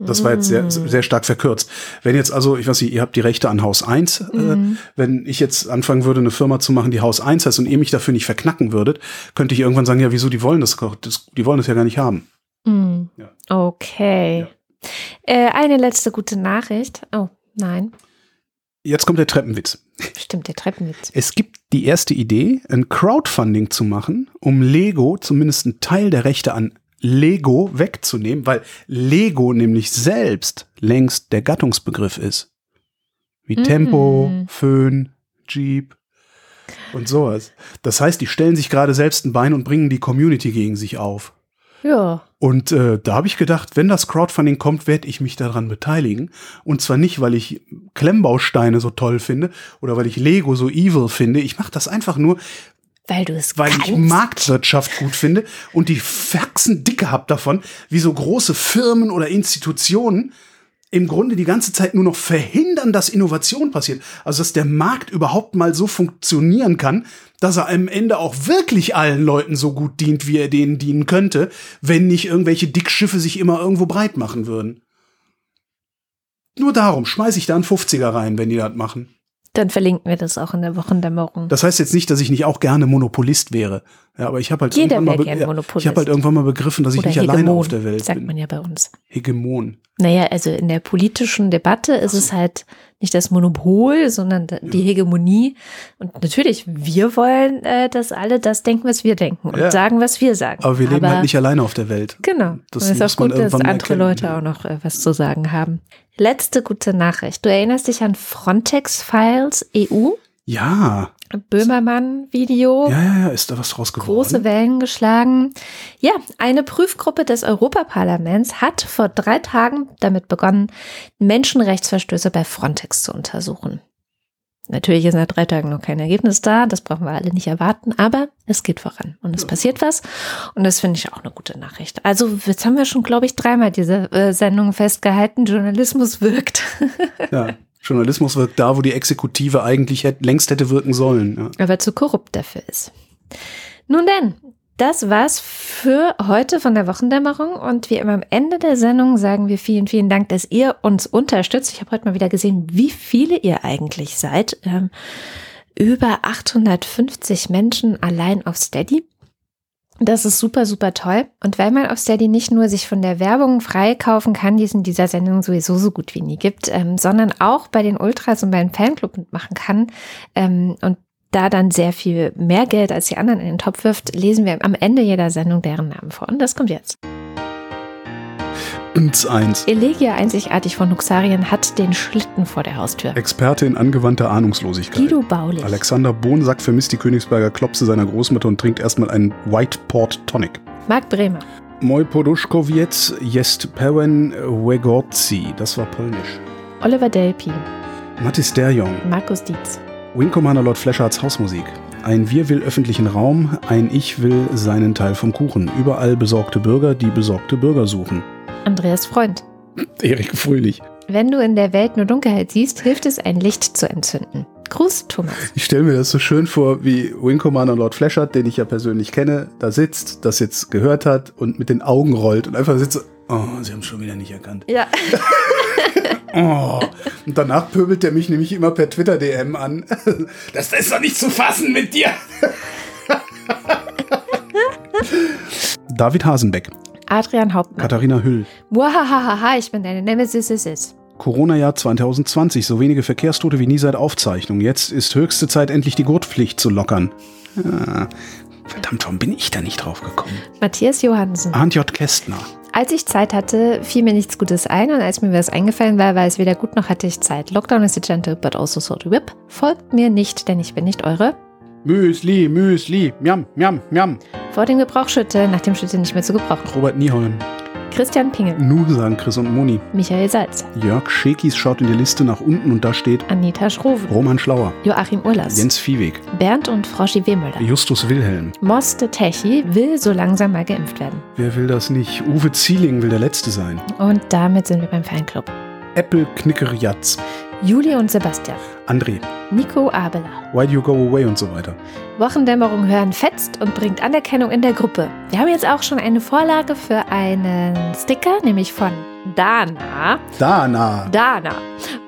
[0.00, 1.68] Das war jetzt sehr, sehr stark verkürzt.
[2.04, 4.56] Wenn jetzt also, ich weiß nicht, ihr habt die Rechte an Haus 1, äh,
[4.94, 7.78] wenn ich jetzt anfangen würde, eine Firma zu machen, die Haus 1 heißt und ihr
[7.78, 9.00] mich dafür nicht verknacken würdet,
[9.34, 11.84] könnte ich irgendwann sagen, ja, wieso, die wollen das, das die wollen das ja gar
[11.84, 12.28] nicht haben.
[12.64, 13.06] Mm.
[13.16, 13.30] Ja.
[13.48, 14.46] Okay.
[15.22, 17.06] Äh, eine letzte gute Nachricht.
[17.12, 17.92] Oh, nein.
[18.84, 19.84] Jetzt kommt der Treppenwitz.
[20.16, 21.10] Stimmt, der Treppenwitz.
[21.12, 26.24] Es gibt die erste Idee, ein Crowdfunding zu machen, um Lego zumindest einen Teil der
[26.24, 32.52] Rechte an Lego wegzunehmen, weil Lego nämlich selbst längst der Gattungsbegriff ist.
[33.44, 35.10] Wie Tempo, Föhn,
[35.48, 35.96] Jeep
[36.92, 37.52] und sowas.
[37.82, 40.98] Das heißt, die stellen sich gerade selbst ein Bein und bringen die Community gegen sich
[40.98, 41.32] auf.
[41.82, 42.22] Ja.
[42.38, 46.30] Und äh, da habe ich gedacht, wenn das Crowdfunding kommt, werde ich mich daran beteiligen.
[46.64, 47.62] Und zwar nicht, weil ich
[47.94, 51.40] Klemmbausteine so toll finde oder weil ich Lego so evil finde.
[51.40, 52.36] Ich mache das einfach nur,
[53.08, 53.88] Weil du es weil kannst.
[53.88, 59.28] ich Marktwirtschaft gut finde und die Faxen dicke hab davon, wie so große Firmen oder
[59.28, 60.32] Institutionen
[60.90, 64.02] im Grunde die ganze Zeit nur noch verhindern, dass Innovation passiert.
[64.24, 67.06] Also dass der Markt überhaupt mal so funktionieren kann,
[67.40, 71.06] dass er am Ende auch wirklich allen Leuten so gut dient, wie er denen dienen
[71.06, 71.50] könnte,
[71.80, 74.82] wenn nicht irgendwelche Dickschiffe sich immer irgendwo breit machen würden.
[76.58, 79.14] Nur darum schmeiße ich da einen 50er rein, wenn die das machen.
[79.58, 81.48] Dann verlinken wir das auch in der Wochendämmerung.
[81.48, 83.82] Das heißt jetzt nicht, dass ich nicht auch gerne Monopolist wäre.
[84.16, 85.34] Ja, aber ich habe halt Jeder irgendwann mal ja.
[85.78, 88.04] Ich habe halt irgendwann mal begriffen, dass ich Oder nicht alleine Hegemon, auf der Welt
[88.04, 88.26] sagt bin.
[88.28, 88.92] man ja bei uns.
[89.08, 89.78] Hegemon.
[89.98, 92.66] Naja, also in der politischen Debatte ist es halt
[93.00, 95.56] nicht das Monopol, sondern die Hegemonie.
[95.98, 99.70] Und natürlich, wir wollen, äh, dass alle das denken, was wir denken und Ja.
[99.70, 100.64] sagen, was wir sagen.
[100.64, 102.16] Aber wir leben halt nicht alleine auf der Welt.
[102.22, 102.58] Genau.
[102.70, 103.98] Das und es ist auch gut, dass andere erkennen.
[104.00, 105.80] Leute auch noch äh, was zu sagen haben.
[106.16, 107.44] Letzte gute Nachricht.
[107.44, 110.10] Du erinnerst dich an Frontex Files EU?
[110.44, 111.10] Ja,
[111.50, 112.88] Böhmermann-Video.
[112.90, 114.14] ja, ja, ja, ist da was draus geworden?
[114.14, 115.52] große Wellen geschlagen.
[116.00, 120.70] Ja, eine Prüfgruppe des Europaparlaments hat vor drei Tagen damit begonnen,
[121.18, 123.80] Menschenrechtsverstöße bei Frontex zu untersuchen.
[124.70, 127.94] Natürlich ist nach drei Tagen noch kein Ergebnis da, das brauchen wir alle nicht erwarten,
[127.96, 130.02] aber es geht voran und es passiert was
[130.54, 132.04] und das finde ich auch eine gute Nachricht.
[132.04, 136.62] Also jetzt haben wir schon, glaube ich, dreimal diese äh, Sendung festgehalten, Journalismus wirkt.
[137.32, 137.48] Ja,
[137.88, 141.50] Journalismus wirkt da, wo die Exekutive eigentlich hätt, längst hätte wirken sollen.
[141.58, 141.64] Ja.
[141.64, 142.92] aber zu korrupt dafür ist.
[143.86, 144.34] Nun denn,
[144.76, 149.48] das war's für heute von der Wochendämmerung und wie immer am Ende der Sendung sagen
[149.48, 151.72] wir vielen, vielen Dank, dass ihr uns unterstützt.
[151.72, 154.56] Ich habe heute mal wieder gesehen, wie viele ihr eigentlich seid.
[154.62, 154.90] Ähm,
[155.76, 159.04] über 850 Menschen allein auf Steady.
[160.00, 161.26] Das ist super, super toll.
[161.42, 164.74] Und weil man auf Steady nicht nur sich von der Werbung freikaufen kann, die es
[164.74, 168.42] in dieser Sendung sowieso so gut wie nie gibt, ähm, sondern auch bei den Ultras
[168.42, 169.88] und beim Fanclub mitmachen kann
[170.34, 170.98] ähm, und
[171.30, 174.64] da dann sehr viel mehr Geld als die anderen in den Topf wirft, lesen wir
[174.64, 176.28] am Ende jeder Sendung deren Namen vor.
[176.28, 176.98] Und das kommt jetzt.
[178.94, 179.64] Und eins.
[179.66, 183.16] Elegia einzigartig von Nuxarien hat den Schlitten vor der Haustür.
[183.16, 184.98] Experte in angewandter Ahnungslosigkeit.
[184.98, 185.64] Guido Baulich.
[185.64, 190.60] Alexander Bohnsack vermisst die Königsberger Klopse seiner Großmutter und trinkt erstmal einen White Port Tonic.
[190.88, 191.40] Marc Bremer.
[191.80, 195.54] Moj Poduszkowiec jest pełen Wegorzi.
[195.56, 196.40] Das war polnisch.
[196.82, 197.52] Oliver Delpi.
[198.20, 198.94] Mattis Derjong.
[199.08, 199.78] Markus Dietz.
[200.14, 201.64] Wing Commander Lord Fleschards Hausmusik.
[202.02, 205.70] Ein Wir will öffentlichen Raum, ein Ich will seinen Teil vom Kuchen.
[205.78, 208.22] Überall besorgte Bürger, die besorgte Bürger suchen.
[208.64, 209.44] Andreas Freund.
[210.02, 210.80] Erik Fröhlich.
[211.08, 214.46] Wenn du in der Welt nur Dunkelheit siehst, hilft es, ein Licht zu entzünden.
[214.68, 215.34] Gruß, Thomas.
[215.54, 218.64] Ich stelle mir das so schön vor, wie Wing Commander Lord Fleshard, den ich ja
[218.64, 222.76] persönlich kenne, da sitzt, das jetzt gehört hat und mit den Augen rollt und einfach
[222.78, 224.64] sitzt so, oh, sie haben es schon wieder nicht erkannt.
[224.68, 224.86] Ja.
[226.34, 226.80] Oh.
[227.26, 229.84] Und danach pöbelt er mich nämlich immer per Twitter-DM an.
[230.52, 232.10] Das ist doch nicht zu fassen mit dir.
[235.96, 236.68] David Hasenbeck,
[237.08, 237.80] Adrian Hauptmann.
[237.80, 238.46] Katharina Hüll.
[238.70, 240.50] Muahahaha, ich bin deine Nemesis.
[240.50, 240.94] Is, is.
[241.18, 244.60] Corona-Jahr 2020, so wenige Verkehrstote wie nie seit Aufzeichnung.
[244.60, 247.10] Jetzt ist höchste Zeit, endlich die Gurtpflicht zu lockern.
[247.56, 248.08] Ja.
[248.66, 250.36] Verdammt, warum bin ich da nicht drauf gekommen?
[250.60, 251.54] Matthias Johansen.
[251.54, 251.92] Arndt J.
[251.92, 252.38] Kästner.
[252.72, 256.14] Als ich Zeit hatte, fiel mir nichts Gutes ein und als mir was eingefallen war,
[256.14, 257.50] war es weder gut noch hatte ich Zeit.
[257.50, 259.34] Lockdown is a gentle, but also so to whip.
[259.48, 261.34] Folgt mir nicht, denn ich bin nicht eure.
[261.88, 264.18] Müsli, Müsli, miam, miam, miam.
[264.52, 266.68] Vor dem Gebrauchsschütte, nach dem Schütte nicht mehr zu gebrauchen.
[266.74, 267.32] Robert Nieholm.
[267.90, 268.58] Christian Pingel.
[268.58, 269.80] Nu sagen Chris und Moni.
[269.94, 270.66] Michael Salz.
[270.84, 274.06] Jörg Schekis schaut in die Liste nach unten und da steht Anita Schroven.
[274.10, 274.74] Roman Schlauer.
[274.84, 275.56] Joachim Urlas.
[275.56, 276.20] Jens Viehweg.
[276.38, 277.58] Bernd und Froschi Wehmüller.
[277.62, 278.52] Justus Wilhelm.
[278.60, 281.22] Moste Techi will so langsam mal geimpft werden.
[281.36, 282.22] Wer will das nicht?
[282.28, 283.80] Uwe Zieling will der Letzte sein.
[283.96, 285.50] Und damit sind wir beim Fanclub.
[285.94, 287.16] Apple Knicker Jatz.
[287.62, 288.56] Juli und Sebastian.
[288.86, 289.20] André,
[289.50, 290.30] Nico Abela.
[290.52, 291.74] Why Do You Go Away und so weiter.
[292.18, 295.08] Wochendämmerung hören fetzt und bringt Anerkennung in der Gruppe.
[295.30, 298.92] Wir haben jetzt auch schon eine Vorlage für einen Sticker, nämlich von
[299.34, 300.18] Dana.
[300.38, 301.06] Dana.
[301.10, 301.50] Dana.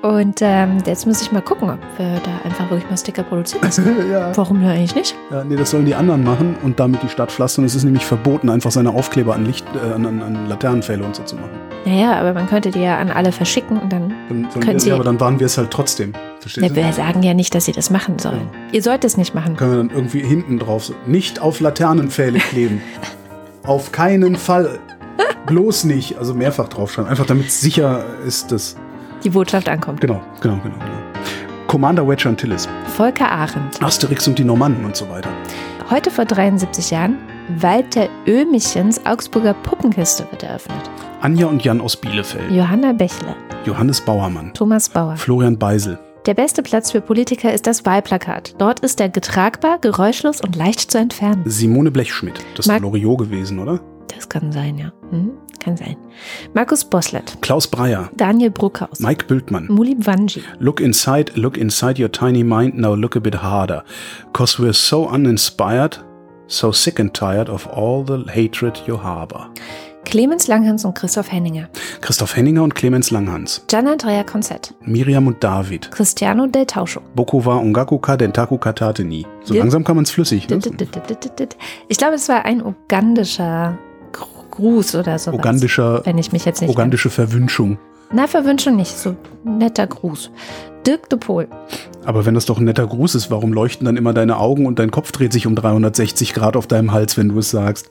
[0.01, 3.61] Und ähm, jetzt muss ich mal gucken, ob wir da einfach wirklich mal Sticker produzieren.
[4.11, 4.35] ja.
[4.35, 5.15] Warum denn eigentlich nicht?
[5.29, 7.65] ja, nee, das sollen die anderen machen und damit die Stadt pflastern.
[7.65, 11.23] Es ist nämlich verboten, einfach seine Aufkleber an Licht, äh, an, an, Laternenpfähle und so
[11.23, 11.49] zu machen.
[11.85, 14.13] Naja, aber man könnte die ja an alle verschicken und dann.
[14.29, 16.13] Dann, dann, Können Sie- ja, aber dann waren wir es halt trotzdem.
[16.39, 16.75] Verstehst Ja, du?
[16.75, 18.49] wir sagen ja nicht, dass sie das machen sollen.
[18.71, 19.55] Ihr sollt es nicht machen.
[19.57, 20.93] Können wir dann irgendwie hinten drauf so.
[21.05, 22.81] Nicht auf Laternenpfähle kleben.
[23.63, 24.79] auf keinen Fall.
[25.51, 26.17] Bloß nicht.
[26.17, 27.09] Also mehrfach draufschreiben.
[27.11, 28.77] Einfach damit es sicher ist, dass.
[29.23, 29.99] Die Botschaft ankommt.
[29.99, 30.75] Genau, genau, genau.
[30.77, 31.67] genau.
[31.67, 32.69] Commander Wedge Antilles.
[32.95, 33.83] Volker Arendt.
[33.83, 35.29] Asterix und die Normannen und so weiter.
[35.89, 37.17] Heute vor 73 Jahren,
[37.59, 40.89] Walter Oehmichens Augsburger Puppenkiste wird eröffnet.
[41.19, 42.49] Anja und Jan aus Bielefeld.
[42.49, 43.35] Johanna Bächle.
[43.65, 44.53] Johannes Bauermann.
[44.53, 45.17] Thomas Bauer.
[45.17, 45.99] Florian Beisel.
[46.25, 48.53] Der beste Platz für Politiker ist das Wahlplakat.
[48.57, 51.43] Dort ist er getragbar, geräuschlos und leicht zu entfernen.
[51.45, 52.39] Simone Blechschmidt.
[52.55, 53.81] Das ist Marc- Loriot gewesen, oder?
[54.15, 54.91] Das kann sein, ja.
[55.09, 55.31] Hm?
[55.59, 55.95] Kann sein.
[56.53, 57.37] Markus Boslett.
[57.41, 58.09] Klaus Breyer.
[58.17, 58.99] Daniel Bruckhaus.
[58.99, 59.67] Mike Bültmann.
[59.67, 60.41] Mulib Wanji.
[60.59, 63.83] Look inside, look inside your tiny mind, now look a bit harder.
[64.33, 66.03] Cause we're so uninspired,
[66.47, 69.49] so sick and tired of all the hatred you harbor.
[70.03, 71.69] Clemens Langhans und Christoph Henninger.
[72.01, 73.63] Christoph Henninger und Clemens Langhans.
[73.67, 74.73] Gian Andrea Konzett.
[74.81, 75.91] Miriam und David.
[75.91, 77.01] Cristiano del Tauscho.
[77.15, 79.25] Bokuwa Ungakuka Dentaku Katateni.
[79.43, 80.49] So langsam kann man es flüssig.
[80.49, 80.59] Ne?
[81.87, 83.77] Ich glaube, es war ein ugandischer
[84.61, 85.39] Gruß oder sowas.
[85.39, 86.69] Ugandischer, Wenn ich mich jetzt nicht.
[86.69, 87.79] ugandische Verwünschung.
[88.13, 88.95] Na, Verwünschung nicht.
[88.95, 90.29] So netter Gruß.
[90.85, 91.47] Dirk de Pohl.
[92.05, 94.77] Aber wenn das doch ein netter Gruß ist, warum leuchten dann immer deine Augen und
[94.77, 97.89] dein Kopf dreht sich um 360 Grad auf deinem Hals, wenn du es sagst?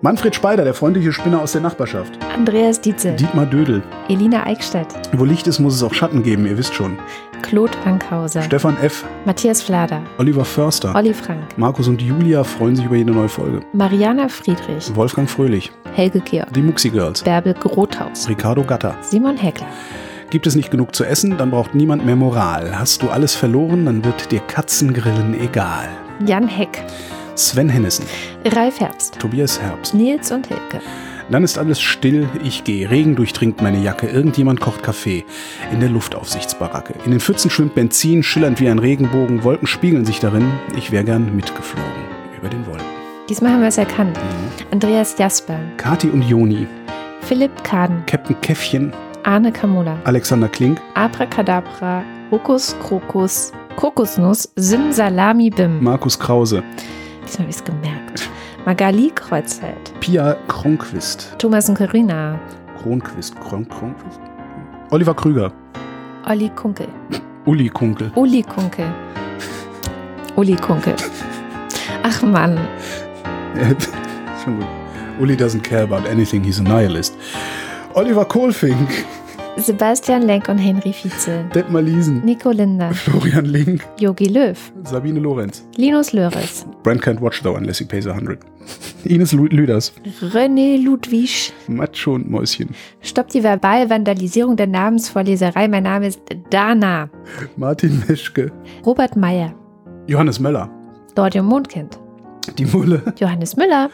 [0.00, 2.12] Manfred Speider, der freundliche Spinner aus der Nachbarschaft.
[2.36, 3.16] Andreas Dietzel.
[3.16, 3.82] Dietmar Dödel.
[4.08, 4.86] Elina Eickstadt.
[5.16, 6.98] Wo Licht ist, muss es auch Schatten geben, ihr wisst schon.
[7.42, 8.42] Claude Fankhauser.
[8.42, 10.02] Stefan F., Matthias Flader.
[10.18, 11.40] Oliver Förster, Olli Frank.
[11.56, 13.60] Markus und Julia freuen sich über jede neue Folge.
[13.72, 14.94] Mariana Friedrich.
[14.94, 16.52] Wolfgang Fröhlich, Helge Georg.
[16.52, 18.28] die Muxi Girls, Bärbel Grothaus.
[18.28, 18.94] Ricardo Gatter.
[19.02, 19.66] Simon Heckler.
[20.30, 22.78] Gibt es nicht genug zu essen, dann braucht niemand mehr Moral.
[22.78, 25.88] Hast du alles verloren, dann wird dir Katzengrillen egal.
[26.24, 26.82] Jan Heck.
[27.34, 28.04] Sven Hennissen,
[28.46, 29.18] Ralf Herbst.
[29.18, 29.94] Tobias Herbst.
[29.94, 30.80] Nils und Hilke.
[31.30, 32.90] Dann ist alles still, ich gehe.
[32.90, 35.24] Regen durchdringt meine Jacke, irgendjemand kocht Kaffee.
[35.72, 36.94] In der Luftaufsichtsbaracke.
[37.04, 39.44] In den Pfützen schwimmt Benzin, schillernd wie ein Regenbogen.
[39.44, 40.50] Wolken spiegeln sich darin.
[40.76, 41.90] Ich wäre gern mitgeflogen.
[42.38, 42.86] Über den Wolken.
[43.28, 44.18] Diesmal haben wir es erkannt.
[44.72, 45.58] Andreas Jasper.
[45.76, 46.66] Kati und Joni,
[47.22, 48.04] Philipp Kaden.
[48.06, 48.92] Captain Käffchen,
[49.22, 49.96] Arne Kamula.
[50.04, 52.02] Alexander Klink, Abracadabra.
[52.30, 53.52] Hokus Krokus.
[53.76, 54.52] Kokosnuss.
[54.56, 55.82] Sim Salami Bim.
[55.82, 56.62] Markus Krause,
[57.24, 58.28] Diesmal habe ich es gemerkt.
[58.64, 59.92] Magali Kreuzfeld.
[60.00, 62.38] Pia Kronquist, Thomas und Corinna.
[62.80, 64.20] Kronquist, Kron Kronquist,
[64.90, 65.52] Oliver Krüger,
[66.28, 66.86] Olli Kunkel.
[67.44, 68.86] Uli Kunkel, Uli Kunkel.
[70.36, 70.94] Uli Kunkel.
[72.04, 72.56] Ach Mann.
[74.44, 74.66] Schon gut.
[75.20, 77.14] Uli doesn't care about anything, he's a nihilist.
[77.94, 79.04] Oliver Kohlfink,
[79.56, 81.44] Sebastian Lenk und Henry Vize.
[81.54, 82.90] Detmar Liesen, Nico Linder.
[82.92, 84.56] Florian Link, Yogi Löw.
[84.84, 85.66] Sabine Lorenz.
[85.76, 86.66] Linus Löres.
[86.82, 88.38] Brand can't watch though unless he pays a hundred.
[89.04, 91.52] Ines Lüders, René Ludwig.
[91.68, 92.70] Macho und Mäuschen.
[93.02, 95.68] Stopp die Verbalvandalisierung der Namensvorleserei.
[95.68, 96.20] Mein Name ist
[96.50, 97.10] Dana.
[97.56, 98.50] Martin Meschke,
[98.86, 99.54] Robert Meyer.
[100.06, 100.68] Johannes Möller,
[101.14, 101.98] Dordio Mondkind.
[102.58, 103.90] die Mulle, Johannes Müller.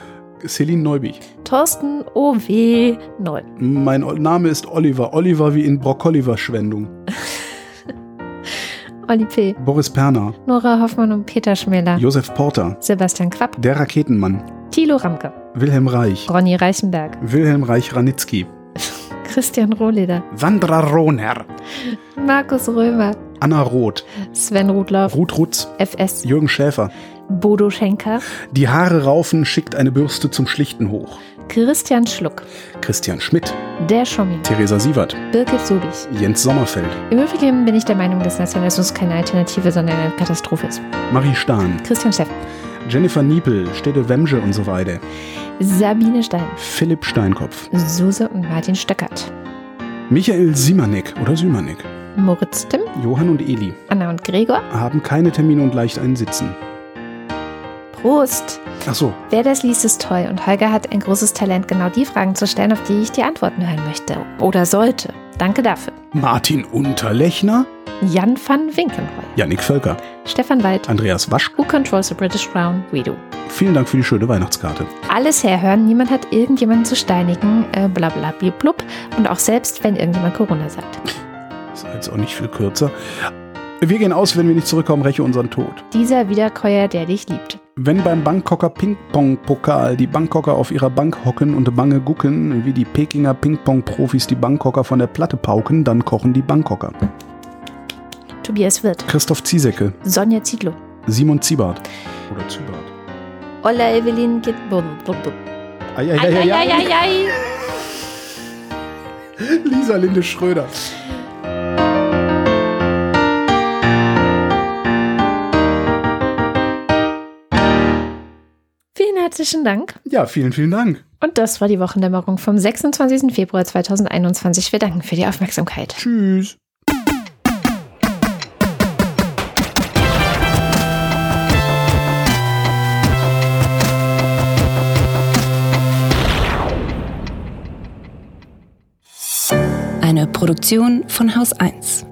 [0.47, 1.21] Celine Neubich.
[1.45, 2.97] Thorsten O.W.
[3.19, 3.43] Neu.
[3.59, 6.89] Mein Name ist Oliver, Oliver wie in Brokkoliver-Schwendung.
[9.09, 9.55] Olli P.
[9.65, 11.97] Boris Perner, Nora Hoffmann und Peter Schmeler.
[11.97, 13.61] Josef Porter, Sebastian Quapp.
[13.63, 15.33] der Raketenmann, Thilo Ramke.
[15.55, 17.17] Wilhelm Reich, Ronny Reichenberg.
[17.23, 18.45] Wilhelm Reich-Ranitzky,
[19.25, 20.23] Christian Rohleder.
[20.35, 21.47] Sandra Rohner,
[22.17, 23.13] Markus Römer.
[23.41, 25.17] Anna Roth, Sven Rudloff.
[25.17, 26.25] Ruth Rutz, FS.
[26.25, 26.91] Jürgen Schäfer.
[27.29, 28.21] Bodo Schenker.
[28.53, 31.19] Die Haare raufen, schickt eine Bürste zum Schlichten hoch.
[31.49, 32.43] Christian Schluck.
[32.81, 33.55] Christian Schmidt,
[33.89, 34.41] Der Schommi.
[34.43, 36.07] Theresa Sievert, Birgit Subich.
[36.21, 40.67] Jens Sommerfeld, Im Übrigen bin ich der Meinung, dass Nationalismus keine Alternative, sondern eine Katastrophe
[40.67, 40.81] ist.
[41.13, 42.35] Marie Stahn, Christian Steffen.
[42.89, 44.99] Jennifer Niepel, Städte Wemsche und so weiter.
[45.61, 46.45] Sabine Stein.
[46.57, 49.33] Philipp Steinkopf, Suse und Martin Stöckert.
[50.11, 51.79] Michael Simanek oder Symanek,
[52.17, 52.81] Moritz Timm.
[53.03, 54.63] Johann und Eli Anna und Gregor.
[54.73, 56.55] haben keine Termine und leicht einen Sitzen.
[58.01, 58.61] Prost.
[58.89, 60.27] Ach so, Wer das liest, ist toll.
[60.31, 63.23] Und Holger hat ein großes Talent, genau die Fragen zu stellen, auf die ich die
[63.23, 64.17] Antworten hören möchte.
[64.41, 65.13] Oder sollte.
[65.39, 65.93] Danke dafür.
[66.13, 67.67] Martin Unterlechner,
[68.03, 69.09] Jan van Winkenheuer.
[69.37, 70.89] Yannick Völker, Stefan Wald.
[70.89, 71.51] Andreas Wasch.
[71.57, 72.85] Who controls the British Crown?
[72.93, 73.15] We do.
[73.49, 74.87] Vielen Dank für die schöne Weihnachtskarte.
[75.13, 78.83] Alles herhören, niemand hat irgendjemanden zu steinigen, äh, bla bla blub.
[79.17, 80.99] Und auch selbst, wenn irgendjemand Corona sagt.
[81.71, 82.91] Das ist jetzt auch nicht viel kürzer.
[83.81, 85.71] Wir gehen aus, wenn wir nicht zurückkommen, räche unseren Tod.
[85.93, 87.61] Dieser Wiederkäuer, der dich liebt.
[87.77, 92.85] Wenn beim Bangkoker Ping-Pong-Pokal die Bangkoker auf ihrer Bank hocken und bange gucken, wie die
[92.85, 96.91] Pekinger Ping-Pong-Profis die Bangkoker von der Platte pauken, dann kochen die Bangkoker.
[98.43, 99.07] Tobias Wirth.
[99.07, 99.93] Christoph Ziesecke.
[100.03, 100.75] Sonja Zietlow.
[101.07, 101.81] Simon Ziebart.
[102.35, 102.83] Oder Zybart.
[103.63, 104.83] Olla Evelyn Gitbum.
[105.97, 107.29] Eieieiei.
[109.65, 110.67] Lisa Linde Schröder.
[118.99, 119.95] Vielen herzlichen Dank.
[120.11, 121.05] Ja, vielen, vielen Dank.
[121.21, 123.33] Und das war die Wochendämmerung vom 26.
[123.33, 124.73] Februar 2021.
[124.73, 125.95] Wir danken für die Aufmerksamkeit.
[125.97, 126.57] Tschüss.
[140.01, 142.05] Eine Produktion von Haus 1.